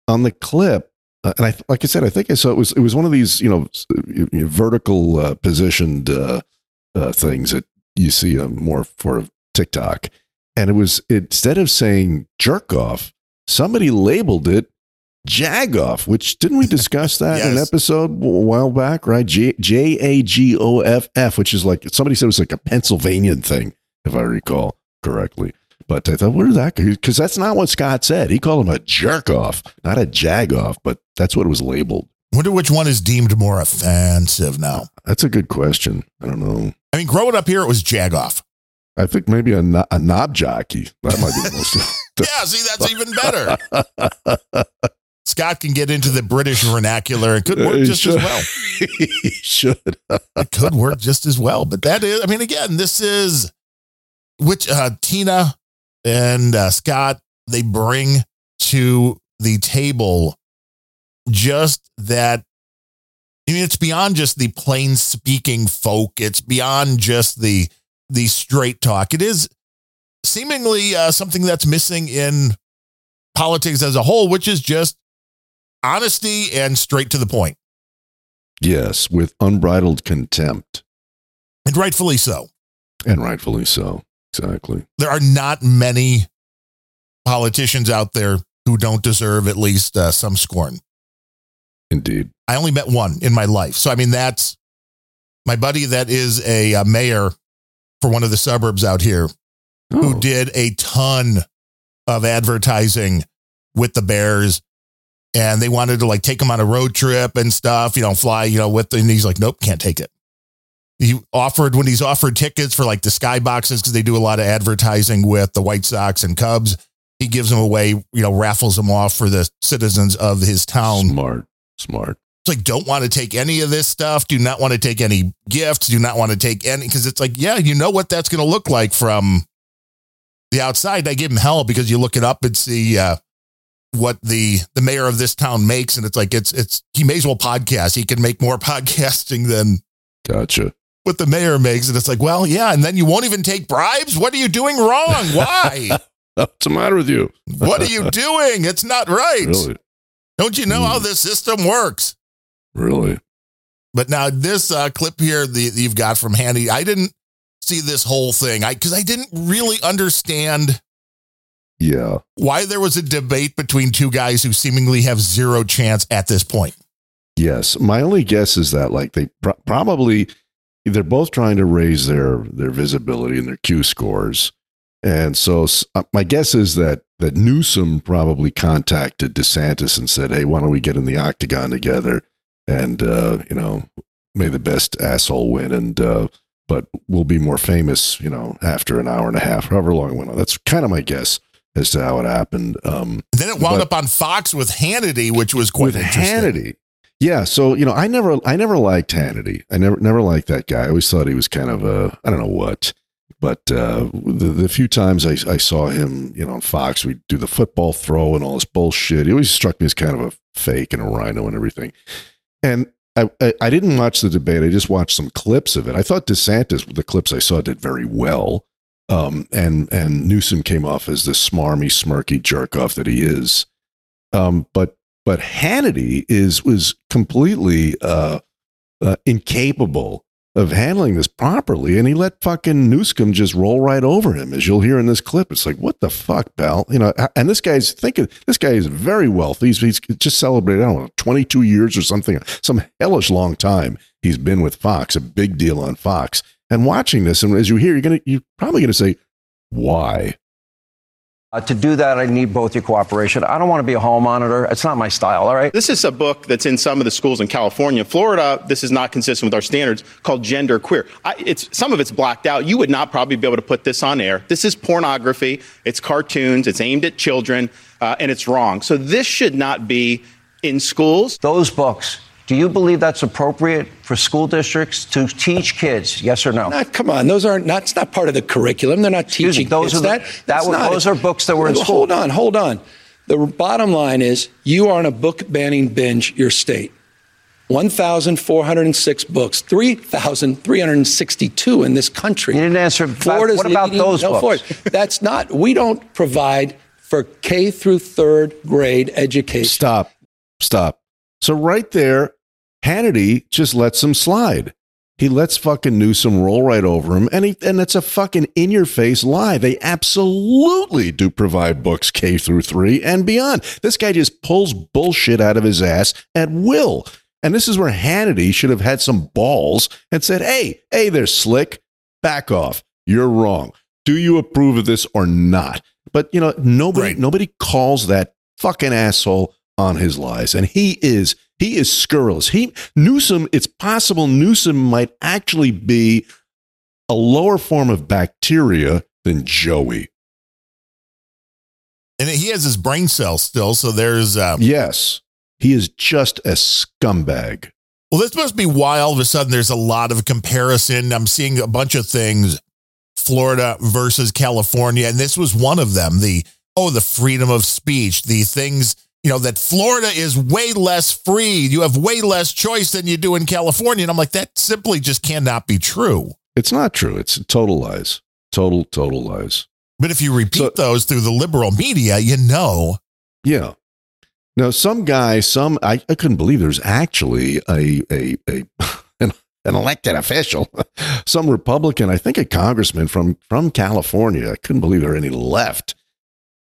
[0.09, 0.93] On the clip,
[1.25, 3.07] uh, and I like I said, I think I saw it was it was one
[3.07, 6.43] of these you know, s- you know, vertical uh, positioned uh,
[6.95, 7.65] uh, things that
[7.97, 9.25] you see uh, more for
[9.55, 10.09] TikTok,
[10.55, 13.15] and it was instead of saying jerk off,
[13.47, 14.69] somebody labeled it
[15.29, 16.07] Jagoff.
[16.07, 19.07] Which didn't we discuss that in an episode a while back?
[19.07, 22.39] Right, J J A G O F F, which is like somebody said it was
[22.39, 23.75] like a Pennsylvanian thing,
[24.05, 25.53] if I recall correctly.
[25.89, 26.77] But I thought, where did that?
[26.77, 28.31] Because that's not what Scott said.
[28.31, 31.61] He called him a jerk off, not a jag off, but that's what it was
[31.61, 32.09] labeled.
[32.33, 34.85] Wonder which one is deemed more offensive now.
[35.05, 36.05] That's a good question.
[36.21, 36.73] I don't know.
[36.93, 38.43] I mean, growing up here, it was Jagoff.
[38.97, 40.89] I think maybe a, no- a knob jockey.
[41.03, 41.99] That might be the most.
[42.19, 44.65] Yeah, see, that's even better.
[45.25, 47.37] Scott can get into the British vernacular.
[47.37, 48.43] It could work He just as well.
[48.99, 49.79] he should.
[49.87, 51.65] It could work just as well.
[51.65, 53.53] But that is, I mean, again, this is
[54.39, 55.55] which uh, Tina
[56.05, 58.19] and uh, Scott they bring
[58.59, 60.37] to the table
[61.31, 62.45] just that.
[63.49, 66.21] I mean, it's beyond just the plain speaking folk.
[66.21, 67.69] It's beyond just the
[68.09, 69.15] the straight talk.
[69.15, 69.49] It is
[70.25, 72.51] seemingly uh, something that's missing in
[73.35, 74.97] politics as a whole, which is just
[75.83, 77.57] honesty and straight to the point,
[78.61, 80.85] Yes, with unbridled contempt,
[81.67, 82.49] and rightfully so.
[83.07, 84.03] and rightfully so.
[84.35, 84.87] Exactly.
[84.99, 86.27] there are not many
[87.27, 90.79] politicians out there who don't deserve at least uh, some scorn.
[91.91, 92.31] Indeed.
[92.49, 93.75] I only met one in my life.
[93.75, 94.57] So, I mean, that's
[95.45, 97.31] my buddy that is a, uh mayor
[98.01, 99.29] for one of the suburbs out here
[99.93, 101.39] who Oh, did a ton
[102.07, 103.25] of advertising
[103.75, 104.61] with the Bears.
[105.35, 108.15] And they wanted to like take him on a road trip and stuff, you know,
[108.15, 110.11] fly, you know, with, and he's like, nope, can't take it.
[110.99, 114.41] He offered when he's offered tickets for like the skyboxes because they do a lot
[114.41, 116.77] of advertising with the White Sox and Cubs.
[117.19, 121.07] He gives them away, you know, raffles them off for the citizens of his town.
[121.09, 121.47] smart.
[121.79, 122.19] Smart.
[122.45, 124.27] It's like, don't want to take any of this stuff.
[124.29, 125.87] Do not want to take any gifts.
[125.87, 128.45] Do not want to take any, because it's like, yeah, you know what that's going
[128.45, 129.45] to look like from
[130.53, 131.09] the outside.
[131.09, 133.17] I give him hell because you look it up and see uh,
[133.93, 137.17] what the the mayor of this town makes, and it's like it's it's he may
[137.17, 137.97] as well podcast.
[137.97, 139.79] He can make more podcasting than
[140.29, 140.73] Gotcha.
[141.03, 143.67] what the mayor makes, and it's like, well, yeah, and then you won't even take
[143.67, 144.17] bribes.
[144.17, 145.25] What are you doing wrong?
[145.35, 145.99] Why?
[146.35, 147.33] What's the matter with you?
[147.59, 148.65] what are you doing?
[148.65, 149.47] It's not right.
[149.47, 149.77] Really?
[150.39, 152.17] Don't you know how this system works?
[152.75, 153.19] Really?
[153.93, 157.13] But now this uh, clip here that you've got from Handy, I didn't
[157.73, 158.65] see this whole thing.
[158.65, 160.81] I because I didn't really understand
[161.79, 162.19] Yeah.
[162.37, 166.45] why there was a debate between two guys who seemingly have zero chance at this
[166.45, 166.75] point.
[167.37, 167.79] Yes.
[167.81, 170.29] My only guess is that like they pro- probably
[170.85, 174.53] they're both trying to raise their their visibility and their Q scores.
[175.05, 180.45] And so uh, my guess is that that Newsom probably contacted DeSantis and said, "Hey,
[180.45, 182.23] why don't we get in the octagon together
[182.69, 183.85] and uh, you know,
[184.35, 186.29] may the best asshole win and uh
[186.73, 190.11] but we'll be more famous, you know, after an hour and a half, however long
[190.11, 190.37] it went on.
[190.39, 191.39] That's kind of my guess
[191.77, 192.79] as to how it happened.
[192.83, 196.39] Um then it wound up on Fox with Hannity, which was quite with interesting.
[196.39, 196.77] Hannity.
[197.21, 199.65] Yeah, so you know, I never, I never liked Hannity.
[199.71, 200.85] I never, never liked that guy.
[200.85, 202.95] I always thought he was kind of a, I don't know what,
[203.39, 207.19] but uh, the, the few times I, I saw him, you know, on Fox, we
[207.29, 209.27] do the football throw and all this bullshit.
[209.27, 211.93] He always struck me as kind of a fake and a rhino and everything.
[212.63, 214.63] And I, I, I didn't watch the debate.
[214.63, 215.95] I just watched some clips of it.
[215.95, 218.65] I thought DeSantis, the clips I saw, did very well.
[219.09, 223.67] Um, and and Newsom came off as the smarmy, smirky jerk off that he is.
[224.33, 228.41] Um, but but Hannity is was completely uh,
[229.03, 234.35] uh, incapable of handling this properly, and he let fucking Newsom just roll right over
[234.35, 235.51] him, as you'll hear in this clip.
[235.51, 236.85] It's like, what the fuck, pal?
[236.91, 239.69] You know, and this guy's thinking this guy is very wealthy.
[239.69, 243.57] He's, he's just celebrated, I don't know, twenty two years or something, some hellish long
[243.57, 243.99] time.
[244.21, 246.43] He's been with Fox, a big deal on Fox.
[246.69, 249.17] And watching this, and as you hear, you're gonna you're probably gonna say,
[249.71, 250.37] why?
[251.55, 253.45] Uh, to do that, I need both your cooperation.
[253.45, 254.65] I don't want to be a hall monitor.
[254.65, 255.71] It's not my style, all right?
[255.71, 258.07] This is a book that's in some of the schools in California.
[258.07, 261.07] Florida, this is not consistent with our standards, called Gender Queer.
[261.27, 262.65] I, it's, some of it's blacked out.
[262.65, 264.43] You would not probably be able to put this on air.
[264.49, 267.69] This is pornography, it's cartoons, it's aimed at children,
[268.01, 268.81] uh, and it's wrong.
[268.81, 270.25] So this should not be
[270.63, 271.37] in schools.
[271.43, 272.19] Those books,
[272.53, 276.21] do you believe that's appropriate for school districts to teach kids?
[276.21, 276.69] Yes or no?
[276.69, 277.67] Not, come on, those aren't.
[277.67, 279.01] That's not part of the curriculum.
[279.01, 279.71] They're not Excuse me, teaching.
[279.71, 280.21] those It's are the- that.
[280.21, 281.97] that that's were- not those are books that were in Well, school.
[281.97, 282.81] Hold on, hold on.
[283.29, 286.35] The bottom line is you are on a book banning binge.
[286.37, 286.93] Your state.
[287.69, 292.55] 1,406 books, 3,362 in this country.
[292.55, 293.09] You didn't answer.
[293.09, 294.61] Florida's what about leading- those no, books?
[294.61, 294.91] Florida.
[294.91, 295.51] That's not.
[295.51, 299.71] We don't provide for K through third grade education.
[299.71, 300.11] Stop.
[300.61, 300.99] Stop.
[301.41, 302.35] So right there,
[302.85, 304.75] Hannity just lets him slide.
[305.19, 308.71] He lets fucking Newsom roll right over him, and he and it's a fucking in
[308.71, 309.57] your face lie.
[309.59, 313.63] They absolutely do provide books K through three and beyond.
[313.83, 317.07] This guy just pulls bullshit out of his ass at will.
[317.43, 321.27] And this is where Hannity should have had some balls and said, Hey, hey there,
[321.27, 321.83] slick,
[322.23, 322.83] back off.
[323.07, 323.73] You're wrong.
[324.05, 325.83] Do you approve of this or not?
[326.13, 330.55] But you know, nobody nobody calls that fucking asshole on his lies.
[330.55, 332.49] And he is he is scurrilous.
[332.49, 336.27] He Newsom, it's possible Newsom might actually be
[337.09, 340.09] a lower form of bacteria than Joey.
[342.19, 345.21] And he has his brain cells still, so there's uh, Yes,
[345.61, 347.71] he is just a scumbag.
[348.11, 351.13] Well, this must be why all of a sudden there's a lot of comparison.
[351.13, 352.61] I'm seeing a bunch of things
[353.17, 355.07] Florida versus California.
[355.07, 356.19] And this was one of them.
[356.21, 356.45] The,
[356.77, 361.59] oh, the freedom of speech, the things, you know, that Florida is way less free.
[361.59, 364.03] You have way less choice than you do in California.
[364.03, 366.33] And I'm like, that simply just cannot be true.
[366.57, 367.17] It's not true.
[367.17, 368.21] It's total lies.
[368.51, 369.69] Total, total lies.
[369.99, 372.97] But if you repeat those through the liberal media, you know.
[373.45, 373.75] Yeah.
[374.57, 378.65] Now, some guy, some I, I couldn't believe there's actually a a, a
[379.21, 379.33] an,
[379.65, 380.69] an elected official,
[381.27, 384.51] some Republican, I think a congressman from from California.
[384.51, 385.95] I couldn't believe there are any left.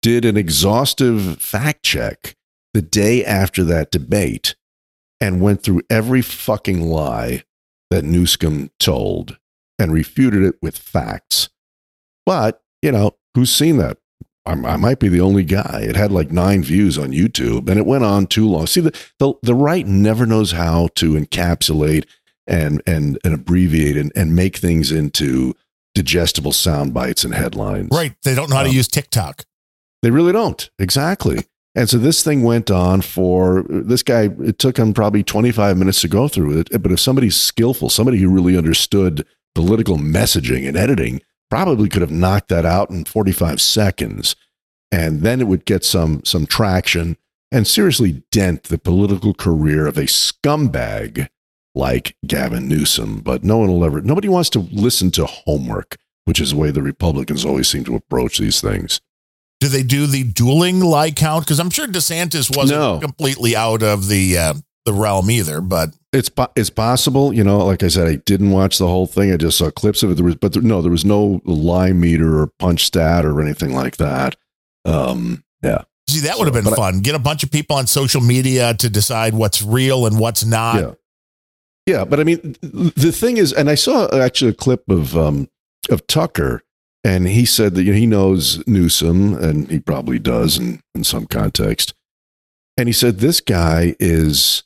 [0.03, 2.37] Did an exhaustive fact check
[2.75, 4.55] the day after that debate
[5.21, 7.43] and went through every fucking lie
[7.91, 9.39] that Newsom told
[9.79, 11.49] and refuted it with facts.
[12.27, 13.99] But, you know, who's seen that?
[14.45, 15.81] I, I might be the only guy.
[15.89, 18.67] It had like nine views on YouTube and it went on too long.
[18.67, 22.07] See, the, the, the right never knows how to encapsulate
[22.47, 25.55] and, and, and abbreviate and, and make things into
[25.95, 27.89] digestible sound bites and headlines.
[27.91, 28.15] Right.
[28.23, 29.45] They don't know how to Um, use TikTok.
[30.03, 30.71] They really don't.
[30.79, 31.47] Exactly.
[31.79, 36.01] And so this thing went on for this guy, it took him probably 25 minutes
[36.01, 36.83] to go through it.
[36.83, 39.25] But if somebody's skillful, somebody who really understood
[39.55, 44.35] political messaging and editing, probably could have knocked that out in 45 seconds.
[44.91, 47.17] And then it would get some some traction
[47.53, 51.29] and seriously dent the political career of a scumbag
[51.77, 53.21] like Gavin Newsom.
[53.21, 56.73] But no one will ever nobody wants to listen to homework, which is the way
[56.73, 59.01] the Republicans always seem to approach these things.
[59.61, 61.45] Do they do the dueling lie count?
[61.45, 62.99] Because I'm sure DeSantis wasn't No.
[63.01, 64.55] completely out of the uh,
[64.85, 65.61] the realm either.
[65.61, 67.59] But It's po- it's possible, you know.
[67.67, 69.33] Like I said, I didn't watch the whole thing.
[69.33, 70.15] I just saw clips of it.
[70.15, 73.75] There was, but there, no, there was no lie meter or punch stat or anything
[73.75, 74.37] like that.
[74.85, 77.01] Um, yeah, see, that would have been but I- fun.
[77.01, 80.77] Get a bunch of people on social media to decide what's real and what's not.
[80.77, 80.93] yeah,
[81.85, 82.05] yeah.
[82.05, 85.49] But I mean, the thing is, and I saw actually a clip of um
[85.91, 86.63] of Tucker,
[87.05, 91.05] and he said that you know, he knows Newsom, and he probably does in in
[91.05, 91.95] some context.
[92.77, 94.65] And he said this guy is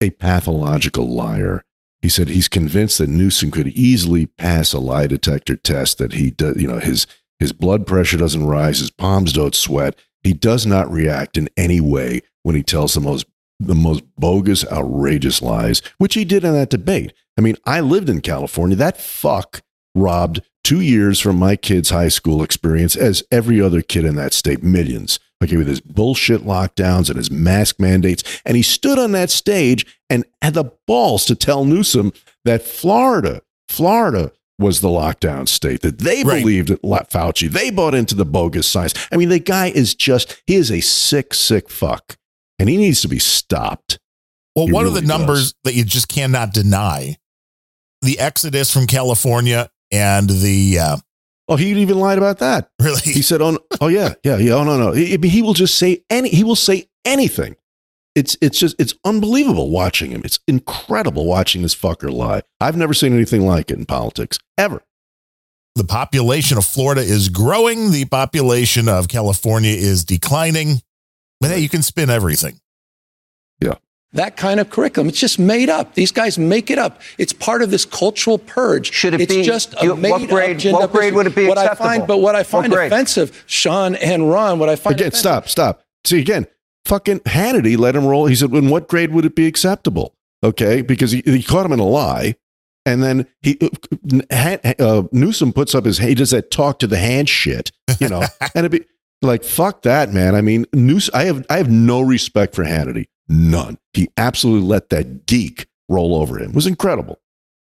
[0.00, 1.64] a pathological liar.
[2.00, 5.98] He said he's convinced that Newsom could easily pass a lie detector test.
[5.98, 7.06] That he does, you know, his
[7.38, 9.96] his blood pressure doesn't rise, his palms don't sweat.
[10.22, 13.26] He does not react in any way when he tells the most
[13.58, 17.12] the most bogus, outrageous lies, which he did in that debate.
[17.38, 18.76] I mean, I lived in California.
[18.76, 19.62] That fuck
[19.94, 24.32] robbed two years from my kid's high school experience, as every other kid in that
[24.32, 25.18] state, millions.
[25.42, 28.22] Okay, with his bullshit lockdowns and his mask mandates.
[28.44, 32.12] And he stood on that stage and had the balls to tell Newsom
[32.44, 34.30] that Florida, Florida
[34.60, 36.38] was the lockdown state, that they Right.
[36.40, 37.50] believed Fauci.
[37.50, 38.94] They bought into the bogus science.
[39.10, 42.16] I mean, the guy is just, he is a sick, sick fuck.
[42.60, 43.98] And he needs to be stopped.
[44.54, 47.16] Well, He one of the numbers that you just cannot deny
[48.02, 50.96] the exodus from California and the uh,
[51.48, 52.70] Oh, he even lied about that.
[52.80, 53.00] Really?
[53.02, 54.54] He said, "Oh, oh yeah, yeah, yeah.
[54.54, 54.92] Oh no, no.
[54.92, 56.30] He, he will just say any.
[56.30, 57.56] He will say anything.
[58.14, 60.22] It's it's just it's unbelievable watching him.
[60.24, 62.42] It's incredible watching this fucker lie.
[62.60, 64.82] I've never seen anything like it in politics ever.
[65.74, 70.82] the population of Florida is growing, the population of California is declining.
[71.40, 72.60] But hey, you can spin everything.
[73.60, 73.74] Yeah.
[74.14, 75.08] That kind of curriculum.
[75.08, 75.94] It's just made up.
[75.94, 77.00] These guys make it up.
[77.16, 78.92] It's part of this cultural purge.
[78.92, 81.16] Should it it's be- just a you- what grade- up what grade issue.
[81.16, 82.92] would it be what I find, but what I find grade?
[82.92, 85.82] offensive, Sean and Ron, what I find Again, offensive- stop, stop.
[86.04, 86.46] See again,
[86.84, 88.26] fucking Hannity let him roll.
[88.26, 90.14] He said, "In what grade would it be acceptable?"
[90.44, 92.34] Okay, because he, he caught him in a lie,
[92.84, 93.56] and then he
[94.30, 97.70] uh, uh, Newsom puts up his he does that talk to the hand shit,
[98.00, 98.84] you know, and it'd be
[99.22, 100.34] like fuck that man.
[100.34, 101.08] I mean, News.
[101.14, 103.78] I have I have no respect for Hannity, none.
[103.92, 106.50] He absolutely let that geek roll over him.
[106.50, 107.18] It was incredible.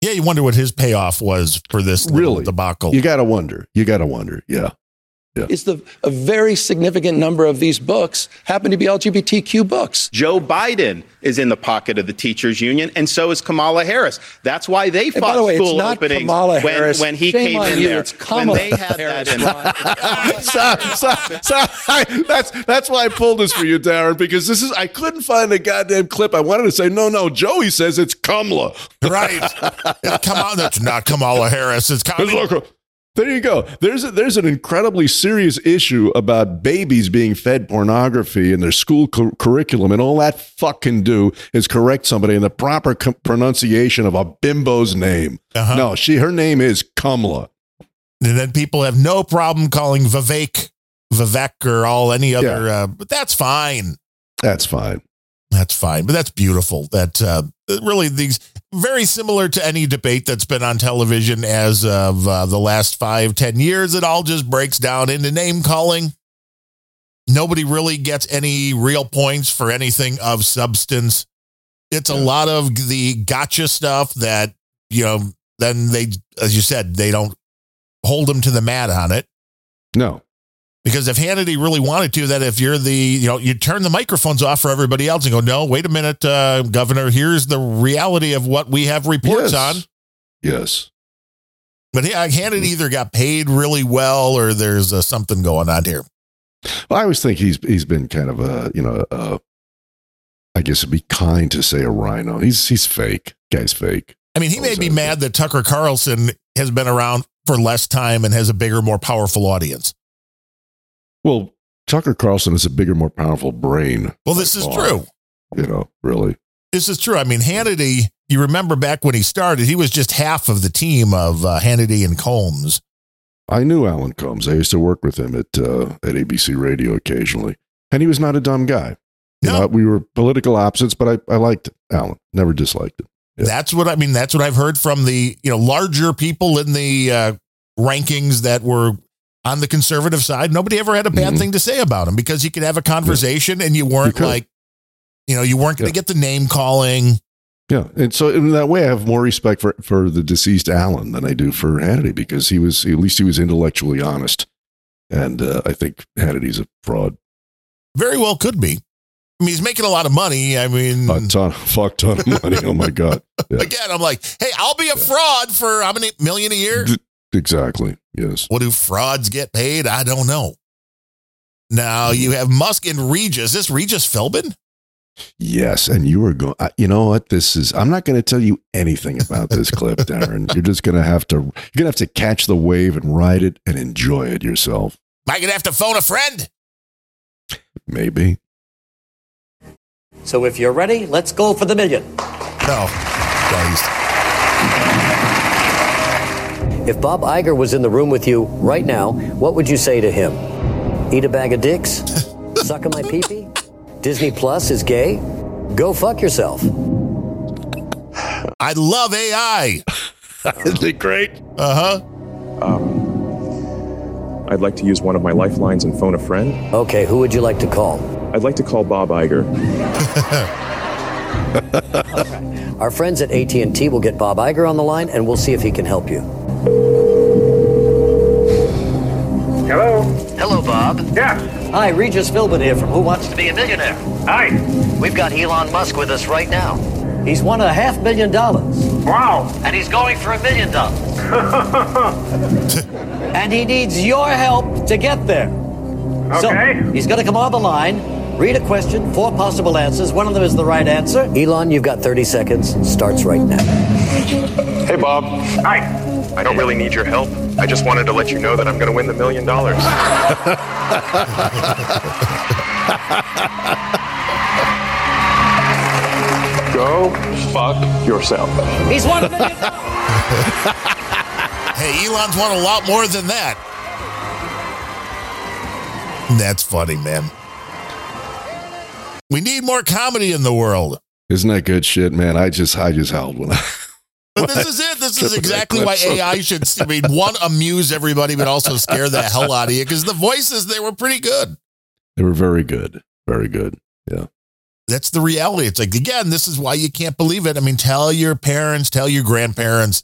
[0.00, 2.92] Yeah, you wonder what his payoff was for this Really, debacle.
[2.92, 3.66] You got to wonder.
[3.74, 4.42] You got to wonder.
[4.48, 4.70] Yeah.
[5.34, 5.46] Yeah.
[5.48, 10.10] is the a very significant number of these books happen to be LGBTQ books.
[10.12, 14.20] Joe Biden is in the pocket of the teachers union, and so is Kamala Harris.
[14.42, 17.00] That's why they And by fought the way, it's school not openings Kamala when, Harris.
[17.00, 18.00] when he Shame came on in you, there.
[18.00, 20.42] it's when Kamala they had Harris, that in.
[20.42, 21.70] stop, stop, stop.
[21.88, 25.22] I, that's that's why I pulled this for you, Darren, because this is I couldn't
[25.22, 26.34] find the goddamn clip.
[26.34, 27.30] I wanted to say no, no.
[27.30, 28.74] Joey says it's Kamala.
[29.02, 29.40] Right.
[30.22, 31.88] Come on, that's not Kamala Harris.
[31.90, 32.62] It's Kamala.
[33.14, 33.68] There you go.
[33.80, 39.06] There's a, there's an incredibly serious issue about babies being fed pornography in their school
[39.06, 44.06] cu- curriculum, and all that fuck can do is correct somebody in the proper pronunciation
[44.06, 45.38] of a bimbo's name.
[45.54, 45.76] Uh-huh.
[45.76, 47.48] No, she her name is Kamla.
[48.24, 50.70] And then people have no problem calling Vivek,
[51.12, 52.68] Vivek, or all any other.
[52.68, 53.96] Uh, but that's fine.
[54.42, 55.02] That's fine.
[55.52, 56.06] That's fine.
[56.06, 56.88] But that's beautiful.
[56.92, 57.42] That uh,
[57.82, 58.40] really these
[58.74, 63.34] very similar to any debate that's been on television as of uh, the last five,
[63.34, 63.94] ten years.
[63.94, 66.14] It all just breaks down into name calling.
[67.28, 71.26] Nobody really gets any real points for anything of substance.
[71.90, 74.54] It's a lot of the gotcha stuff that,
[74.88, 75.20] you know,
[75.58, 76.06] then they,
[76.40, 77.34] as you said, they don't
[78.04, 79.26] hold them to the mat on it.
[79.94, 80.22] No.
[80.84, 83.90] Because if Hannity really wanted to, that if you're the, you know, you turn the
[83.90, 87.58] microphones off for everybody else and go, no, wait a minute, uh, Governor, here's the
[87.58, 89.76] reality of what we have reports Yes.
[89.76, 89.82] on.
[90.42, 90.90] Yes.
[91.92, 96.02] But yeah, Hannity either got paid really well or there's uh, something going on here.
[96.88, 99.38] Well, I always think he's he's been kind of a you know uh,
[100.54, 102.38] I guess it'd be kind to say a rhino.
[102.38, 103.34] He's he's fake.
[103.52, 104.16] Guy's fake.
[104.34, 108.24] I mean, he may be mad that Tucker Carlson has been around for less time
[108.24, 109.92] and has a bigger, more powerful audience.
[111.24, 111.54] Well,
[111.86, 114.12] Tucker Carlson is a bigger, more powerful brain.
[114.26, 115.06] Well, this is true.
[115.56, 116.36] You know, really.
[116.72, 117.16] This is true.
[117.16, 120.70] I mean, Hannity, you remember back when he started, he was just half of the
[120.70, 122.80] team of uh, Hannity and Colmes.
[123.48, 124.48] I knew Alan Colmes.
[124.48, 127.56] I used to work with him at uh, at ABC Radio occasionally,
[127.90, 128.96] and he was not a dumb guy.
[129.42, 132.16] You know, we were political opposites, but I, I liked Alan.
[132.32, 133.08] Never disliked him.
[133.36, 134.12] That's what I mean.
[134.12, 137.32] That's what I've heard from the you know larger people in the uh,
[137.78, 138.92] rankings that were
[139.44, 140.52] on the conservative side.
[140.52, 142.82] Nobody ever had a bad thing to say about him because you could have a
[142.82, 144.24] conversation and you weren't could.
[144.26, 144.48] like,
[145.26, 147.14] you know, you weren't going to get the name calling.
[147.70, 151.12] Yeah, and so in that way, I have more respect for for the deceased Alan
[151.12, 154.46] than I do for Hannity because he was at least he was intellectually honest,
[155.08, 157.16] and uh, I think Hannity's a fraud.
[157.96, 158.78] Very well could be.
[159.40, 160.58] I mean, he's making a lot of money.
[160.58, 162.58] I mean, A ton, fuck ton of money.
[162.62, 163.22] Oh my god.
[163.50, 166.86] Yeah, again, I'm like, hey, I'll be a fraud for how many million a year?
[167.32, 167.96] Exactly.
[168.14, 168.46] Yes.
[168.48, 169.86] What do frauds get paid?
[169.86, 170.54] I don't know.
[171.70, 173.52] Now you have Musk and Regis.
[173.52, 174.54] This Regis Philbin?
[175.38, 176.54] Yes, and you were going.
[176.58, 177.28] Uh, you know what?
[177.28, 177.72] This is.
[177.74, 180.52] I'm not going to tell you anything about this clip, Darren.
[180.54, 181.36] You're just going to have to.
[181.36, 184.98] You're going to have to catch the wave and ride it and enjoy it yourself.
[185.28, 186.48] Am I gonna have to phone a friend?
[187.86, 188.38] Maybe.
[190.24, 192.02] So if you're ready, let's go for the million.
[192.16, 192.86] No.
[192.88, 193.84] Christ.
[196.84, 200.00] If Bob Iger was in the room with you right now, what would you say
[200.00, 200.32] to him?
[201.14, 201.90] Eat a bag of dicks?
[202.56, 203.48] Suck on my peepee?
[204.02, 205.16] Disney Plus is gay?
[205.76, 206.60] Go fuck yourself.
[208.58, 209.82] I love AI.
[210.66, 211.30] Isn't it great?
[211.56, 212.00] Uh huh.
[212.62, 216.74] Um, I'd like to use one of my lifelines and phone a friend.
[216.74, 218.00] Okay, who would you like to call?
[218.34, 219.44] I'd like to call Bob Iger.
[222.80, 225.62] Our friends at AT&T will get Bob Iger on the line and we'll see if
[225.62, 226.41] he can help you.
[229.72, 230.02] Hello?
[230.36, 231.00] Hello, Bob.
[231.16, 231.40] Yeah.
[231.70, 233.94] Hi, Regis Philbin here from Who Wants to Be a Millionaire.
[234.26, 234.50] Hi.
[235.00, 236.76] We've got Elon Musk with us right now.
[237.24, 238.76] He's won a half million dollars.
[239.02, 239.50] Wow.
[239.64, 241.16] And he's going for a million dollars.
[243.34, 245.48] and he needs your help to get there.
[245.48, 246.82] Okay.
[246.82, 250.12] So, he's going to come on the line, read a question, four possible answers.
[250.12, 251.20] One of them is the right answer.
[251.34, 252.76] Elon, you've got 30 seconds.
[252.86, 253.64] Starts right now.
[254.84, 255.24] Hey, Bob.
[255.64, 256.11] Hi.
[256.36, 257.28] I don't really need your help.
[257.58, 259.76] I just wanted to let you know that I'm going to win the million dollars.
[266.72, 267.10] Go
[267.52, 267.76] fuck
[268.06, 268.48] yourself.
[268.88, 269.50] He's won a million
[271.76, 273.56] Hey, Elon's won a lot more than that.
[276.38, 277.24] That's funny, man.
[279.30, 280.98] We need more comedy in the world.
[281.28, 282.36] Isn't that good shit, man?
[282.36, 283.60] I just I just howled when I.
[284.34, 284.98] But this is it.
[284.98, 289.22] This is exactly why AI should, I mean, one, amuse everybody, but also scare the
[289.22, 291.56] hell out of you because the voices, they were pretty good.
[292.16, 293.78] They were very good, very good.
[294.10, 294.26] Yeah.
[294.88, 295.66] That's the reality.
[295.66, 297.56] It's like, again, this is why you can't believe it.
[297.56, 300.02] I mean, tell your parents, tell your grandparents.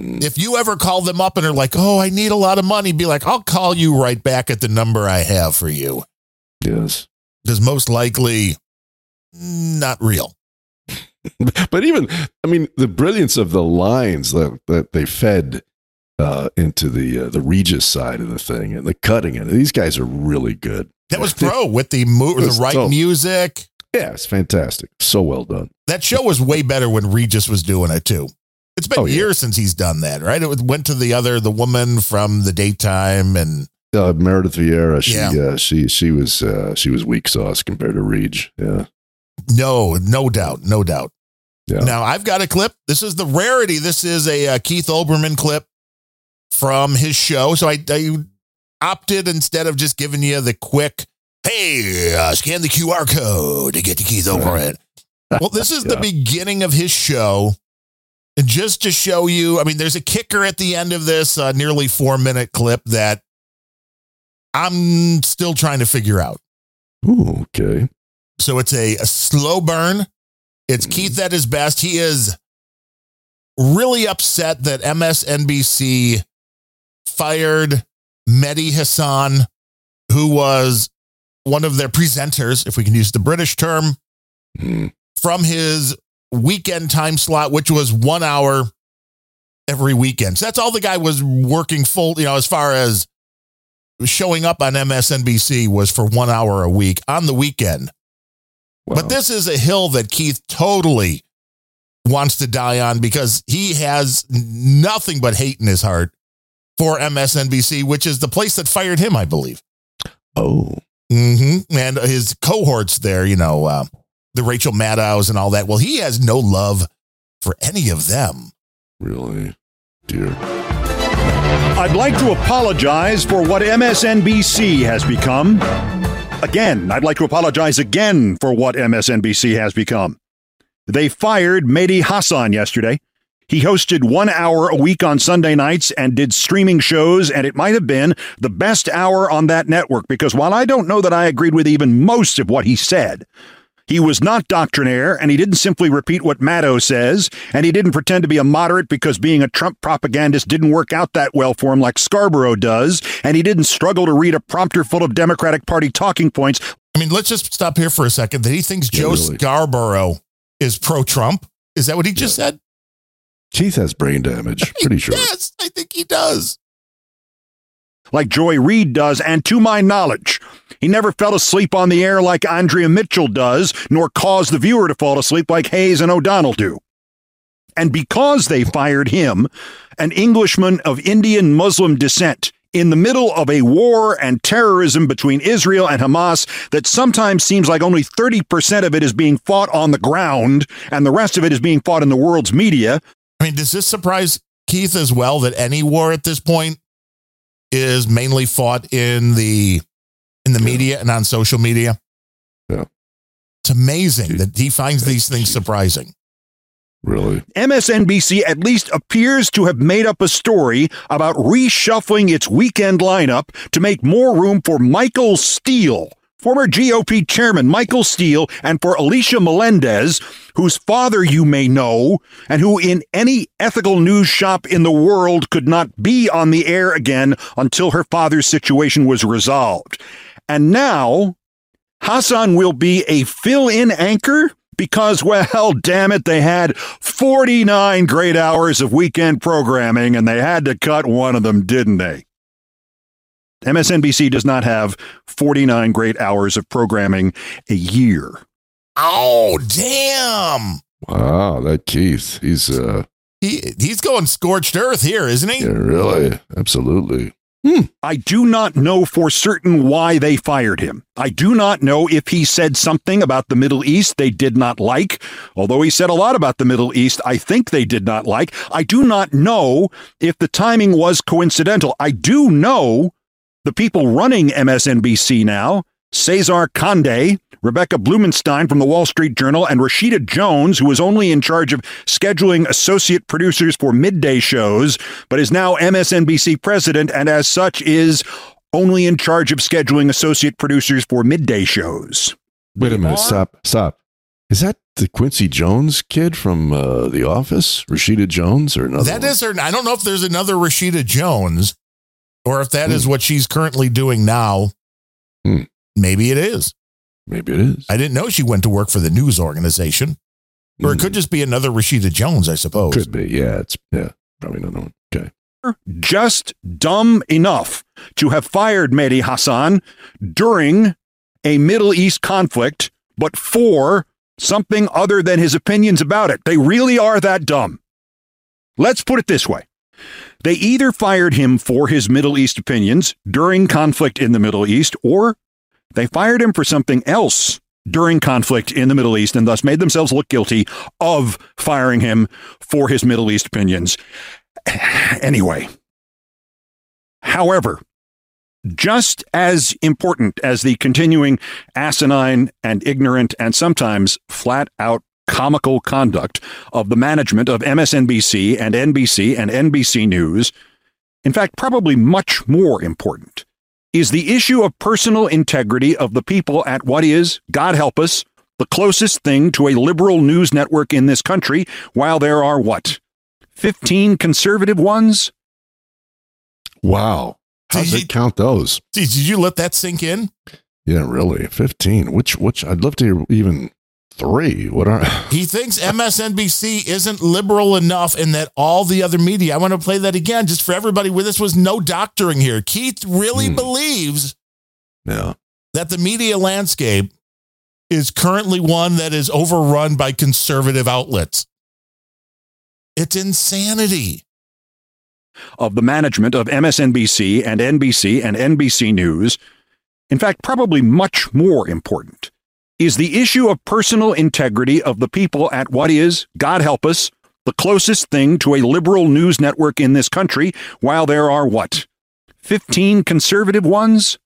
[0.00, 0.24] Mm.
[0.24, 2.64] If you ever call them up and are like, oh, I need a lot of
[2.64, 6.04] money, be like, I'll call you right back at the number I have for you.
[6.64, 7.06] Yes.
[7.44, 8.56] Because most likely,
[9.32, 10.32] not real.
[11.70, 12.08] but even
[12.44, 15.62] I mean the brilliance of the lines that that they fed
[16.18, 19.46] uh, into the uh, the Regis side of the thing and the cutting it.
[19.46, 20.90] These guys are really good.
[21.10, 23.66] That was pro with the mo- the right so- music.
[23.94, 24.90] Yeah, it's fantastic.
[24.98, 25.70] So well done.
[25.86, 28.28] That show was way better when Regis was doing it too.
[28.76, 29.14] It's been Oh, yeah.
[29.14, 30.42] years since he's done that, right?
[30.42, 35.14] It went to the other, the woman from the daytime, and Uh, Meredith Vieira, she
[35.14, 35.30] Yeah.
[35.52, 38.52] uh, she she was uh, she was weak sauce compared to Reach.
[38.58, 38.86] Yeah.
[39.50, 41.12] No, no doubt, no doubt.
[41.66, 41.80] Yeah.
[41.80, 42.72] Now I've got a clip.
[42.86, 43.78] This is the rarity.
[43.78, 45.66] This is a uh, Keith Olbermann clip
[46.50, 47.54] from his show.
[47.54, 48.16] So I, I
[48.80, 51.06] opted instead of just giving you the quick,
[51.42, 54.76] hey, uh, scan the QR code to get to Keith Olbermann.
[55.40, 57.52] well, this is the beginning of his show.
[58.36, 61.38] And just to show you, I mean, there's a kicker at the end of this
[61.38, 63.22] uh, nearly four minute clip that
[64.52, 66.40] I'm still trying to figure out.
[67.06, 67.88] Ooh, okay.
[68.44, 70.06] So it's a, a slow burn.
[70.68, 70.92] It's mm-hmm.
[70.92, 71.80] Keith at his best.
[71.80, 72.36] He is
[73.58, 76.22] really upset that MSNBC
[77.06, 77.84] fired
[78.28, 79.46] Mehdi Hassan,
[80.12, 80.90] who was
[81.44, 83.96] one of their presenters, if we can use the British term,
[84.58, 84.88] mm-hmm.
[85.20, 85.96] from his
[86.32, 88.64] weekend time slot, which was one hour
[89.68, 90.38] every weekend.
[90.38, 93.06] So that's all the guy was working full, you know, as far as
[94.04, 97.90] showing up on MSNBC was for one hour a week on the weekend.
[98.86, 101.22] But this is a hill that Keith totally
[102.06, 106.12] wants to die on because he has nothing but hate in his heart
[106.76, 109.62] for MSNBC, which is the place that fired him, I believe.
[110.36, 110.74] Oh.
[111.10, 113.84] hmm And his cohorts there, you know, uh,
[114.34, 115.66] the Rachel Maddows and all that.
[115.66, 116.86] Well, he has no love
[117.40, 118.50] for any of them.
[119.00, 119.54] Really?
[120.06, 120.34] Dear.
[121.76, 125.58] I'd like to apologize for what MSNBC has become.
[126.44, 130.20] Again, I'd like to apologize again for what MSNBC has become.
[130.86, 133.00] They fired Mehdi Hassan yesterday.
[133.48, 137.56] He hosted one hour a week on Sunday nights and did streaming shows, and it
[137.56, 141.14] might have been the best hour on that network because while I don't know that
[141.14, 143.24] I agreed with even most of what he said,
[143.86, 147.92] he was not doctrinaire, and he didn't simply repeat what Maddow says, and he didn't
[147.92, 151.52] pretend to be a moderate because being a Trump propagandist didn't work out that well
[151.52, 155.14] for him like Scarborough does, and he didn't struggle to read a prompter full of
[155.14, 156.60] Democratic Party talking points.
[156.96, 158.42] I mean, let's just stop here for a second.
[158.44, 159.36] That he thinks Yeah, Joe really.
[159.38, 160.16] Scarborough
[160.60, 161.46] is pro Trump.
[161.76, 162.60] Is that what he just said?
[163.52, 164.72] Keith has brain damage.
[164.80, 165.14] Pretty sure.
[165.14, 166.58] Yes, I think he does.
[168.12, 170.40] like Joy Reid does, and to my knowledge,
[170.84, 174.86] he never fell asleep on the air like Andrea Mitchell does, nor caused the viewer
[174.86, 176.78] to fall asleep like Hayes and O'Donnell do.
[177.74, 179.48] And because they fired him,
[179.96, 185.40] an Englishman of Indian Muslim descent, in the middle of a war and terrorism between
[185.40, 189.90] Israel and Hamas that sometimes seems like only 30% of it is being fought on
[189.90, 193.00] the ground and the rest of it is being fought in the world's media,
[193.40, 196.78] I mean, does this surprise Keith as well that any war at this point
[197.72, 199.80] is mainly fought in the
[200.44, 201.98] in the media and on social media?
[202.68, 202.84] Yeah.
[203.62, 206.14] It's amazing that he finds these things surprising.
[207.04, 207.40] Really?
[207.54, 213.54] MSNBC at least appears to have made up a story about reshuffling its weekend lineup
[213.72, 216.08] to make more room for Michael Steele,
[216.38, 220.20] former GOP chairman Michael Steele, and for Alicia Menendez,
[220.56, 222.18] whose father you may know,
[222.48, 226.66] and who in any ethical news shop in the world could not be on the
[226.66, 230.00] air again until her father's situation was resolved.
[230.48, 231.36] And now
[232.02, 238.36] Hassan will be a fill in anchor because, well, damn it, they had 49 great
[238.36, 242.24] hours of weekend programming and they had to cut one of them, didn't they?
[243.64, 244.96] MSNBC does not have
[245.26, 247.32] 49 great hours of programming
[247.70, 248.40] a year.
[248.96, 250.80] Oh, damn.
[251.08, 252.40] Wow, that Keith.
[252.40, 253.04] He's uh
[253.40, 255.64] He he's going scorched earth here, isn't he?
[255.64, 256.38] yeah, really.
[256.56, 257.32] Absolutely.
[257.64, 257.86] Hmm.
[258.02, 261.02] I do not know for certain why they fired him.
[261.16, 264.78] I do not know if he said something about the Middle East they did not
[264.78, 265.22] like,
[265.56, 268.52] although he said a lot about the Middle East I think they did not like.
[268.70, 269.88] I do not know
[270.20, 271.96] if the timing was coincidental.
[271.98, 273.14] I do know
[273.64, 275.84] the people running MSNBC now,
[276.14, 281.32] Cesar Conde, Rebecca Blumenstein from the Wall Street Journal, and Rashida Jones, who was only
[281.32, 287.28] in charge of scheduling associate producers for midday shows, but is now MSNBC president and
[287.28, 288.22] as such is
[288.72, 292.34] only in charge of scheduling associate producers for midday shows.
[292.76, 293.18] Wait a minute.
[293.18, 293.56] Stop.
[293.64, 293.98] Stop.
[294.50, 297.84] Is that the Quincy Jones kid from uh, The Office?
[297.84, 299.04] Rashida Jones or another?
[299.04, 299.30] That one?
[299.30, 299.54] is her.
[299.60, 301.74] I don't know if there's another Rashida Jones
[302.44, 303.10] or if that is Hmm.
[303.10, 304.70] what she's currently doing now.
[305.96, 306.74] Maybe it is.
[307.26, 307.86] Maybe it is.
[307.88, 310.18] I didn't know she went to work for the news organization.
[310.82, 311.16] Or it could mm.
[311.16, 312.94] just be another Rashida Jones, I suppose.
[312.94, 313.28] Could be.
[313.28, 313.60] Yeah.
[313.60, 314.10] It's yeah.
[314.40, 314.94] Probably another one.
[315.14, 315.30] Okay.
[316.00, 317.84] Just dumb enough
[318.16, 319.80] to have fired Mehdi Hassan
[320.32, 320.96] during
[321.44, 324.06] a Middle East conflict, but for
[324.38, 326.40] something other than his opinions about it.
[326.44, 327.80] They really are that dumb.
[328.76, 329.62] let's put it this way.
[330.42, 334.96] They either fired him for his Middle East opinions during conflict in the Middle East,
[335.02, 335.36] or
[335.94, 339.80] they fired him for something else during conflict in the Middle East and thus made
[339.80, 340.66] themselves look guilty
[341.00, 342.28] of firing him
[342.60, 343.96] for his Middle East opinions.
[345.22, 345.68] Anyway,
[347.22, 347.80] however,
[348.74, 351.38] just as important as the continuing
[351.74, 356.40] asinine and ignorant and sometimes flat out comical conduct
[356.72, 360.52] of the management of MSNBC and NBC and NBC News,
[361.22, 363.44] in fact, probably much more important,
[363.94, 368.24] is the issue of personal integrity of the people at what is, God help us,
[368.58, 371.64] the closest thing to a liberal news network in this country,
[371.94, 372.98] while there are what?
[373.52, 375.32] 15 conservative ones?
[376.82, 377.36] Wow.
[377.70, 378.80] How does it count those?
[378.92, 380.30] Did did you let that sink in?
[380.86, 381.46] Yeah, really.
[381.46, 382.12] 15.
[382.12, 383.70] Which, which, I'd love to hear even
[384.16, 384.68] three.
[384.68, 389.58] What are, He thinks MSNBC isn't liberal enough and that all the other media, I
[389.58, 392.62] want to play that again just for everybody where this was no doctoring here.
[392.62, 393.54] Keith really hmm.
[393.54, 394.36] believes
[395.04, 395.34] yeah.
[395.72, 397.12] that the media landscape
[397.90, 401.46] is currently one that is overrun by conservative outlets.
[402.96, 404.22] It's insanity.
[405.58, 409.36] of the management of MSNBC and NBC and NBC News,
[410.08, 412.30] in fact, probably much more important,
[412.78, 417.10] is the issue of personal integrity of the people at what is, God help us,
[417.46, 421.86] the closest thing to a liberal news network in this country, while there are what?
[422.38, 424.18] 15 conservative ones?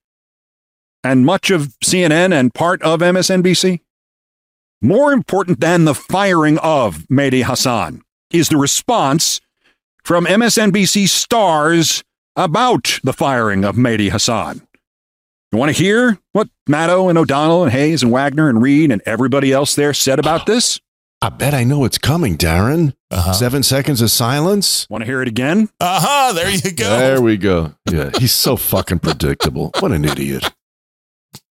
[1.04, 3.80] And much of CNN and part of MSNBC?
[4.80, 9.40] More important than the firing of Mehdi Hassan is the response
[10.04, 12.04] from MSNBC stars
[12.36, 14.67] about the firing of Mehdi Hassan.
[15.52, 19.00] You want to hear what Maddow and O'Donnell and Hayes and Wagner and Reid and
[19.06, 20.78] everybody else there said about this?
[21.22, 22.94] I bet I know it's coming, Darren.
[23.34, 24.86] Seven seconds of silence.
[24.90, 25.68] Want to hear it again?
[25.80, 26.32] Uh huh.
[26.34, 26.98] There you go.
[26.98, 27.74] There we go.
[27.90, 29.70] Yeah, he's so fucking predictable.
[29.80, 30.52] What an idiot.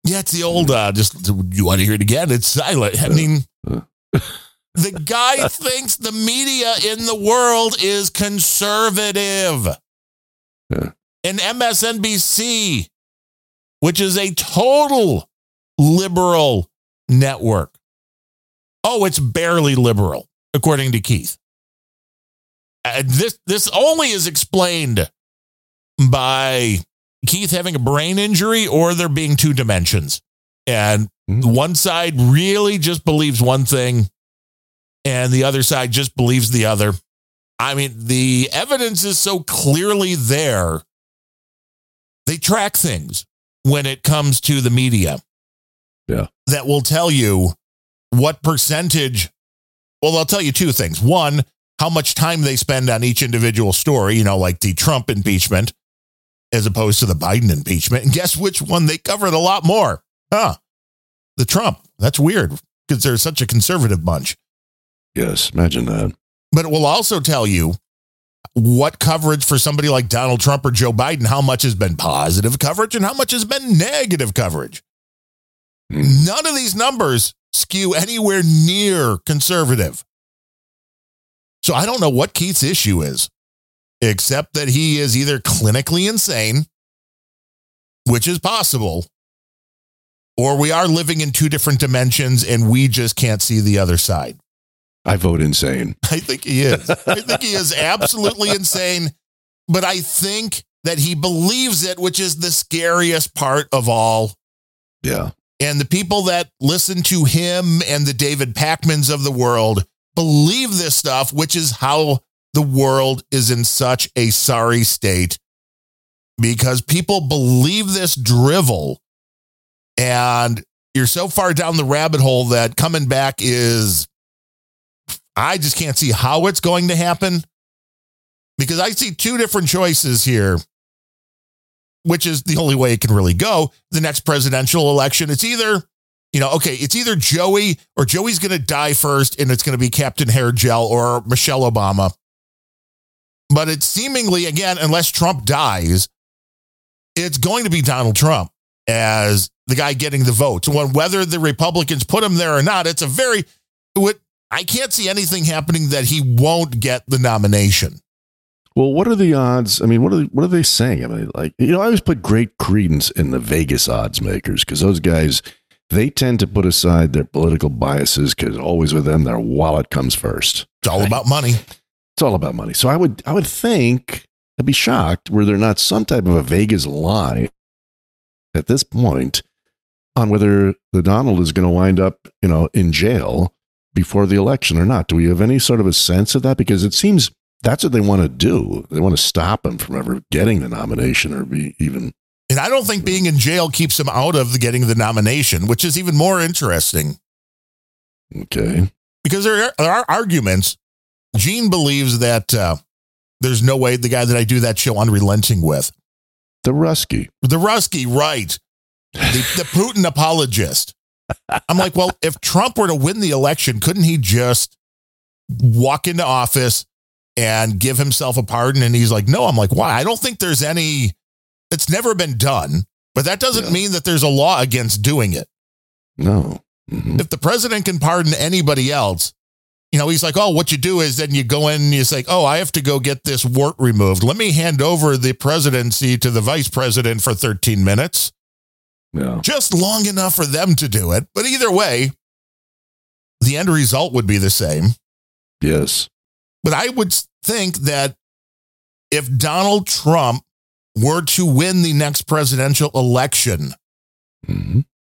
[0.03, 2.31] Yeah, it's the old, uh, just, you want to hear it again?
[2.31, 3.01] It's silent.
[3.03, 9.67] I mean, the guy thinks the media in the world is conservative.
[10.69, 12.87] And MSNBC,
[13.79, 15.29] which is a total
[15.77, 16.69] liberal
[17.09, 17.77] network.
[18.83, 21.37] Oh, it's barely liberal, according to Keith.
[22.85, 25.09] Uh, this this only is explained
[26.09, 26.77] by
[27.25, 30.21] Keith having a brain injury or there being two dimensions.
[30.65, 34.09] And one side really just believes one thing
[35.03, 36.93] and the other side just believes the other.
[37.59, 40.81] I mean, the evidence is so clearly there.
[42.25, 43.25] They track things
[43.69, 45.19] when it comes to the media
[46.07, 46.27] Yeah.
[46.47, 47.53] that will tell you
[48.11, 49.29] what percentage.
[50.01, 51.01] Well, they'll tell you two things.
[51.01, 51.43] One,
[51.79, 55.73] how much time they spend on each individual story, you know, like the Trump impeachment
[56.51, 58.05] as opposed to the Biden impeachment.
[58.05, 60.01] And guess which one they covered a lot more?
[60.33, 60.55] Huh.
[61.35, 61.79] The Trump.
[61.99, 62.53] That's weird
[62.87, 64.37] because they're such a conservative bunch.
[65.13, 66.15] Yes, imagine that.
[66.51, 67.73] But it will also tell you
[68.53, 72.59] what coverage for somebody like Donald Trump or Joe Biden, how much has been positive
[72.59, 74.83] coverage and how much has been negative coverage.
[75.91, 76.01] Hmm.
[76.25, 80.03] None of these numbers skew anywhere near conservative.
[81.63, 83.29] So I don't know what Keith's issue is,
[84.01, 86.65] except that he is either clinically insane,
[88.05, 89.05] which is possible,
[90.37, 93.97] or we are living in two different dimensions and we just can't see the other
[93.97, 94.39] side.
[95.07, 95.95] I vote insane.
[96.11, 96.89] I think he is.
[96.89, 99.09] I think he is absolutely insane,
[99.67, 104.33] but I think that he believes it, which is the scariest part of all.
[105.03, 105.31] Yeah.
[105.59, 109.85] And the people that listen to him and the David Pakmans of the world
[110.15, 112.19] believe this stuff, which is how
[112.53, 115.39] the world is in such a sorry state
[116.39, 119.01] because people believe this drivel
[119.97, 120.63] and
[120.93, 124.07] you're so far down the rabbit hole that coming back is
[125.37, 127.43] I just can't see how it's going to happen
[128.57, 130.57] because I see two different choices here,
[132.03, 133.71] which is the only way it can really go.
[133.91, 135.83] The next presidential election, it's either,
[136.33, 139.77] you know, okay, it's either Joey or Joey's going to die first and it's going
[139.77, 142.11] to be Captain Hair Gel or Michelle Obama.
[143.53, 146.09] But it's seemingly, again, unless Trump dies,
[147.15, 148.51] it's going to be Donald Trump
[148.87, 150.67] as the guy getting the votes.
[150.67, 153.45] When whether the Republicans put him there or not, it's a very
[153.93, 157.99] what I can't see anything happening that he won't get the nomination.
[158.75, 159.81] Well, what are the odds?
[159.81, 161.03] I mean, what are they, what are they saying?
[161.03, 164.63] I mean, like you know, I always put great credence in the Vegas odds makers
[164.63, 165.41] because those guys
[165.89, 170.15] they tend to put aside their political biases because always with them their wallet comes
[170.15, 170.67] first.
[170.81, 171.53] It's all about money.
[172.15, 172.73] It's all about money.
[172.73, 174.27] So I would I would think
[174.59, 177.49] I'd be shocked were there not some type of a Vegas lie
[178.53, 179.41] at this point
[180.15, 183.53] on whether the Donald is going to wind up, you know, in jail
[183.97, 185.07] before the election or not.
[185.07, 186.55] Do we have any sort of a sense of that?
[186.55, 187.31] Because it seems
[187.63, 188.85] that's what they want to do.
[188.91, 192.11] They want to stop him from ever getting the nomination or be even.
[192.47, 195.83] And I don't think being in jail keeps him out of getting the nomination, which
[195.83, 197.17] is even more interesting.
[198.43, 198.91] Okay.
[199.23, 200.77] Because there are, there are arguments.
[201.35, 202.75] Gene believes that uh,
[203.41, 205.91] there's no way the guy that I do that show unrelenting with,
[206.63, 207.29] The Rusky.
[207.41, 208.57] the Rusky, right?
[209.13, 210.93] The, the Putin apologist.
[211.69, 214.77] I'm like, well, if Trump were to win the election, couldn't he just
[215.49, 216.85] walk into office
[217.35, 218.81] and give himself a pardon?
[218.81, 219.45] And he's like, no.
[219.45, 219.93] I'm like, why?
[219.93, 221.13] I don't think there's any.
[221.71, 222.83] It's never been done,
[223.13, 225.47] but that doesn't mean that there's a law against doing it.
[226.17, 226.61] No.
[226.89, 227.19] Mm-hmm.
[227.19, 229.33] If the president can pardon anybody else,
[229.91, 232.03] you know, he's like, oh, what you do is then you go in and you
[232.03, 234.23] say, oh, I have to go get this wart removed.
[234.23, 238.31] Let me hand over the presidency to the vice president for 13 minutes.
[239.17, 239.39] Yeah.
[239.41, 241.27] Just long enough for them to do it.
[241.33, 242.11] But either way,
[243.41, 244.89] the end result would be the same.
[245.61, 246.09] Yes.
[246.63, 247.13] But I would
[247.43, 248.15] think that
[249.11, 250.43] if Donald Trump
[250.95, 253.73] were to win the next presidential election,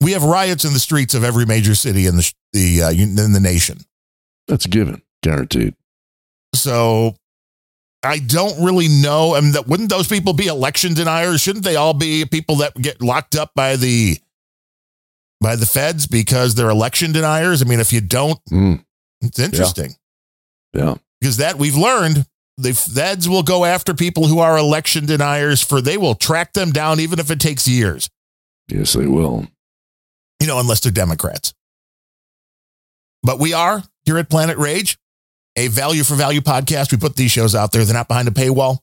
[0.01, 3.15] we have riots in the streets of every major city in the the uh, in
[3.33, 3.79] the nation.
[4.49, 5.75] That's a given, guaranteed.
[6.55, 7.15] So
[8.03, 9.35] I don't really know.
[9.35, 11.41] I mean, that wouldn't those people be election deniers?
[11.41, 14.19] Shouldn't they all be people that get locked up by the
[15.41, 17.61] by the feds because they're election deniers?
[17.63, 18.85] I mean, if you don't, Mm.
[19.21, 19.97] it's interesting
[20.75, 20.95] Yeah.
[21.21, 25.81] because that we've learned the feds will go after people who are election deniers for
[25.83, 28.09] they will track them down even if it takes years.
[28.69, 29.47] Yes, they will.
[30.41, 31.53] You know, unless they're Democrats.
[33.23, 34.99] But we are here at Planet Rage,
[35.57, 36.93] a value for value podcast.
[36.93, 37.85] We put these shows out there.
[37.85, 38.79] They're not behind a paywall.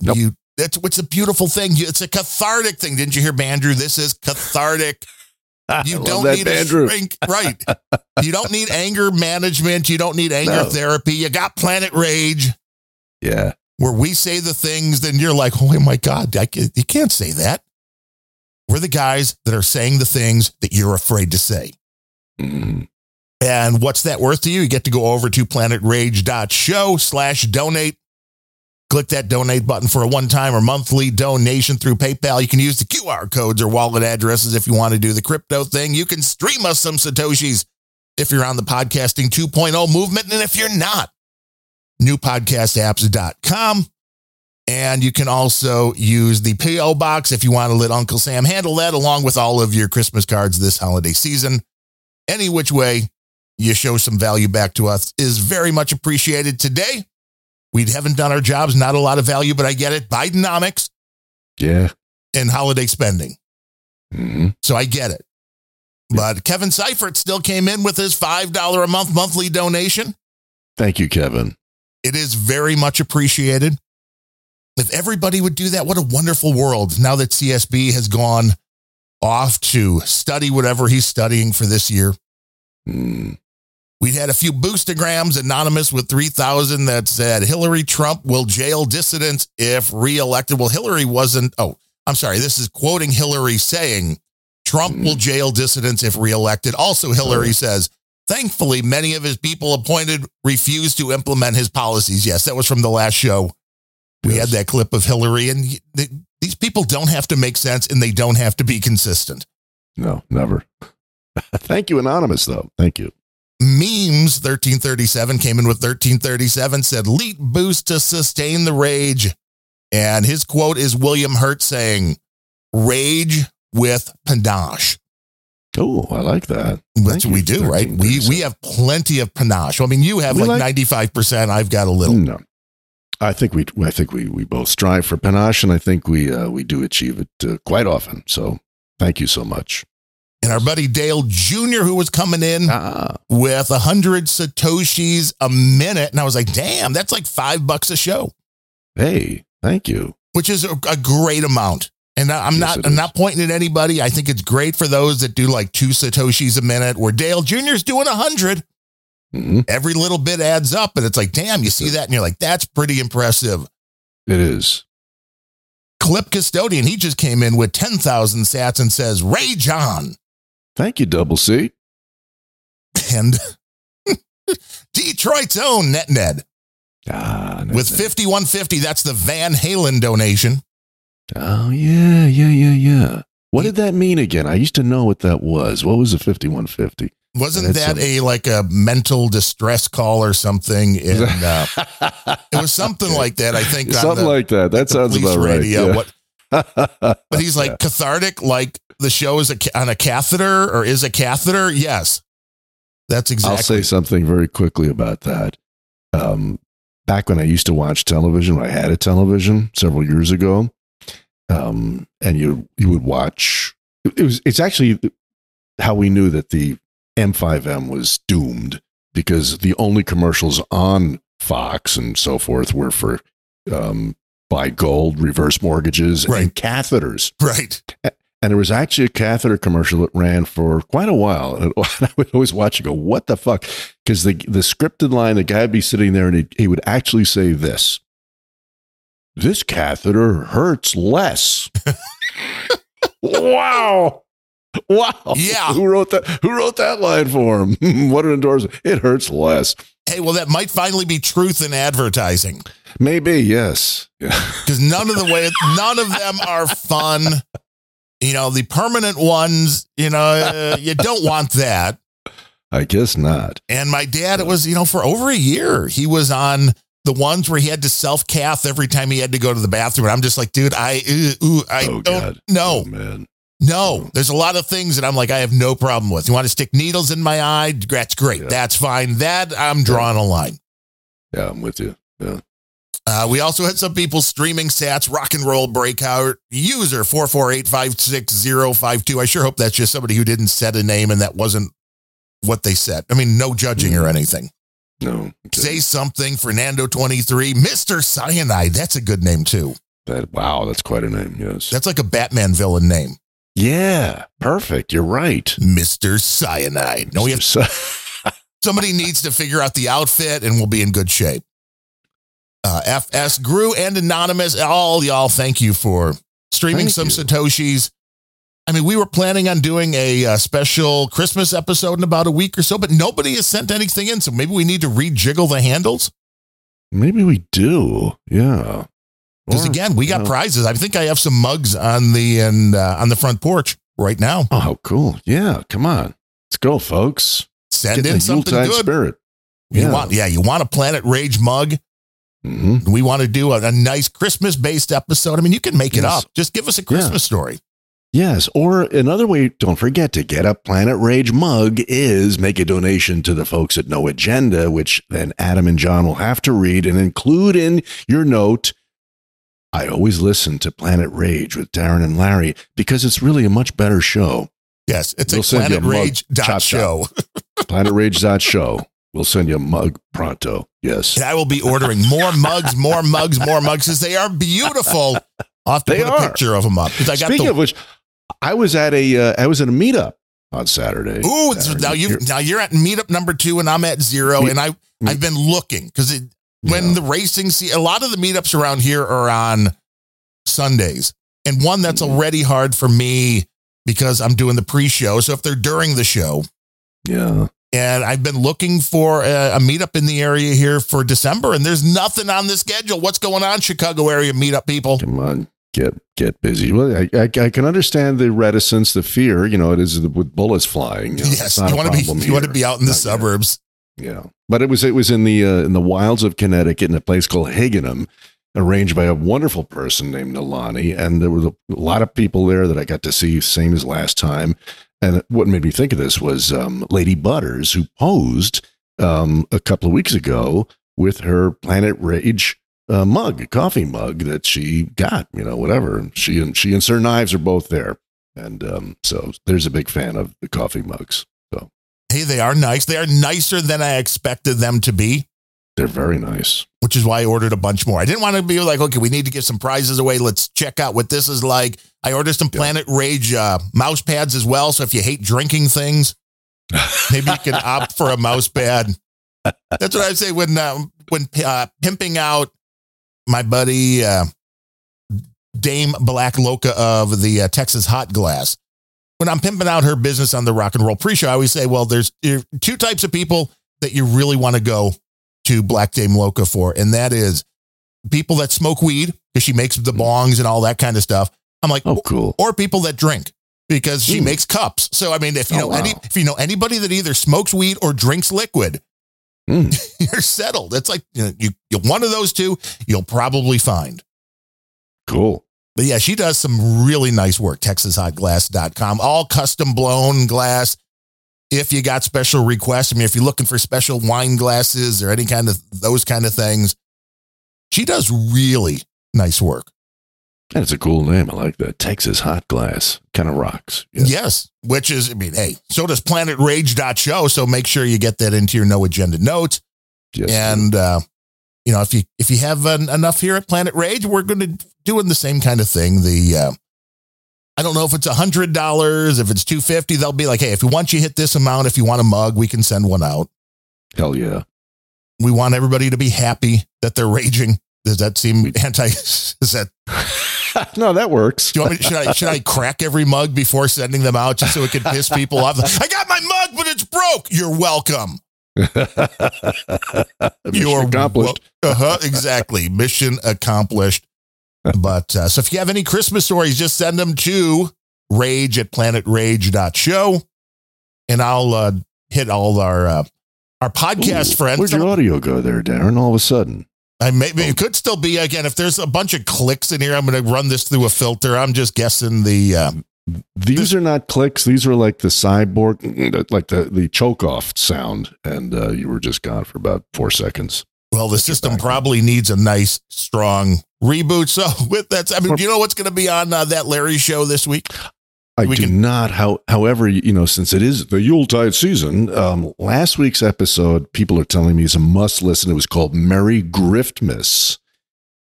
[0.00, 1.72] You that's what's a beautiful thing.
[1.76, 2.96] You- It's a cathartic thing.
[2.96, 3.74] Didn't you hear Bandrew?
[3.74, 5.04] This is cathartic.
[5.84, 6.86] You don't that, need Bandrew.
[6.86, 7.60] a shrink, right?
[8.22, 9.88] you don't need anger management.
[9.88, 10.70] You don't need anger No.
[10.70, 11.12] therapy.
[11.14, 12.50] You got Planet Rage,
[13.20, 13.54] Yeah.
[13.78, 17.32] where we say the things, then you're like, oh my god, I you can't say
[17.32, 17.64] that.
[18.68, 21.72] We're the guys that are saying the things that you're afraid to say.
[22.40, 22.86] Mhm.
[23.40, 24.62] And what's that worth to you?
[24.62, 27.96] You get to go over to planetrage.show slash donate.
[28.88, 32.40] Click that donate button for a one time or monthly donation through PayPal.
[32.40, 35.22] You can use the QR codes or wallet addresses if you want to do the
[35.22, 35.92] crypto thing.
[35.92, 37.66] You can stream us some Satoshis
[38.16, 40.32] if you're on the podcasting 2.0 movement.
[40.32, 41.10] And if you're not,
[42.00, 43.86] newpodcastapps.com.
[44.68, 48.44] And you can also use the PO box if you want to let Uncle Sam
[48.44, 51.60] handle that along with all of your Christmas cards this holiday season.
[52.28, 53.08] Any which way
[53.58, 57.04] you show some value back to us is very much appreciated today.
[57.72, 60.08] We haven't done our jobs, not a lot of value, but I get it.
[60.08, 60.88] Bidenomics
[61.58, 61.88] Yeah.
[62.34, 63.36] and holiday spending.
[64.14, 65.24] hmm So I get it.
[66.10, 70.14] But Kevin Seifert still came in with his $5 a month monthly donation.
[70.76, 71.56] Thank you, Kevin.
[72.04, 73.78] It is very much appreciated.
[74.76, 78.50] If everybody would do that, what a wonderful world now that CSB has gone
[79.22, 82.14] off to study whatever he's studying for this year.
[82.88, 83.38] Mm.
[84.00, 89.48] We had a few boostograms anonymous with 3,000 that said Hillary Trump will jail dissidents
[89.56, 90.58] if reelected.
[90.58, 91.54] Well, Hillary wasn't.
[91.56, 92.38] Oh, I'm sorry.
[92.38, 94.18] This is quoting Hillary saying
[94.66, 95.04] Trump hmm.
[95.04, 96.74] will jail dissidents if reelected.
[96.74, 97.52] Also, Hillary oh.
[97.52, 97.88] says,
[98.28, 102.26] thankfully, many of his people appointed refused to implement his policies.
[102.26, 103.50] Yes, that was from the last show.
[104.24, 106.10] We had that clip of Hillary, and he- th-
[106.40, 109.46] these people don't have to make sense and they don't have to be consistent.
[109.96, 110.64] No, never.
[111.38, 112.70] Thank you, Anonymous, though.
[112.76, 113.12] Thank you.
[113.60, 119.34] Memes 1337 came in with 1337 said leap boost to sustain the rage.
[119.92, 122.16] And his quote is William Hurt saying,
[122.72, 124.98] rage with panache.
[125.78, 126.80] Oh, I like that.
[126.94, 127.88] That's what we do, right?
[127.88, 129.80] We we have plenty of panache.
[129.80, 131.50] I mean, you have We like like- 95%.
[131.50, 132.14] I've got a little.
[132.14, 132.38] No.
[133.20, 136.32] I think we I think we we both strive for panache, and I think we
[136.32, 138.22] uh, we do achieve it uh, quite often.
[138.26, 138.58] So
[138.98, 139.84] thank you so much.
[140.46, 142.68] And our buddy Dale Jr., who was coming in
[143.28, 146.12] with a hundred Satoshis a minute.
[146.12, 148.30] And I was like, damn, that's like five bucks a show.
[148.94, 150.14] Hey, thank you.
[150.34, 151.90] which is a, a great amount.
[152.16, 152.96] And I'm Yes, not I'm is.
[152.96, 154.00] not pointing at anybody.
[154.00, 156.96] I think it's great for those that do like two satoshis a minute.
[156.96, 158.62] Where Dale Jr.'s doing a 100
[159.34, 159.60] Mm-hmm.
[159.66, 162.38] Every little bit adds up, and it's like, damn, you see that, and you're like,
[162.38, 163.66] that's pretty impressive.
[164.28, 164.84] It is.
[165.98, 170.14] Clip custodian, he just came in with 10,000 sats and says, Rage on.
[170.76, 171.72] Thank you, Double C.
[173.12, 173.38] And
[174.94, 176.44] Detroit's own Net Ned.
[177.08, 180.62] Ah, With 5150, that's the Van Halen donation.
[181.34, 183.22] Oh yeah, yeah, yeah, yeah.
[183.50, 184.46] What did that mean again?
[184.46, 185.84] I used to know what that was.
[185.84, 187.12] What was a fifty-one fifty?
[187.34, 190.96] Wasn't that a like a mental distress call or something?
[190.96, 191.66] In, uh,
[192.52, 193.54] it was something like that.
[193.54, 194.70] I think something the- like that?
[194.70, 195.58] That sounds about right.
[195.58, 195.86] radio.
[195.88, 195.96] yeah.
[195.96, 196.12] What,
[197.30, 201.10] but he's like cathartic, like the show is a, on a catheter or is a
[201.10, 201.70] catheter.
[201.70, 202.22] Yes,
[203.08, 203.56] that's exactly.
[203.56, 205.56] I'll say something very quickly about that.
[206.12, 206.58] Um,
[207.06, 210.70] back when I used to watch television, when I had a television several years ago,
[211.48, 213.74] um, and you you would watch.
[214.04, 214.98] It was it's actually
[215.80, 216.78] how we knew that the
[217.18, 218.80] M5M was doomed
[219.14, 223.20] because the only commercials on Fox and so forth were for
[223.72, 224.16] um,
[224.48, 227.32] buy gold, reverse mortgages, and catheters.
[227.42, 227.82] Right.
[228.46, 231.56] And there was actually a catheter commercial that ran for quite a while.
[231.56, 233.64] And I would always watch and go, what the fuck?
[234.04, 236.80] Because the, the scripted line, the guy would be sitting there and he, he would
[236.86, 237.98] actually say this
[239.34, 241.68] This catheter hurts less.
[243.20, 244.22] wow.
[244.88, 245.34] Wow.
[245.34, 245.72] Yeah.
[245.74, 246.24] Who wrote that?
[246.42, 248.10] Who wrote that line for him?
[248.10, 248.80] what an endorsement.
[248.84, 249.74] It hurts less.
[250.08, 252.62] Hey, well, that might finally be truth in advertising
[253.00, 254.08] Maybe, yes.
[254.20, 257.24] Because none of the way, none of them are fun.
[258.26, 259.86] You know, the permanent ones.
[259.96, 261.98] You know, uh, you don't want that.
[262.72, 263.60] I guess not.
[263.68, 266.72] And my dad, it was, you know, for over a year, he was on
[267.04, 269.60] the ones where he had to self cath every time he had to go to
[269.60, 270.06] the bathroom.
[270.06, 272.82] And I'm just like, dude, I, ooh, ooh, I Oh, don't know.
[272.84, 273.26] Oh, man.
[273.60, 276.28] No, there's a lot of things that I'm like, I have no problem with.
[276.28, 277.72] You want to stick needles in my eye?
[277.88, 278.48] That's great.
[278.50, 279.14] That's fine.
[279.18, 280.58] That I'm drawing a line.
[281.32, 281.96] Yeah, I'm with you.
[282.20, 282.40] Yeah.
[283.08, 289.20] Uh, we also had some people streaming sats, rock and roll breakout user 448-56052.
[289.20, 291.70] I sure hope that's just somebody who didn't set a name and that wasn't
[292.42, 293.04] what they said.
[293.08, 294.50] I mean, no judging or anything.
[295.00, 295.30] No.
[295.52, 298.02] Say something, Fernando 23, Mr.
[298.02, 298.72] Cyanide.
[298.72, 299.76] That's a good name too.
[300.06, 301.36] That wow, that's quite a name.
[301.38, 301.70] Yes.
[301.70, 303.16] That's like a Batman villain name.
[303.54, 304.92] Yeah, perfect.
[304.92, 305.44] You're right.
[305.60, 306.20] Mr.
[306.20, 307.14] Cyanide.
[307.14, 307.44] No, we have
[308.62, 311.42] somebody needs to figure out the outfit and we'll be in good shape.
[312.66, 316.14] Uh, FS Grew and Anonymous, all y'all, thank you for
[316.50, 317.92] streaming Thank some Satoshis.
[318.66, 322.30] I mean, we were planning on doing a, uh special Christmas episode in about a
[322.32, 324.20] week or so, but nobody has sent anything in.
[324.20, 326.10] So maybe we need to rejiggle the handles.
[326.90, 328.12] Maybe we do.
[328.28, 328.86] Yeah.
[329.46, 330.66] Because again, we got prizes.
[330.66, 334.18] I think I have some mugs on the and uh, on the front porch right
[334.18, 334.42] now.
[334.50, 335.20] Oh, cool.
[335.24, 335.62] Yeah.
[335.68, 336.16] Come on.
[336.50, 337.46] Let's go, folks.
[337.70, 338.80] Send Get in the something Yuletide good.
[338.80, 339.14] spirit.
[339.70, 339.92] You Yeah.
[339.92, 341.74] want, yeah, you want a Planet Rage mug.
[342.46, 342.88] Mhm.
[342.88, 345.38] We want to do a, a nice Christmas based episode.
[345.38, 346.24] I mean, you can make it up.
[346.34, 347.26] Just give us a Christmas Yeah.
[347.26, 347.58] story.
[348.12, 348.48] Yes.
[348.54, 353.22] Or another way, don't forget to get a Planet Rage mug is make a donation
[353.24, 356.86] to the folks at No Agenda, which then Adam and John will have to read
[356.86, 358.72] and include in your note.
[359.72, 363.76] I always listen to Planet Rage with Darren and Larry because it's really a much
[363.76, 364.48] better show.
[364.86, 366.00] Yes, it's We'll a send you a Planet.
[366.06, 367.06] Rage dot show.
[367.58, 368.80] PlanetRage.show.
[369.12, 370.68] We'll send you a mug pronto.
[370.86, 371.16] Yes.
[371.16, 375.16] And I will be ordering more mugs, more mugs, more mugs because they are beautiful.
[375.66, 377.50] I'll have to They put a picture of them up because I got Speaking the.
[377.52, 377.74] of which,
[378.40, 380.12] I was at a uh, I was at a meetup
[380.52, 381.18] on Saturday.
[381.26, 384.42] Ooh, Darren, now you you're- now you're at meetup number two and I'm at zero,
[384.42, 386.20] Me- and I I've been looking because
[386.62, 389.68] when the racing see a lot of the meetups around here are on
[390.46, 391.12] Sundays,
[391.44, 392.12] and one that's Mm-hmm.
[392.12, 393.44] already hard for me
[393.84, 395.20] because I'm doing the pre-show.
[395.20, 396.44] So if they're during the show,
[397.08, 397.48] Yeah.
[397.72, 401.64] And I've been looking for a, a meetup in the area here for December, and
[401.66, 403.00] there's nothing on the schedule.
[403.00, 404.98] What's going on, Chicago area meetup people?
[404.98, 406.72] Come on, get get busy.
[406.72, 409.46] Well, I, I, I can understand the reticence, the fear.
[409.46, 411.18] You know, it is with bullets flying.
[411.18, 412.96] You know, Yes, you want to be you want to be out in the Not
[412.96, 413.02] yet.
[413.02, 413.58] suburbs.
[413.98, 416.96] Yeah, but it was it was in the uh, in the wilds of Connecticut in
[416.96, 418.06] a place called Higganum,
[418.54, 422.68] arranged by a wonderful person named Nalani, and there was a lot of people there
[422.68, 424.54] that I got to see, same as last time.
[425.02, 428.66] And what made me think of this was um, Lady Butters, who posed
[428.98, 430.66] um, a couple of weeks ago
[430.96, 432.58] with her Planet Rage
[432.88, 435.28] uh, mug, coffee mug that she got.
[435.34, 436.10] You know, whatever.
[436.14, 437.98] She and she and Sir Knives are both there,
[438.34, 441.26] and um, so there's a big fan of the coffee mugs.
[441.52, 441.70] So
[442.10, 442.84] Hey, they are nice.
[442.84, 445.28] They are nicer than I expected them to be.
[445.76, 446.66] They're very nice.
[446.80, 448.00] which is why I ordered a bunch more.
[448.00, 450.18] I didn't want to be like, okay, we need to give some prizes away.
[450.18, 451.78] Let's check out what this is like.
[452.02, 454.72] I ordered some Planet Rage uh, mouse pads as well.
[454.72, 456.14] So if you hate drinking things,
[457.12, 458.86] maybe you can opt for a mouse pad.
[459.44, 460.78] That's what I say when uh,
[461.08, 462.50] when uh, pimping out
[463.28, 464.24] my buddy uh,
[465.58, 468.56] Dame Black Loca of the uh, Texas Hot Glass.
[469.18, 471.64] When I'm pimping out her business on the rock and roll pre-show, I always say,
[471.64, 473.50] well, there's two types of people
[473.80, 474.92] that you really want to go
[475.46, 477.44] to Black Dame Loca for, and that is
[478.10, 481.30] people that smoke weed because she makes the bongs and all that kind of stuff.
[481.62, 482.34] I'm like, oh, cool.
[482.38, 483.32] Or people that drink
[483.68, 484.24] because she Mm.
[484.24, 484.88] makes cups.
[484.92, 487.52] So I mean, if you Oh, know any, if you know anybody that either smokes
[487.52, 488.80] weed or drinks liquid,
[489.50, 489.72] Mm.
[490.12, 490.74] you're settled.
[490.74, 494.02] It's like you know, you, you one of those two, you'll probably find.
[495.06, 495.44] Cool.
[495.76, 497.60] But yeah, she does some really nice work.
[497.60, 500.76] TexasHotGlass.com, all custom blown glass.
[501.50, 505.10] If you got special requests, I mean, if you're looking for special wine glasses or
[505.10, 506.74] any kind of those kind of things,
[507.72, 508.78] she does really
[509.14, 509.70] nice work.
[510.54, 511.28] And it's a cool name.
[511.30, 511.78] I like that.
[511.78, 513.00] Texas Hot Glass.
[513.12, 513.86] Kind of rocks.
[513.92, 514.48] Yes.
[514.64, 517.28] which is, I mean, hey, so does planetrage.show.
[517.28, 519.60] So make sure you get that into your no agenda notes.
[520.14, 521.00] Yes, and, uh,
[521.64, 524.38] you know, if you if you have uh, enough here at Planet Rage, we're going
[524.38, 526.02] to doing the same kind of thing.
[526.02, 526.52] The uh,
[527.58, 529.96] I don't know if it's a hundred dollars, if it's two fifty.
[529.96, 532.04] They'll be like, hey, if you want you hit this amount, if you want a
[532.04, 533.28] mug, we can send one out.
[533.96, 534.42] Hell yeah.
[535.20, 537.58] We want everybody to be happy that they're raging.
[537.86, 538.84] Does that seem anti?
[538.86, 539.68] Is that
[540.76, 540.92] no?
[540.92, 541.52] That works.
[541.52, 544.36] Do you want me, should I should I crack every mug before sending them out
[544.38, 545.58] just so it can piss people off?
[545.82, 547.28] I got my mug, but it's broke.
[547.30, 548.18] You're welcome.
[550.44, 551.40] Mission accomplished.
[551.62, 551.98] uh huh.
[552.02, 552.68] Exactly.
[552.68, 554.06] Mission accomplished.
[554.78, 557.70] But uh, so if you have any Christmas stories, just send them to
[558.10, 560.22] rage at planetrage.show
[561.08, 561.72] and I'll uh,
[562.10, 563.04] hit all our uh,
[563.60, 564.58] our podcast Ooh, friends.
[564.58, 565.96] Where'd your audio go there, Darren?
[565.98, 566.66] All of a sudden.
[567.00, 569.94] I maybe it could still be again if there's a bunch of clicks in here.
[569.94, 571.36] I'm going to run this through a filter.
[571.36, 572.56] I'm just guessing the.
[572.56, 572.72] Uh,
[573.36, 574.44] These are not clicks.
[574.44, 579.00] These are like the cyborg, like the the choke off sound, and uh, you were
[579.00, 580.64] just gone for about four seconds.
[580.96, 584.28] Well, the system probably needs a nice, strong reboot.
[584.36, 586.66] So with that, I mean, do you know what's going to be on uh, that
[586.66, 587.66] Larry show this week?
[588.38, 589.12] I We do can- not.
[589.12, 594.18] How, however, you know, since it is the Yuletide season, um, last week's episode, people
[594.20, 595.50] are telling me is a must listen.
[595.50, 597.58] It was called Merry Griftmas,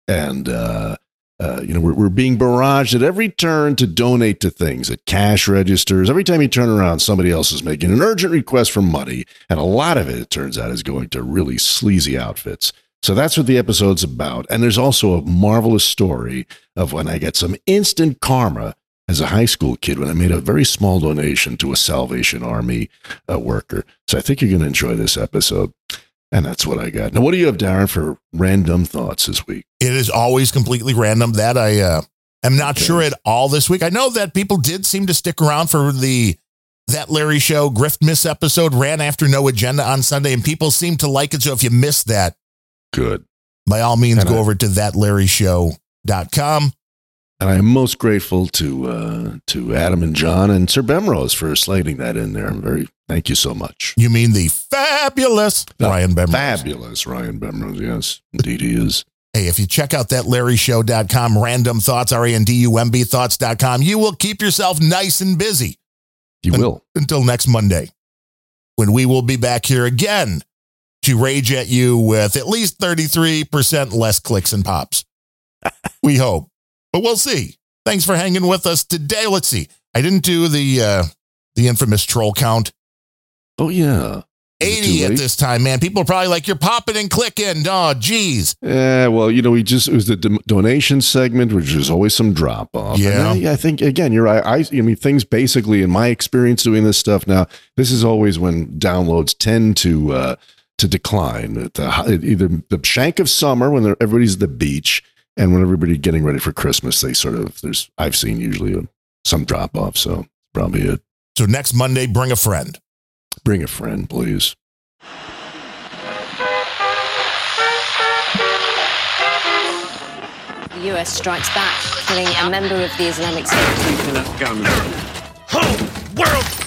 [0.07, 0.97] and uh,
[1.43, 5.05] uh, you know, we're, we're being barraged at every turn to donate to things at
[5.05, 6.09] cash registers.
[6.09, 9.59] Every time you turn around, somebody else is making an urgent request for money, and
[9.59, 12.71] a lot of it, it turns out, is going to really sleazy outfits.
[13.01, 14.45] So that's what the episode's about.
[14.49, 16.47] And there's also a marvelous story
[16.77, 18.75] of when I get some instant karma
[19.09, 22.41] as a high school kid when I made a very small donation to a Salvation
[22.41, 22.89] Army
[23.29, 23.83] uh, worker.
[24.07, 25.73] So I think you're going to enjoy this episode.
[26.33, 27.13] And that's what I got.
[27.13, 29.65] Now, what do you have, Darren, for random thoughts this week?
[29.79, 31.33] It is always completely random.
[31.33, 32.01] That I uh,
[32.43, 33.83] am not sure at all this week.
[33.83, 36.35] I know that people did seem to stick around for the
[36.87, 41.07] that Larry Show Griftmas episode ran after no agenda on Sunday, and people seem to
[41.07, 41.43] like it.
[41.43, 42.35] So if you missed that,
[42.93, 43.23] Good.
[43.67, 46.73] by all means, And go I- over to thatlarryshow.com.
[47.39, 51.55] And I am most grateful to uh, to Adam and John and Sir Bemrose for
[51.55, 52.47] slating that in there.
[52.47, 53.93] I'm very thank you so much.
[53.97, 56.31] You mean the fabulous Ryan Bemrose.
[56.31, 59.03] Fabulous Ryan Bemrose, yes, indeed he is.
[59.33, 62.91] Hey, if you check out that LarryShow.com, random thoughts, R A N D U M
[62.91, 65.77] B thoughts.com, you will keep yourself nice and busy.
[66.43, 66.85] You will.
[66.95, 67.89] Until next Monday,
[68.75, 70.41] when we will be back here again
[71.03, 75.03] to rage at you with at least 33% less clicks and pops.
[76.03, 76.49] we hope,
[76.93, 77.57] but we'll see.
[77.85, 79.27] Thanks for hanging with us today.
[79.27, 79.67] Let's see.
[79.93, 81.03] I didn't do the uh,
[81.55, 82.71] the infamous troll count.
[83.57, 84.21] Oh yeah.
[84.61, 85.79] 80 at this time, man.
[85.79, 87.65] People are probably like, you're popping and clicking.
[87.67, 88.55] Oh, geez.
[88.61, 92.13] Yeah, well, you know, we just it was the do- donation segment, which is always
[92.13, 92.97] some drop off.
[92.97, 93.33] Yeah.
[93.33, 94.43] I, I think again, you're right.
[94.45, 97.47] I, I mean, things basically in my experience doing this stuff now.
[97.75, 100.35] This is always when downloads tend to uh,
[100.77, 101.57] to decline.
[101.57, 105.03] At the, either the shank of summer when everybody's at the beach,
[105.37, 108.83] and when everybody's getting ready for Christmas, they sort of there's I've seen usually uh,
[109.25, 109.97] some drop off.
[109.97, 111.01] So probably it.
[111.37, 112.79] So next Monday, bring a friend.
[113.43, 114.55] Bring a friend, please.
[120.69, 123.59] The US strikes back, killing a member of the Islamic State.
[125.49, 125.77] Whole
[126.15, 126.62] world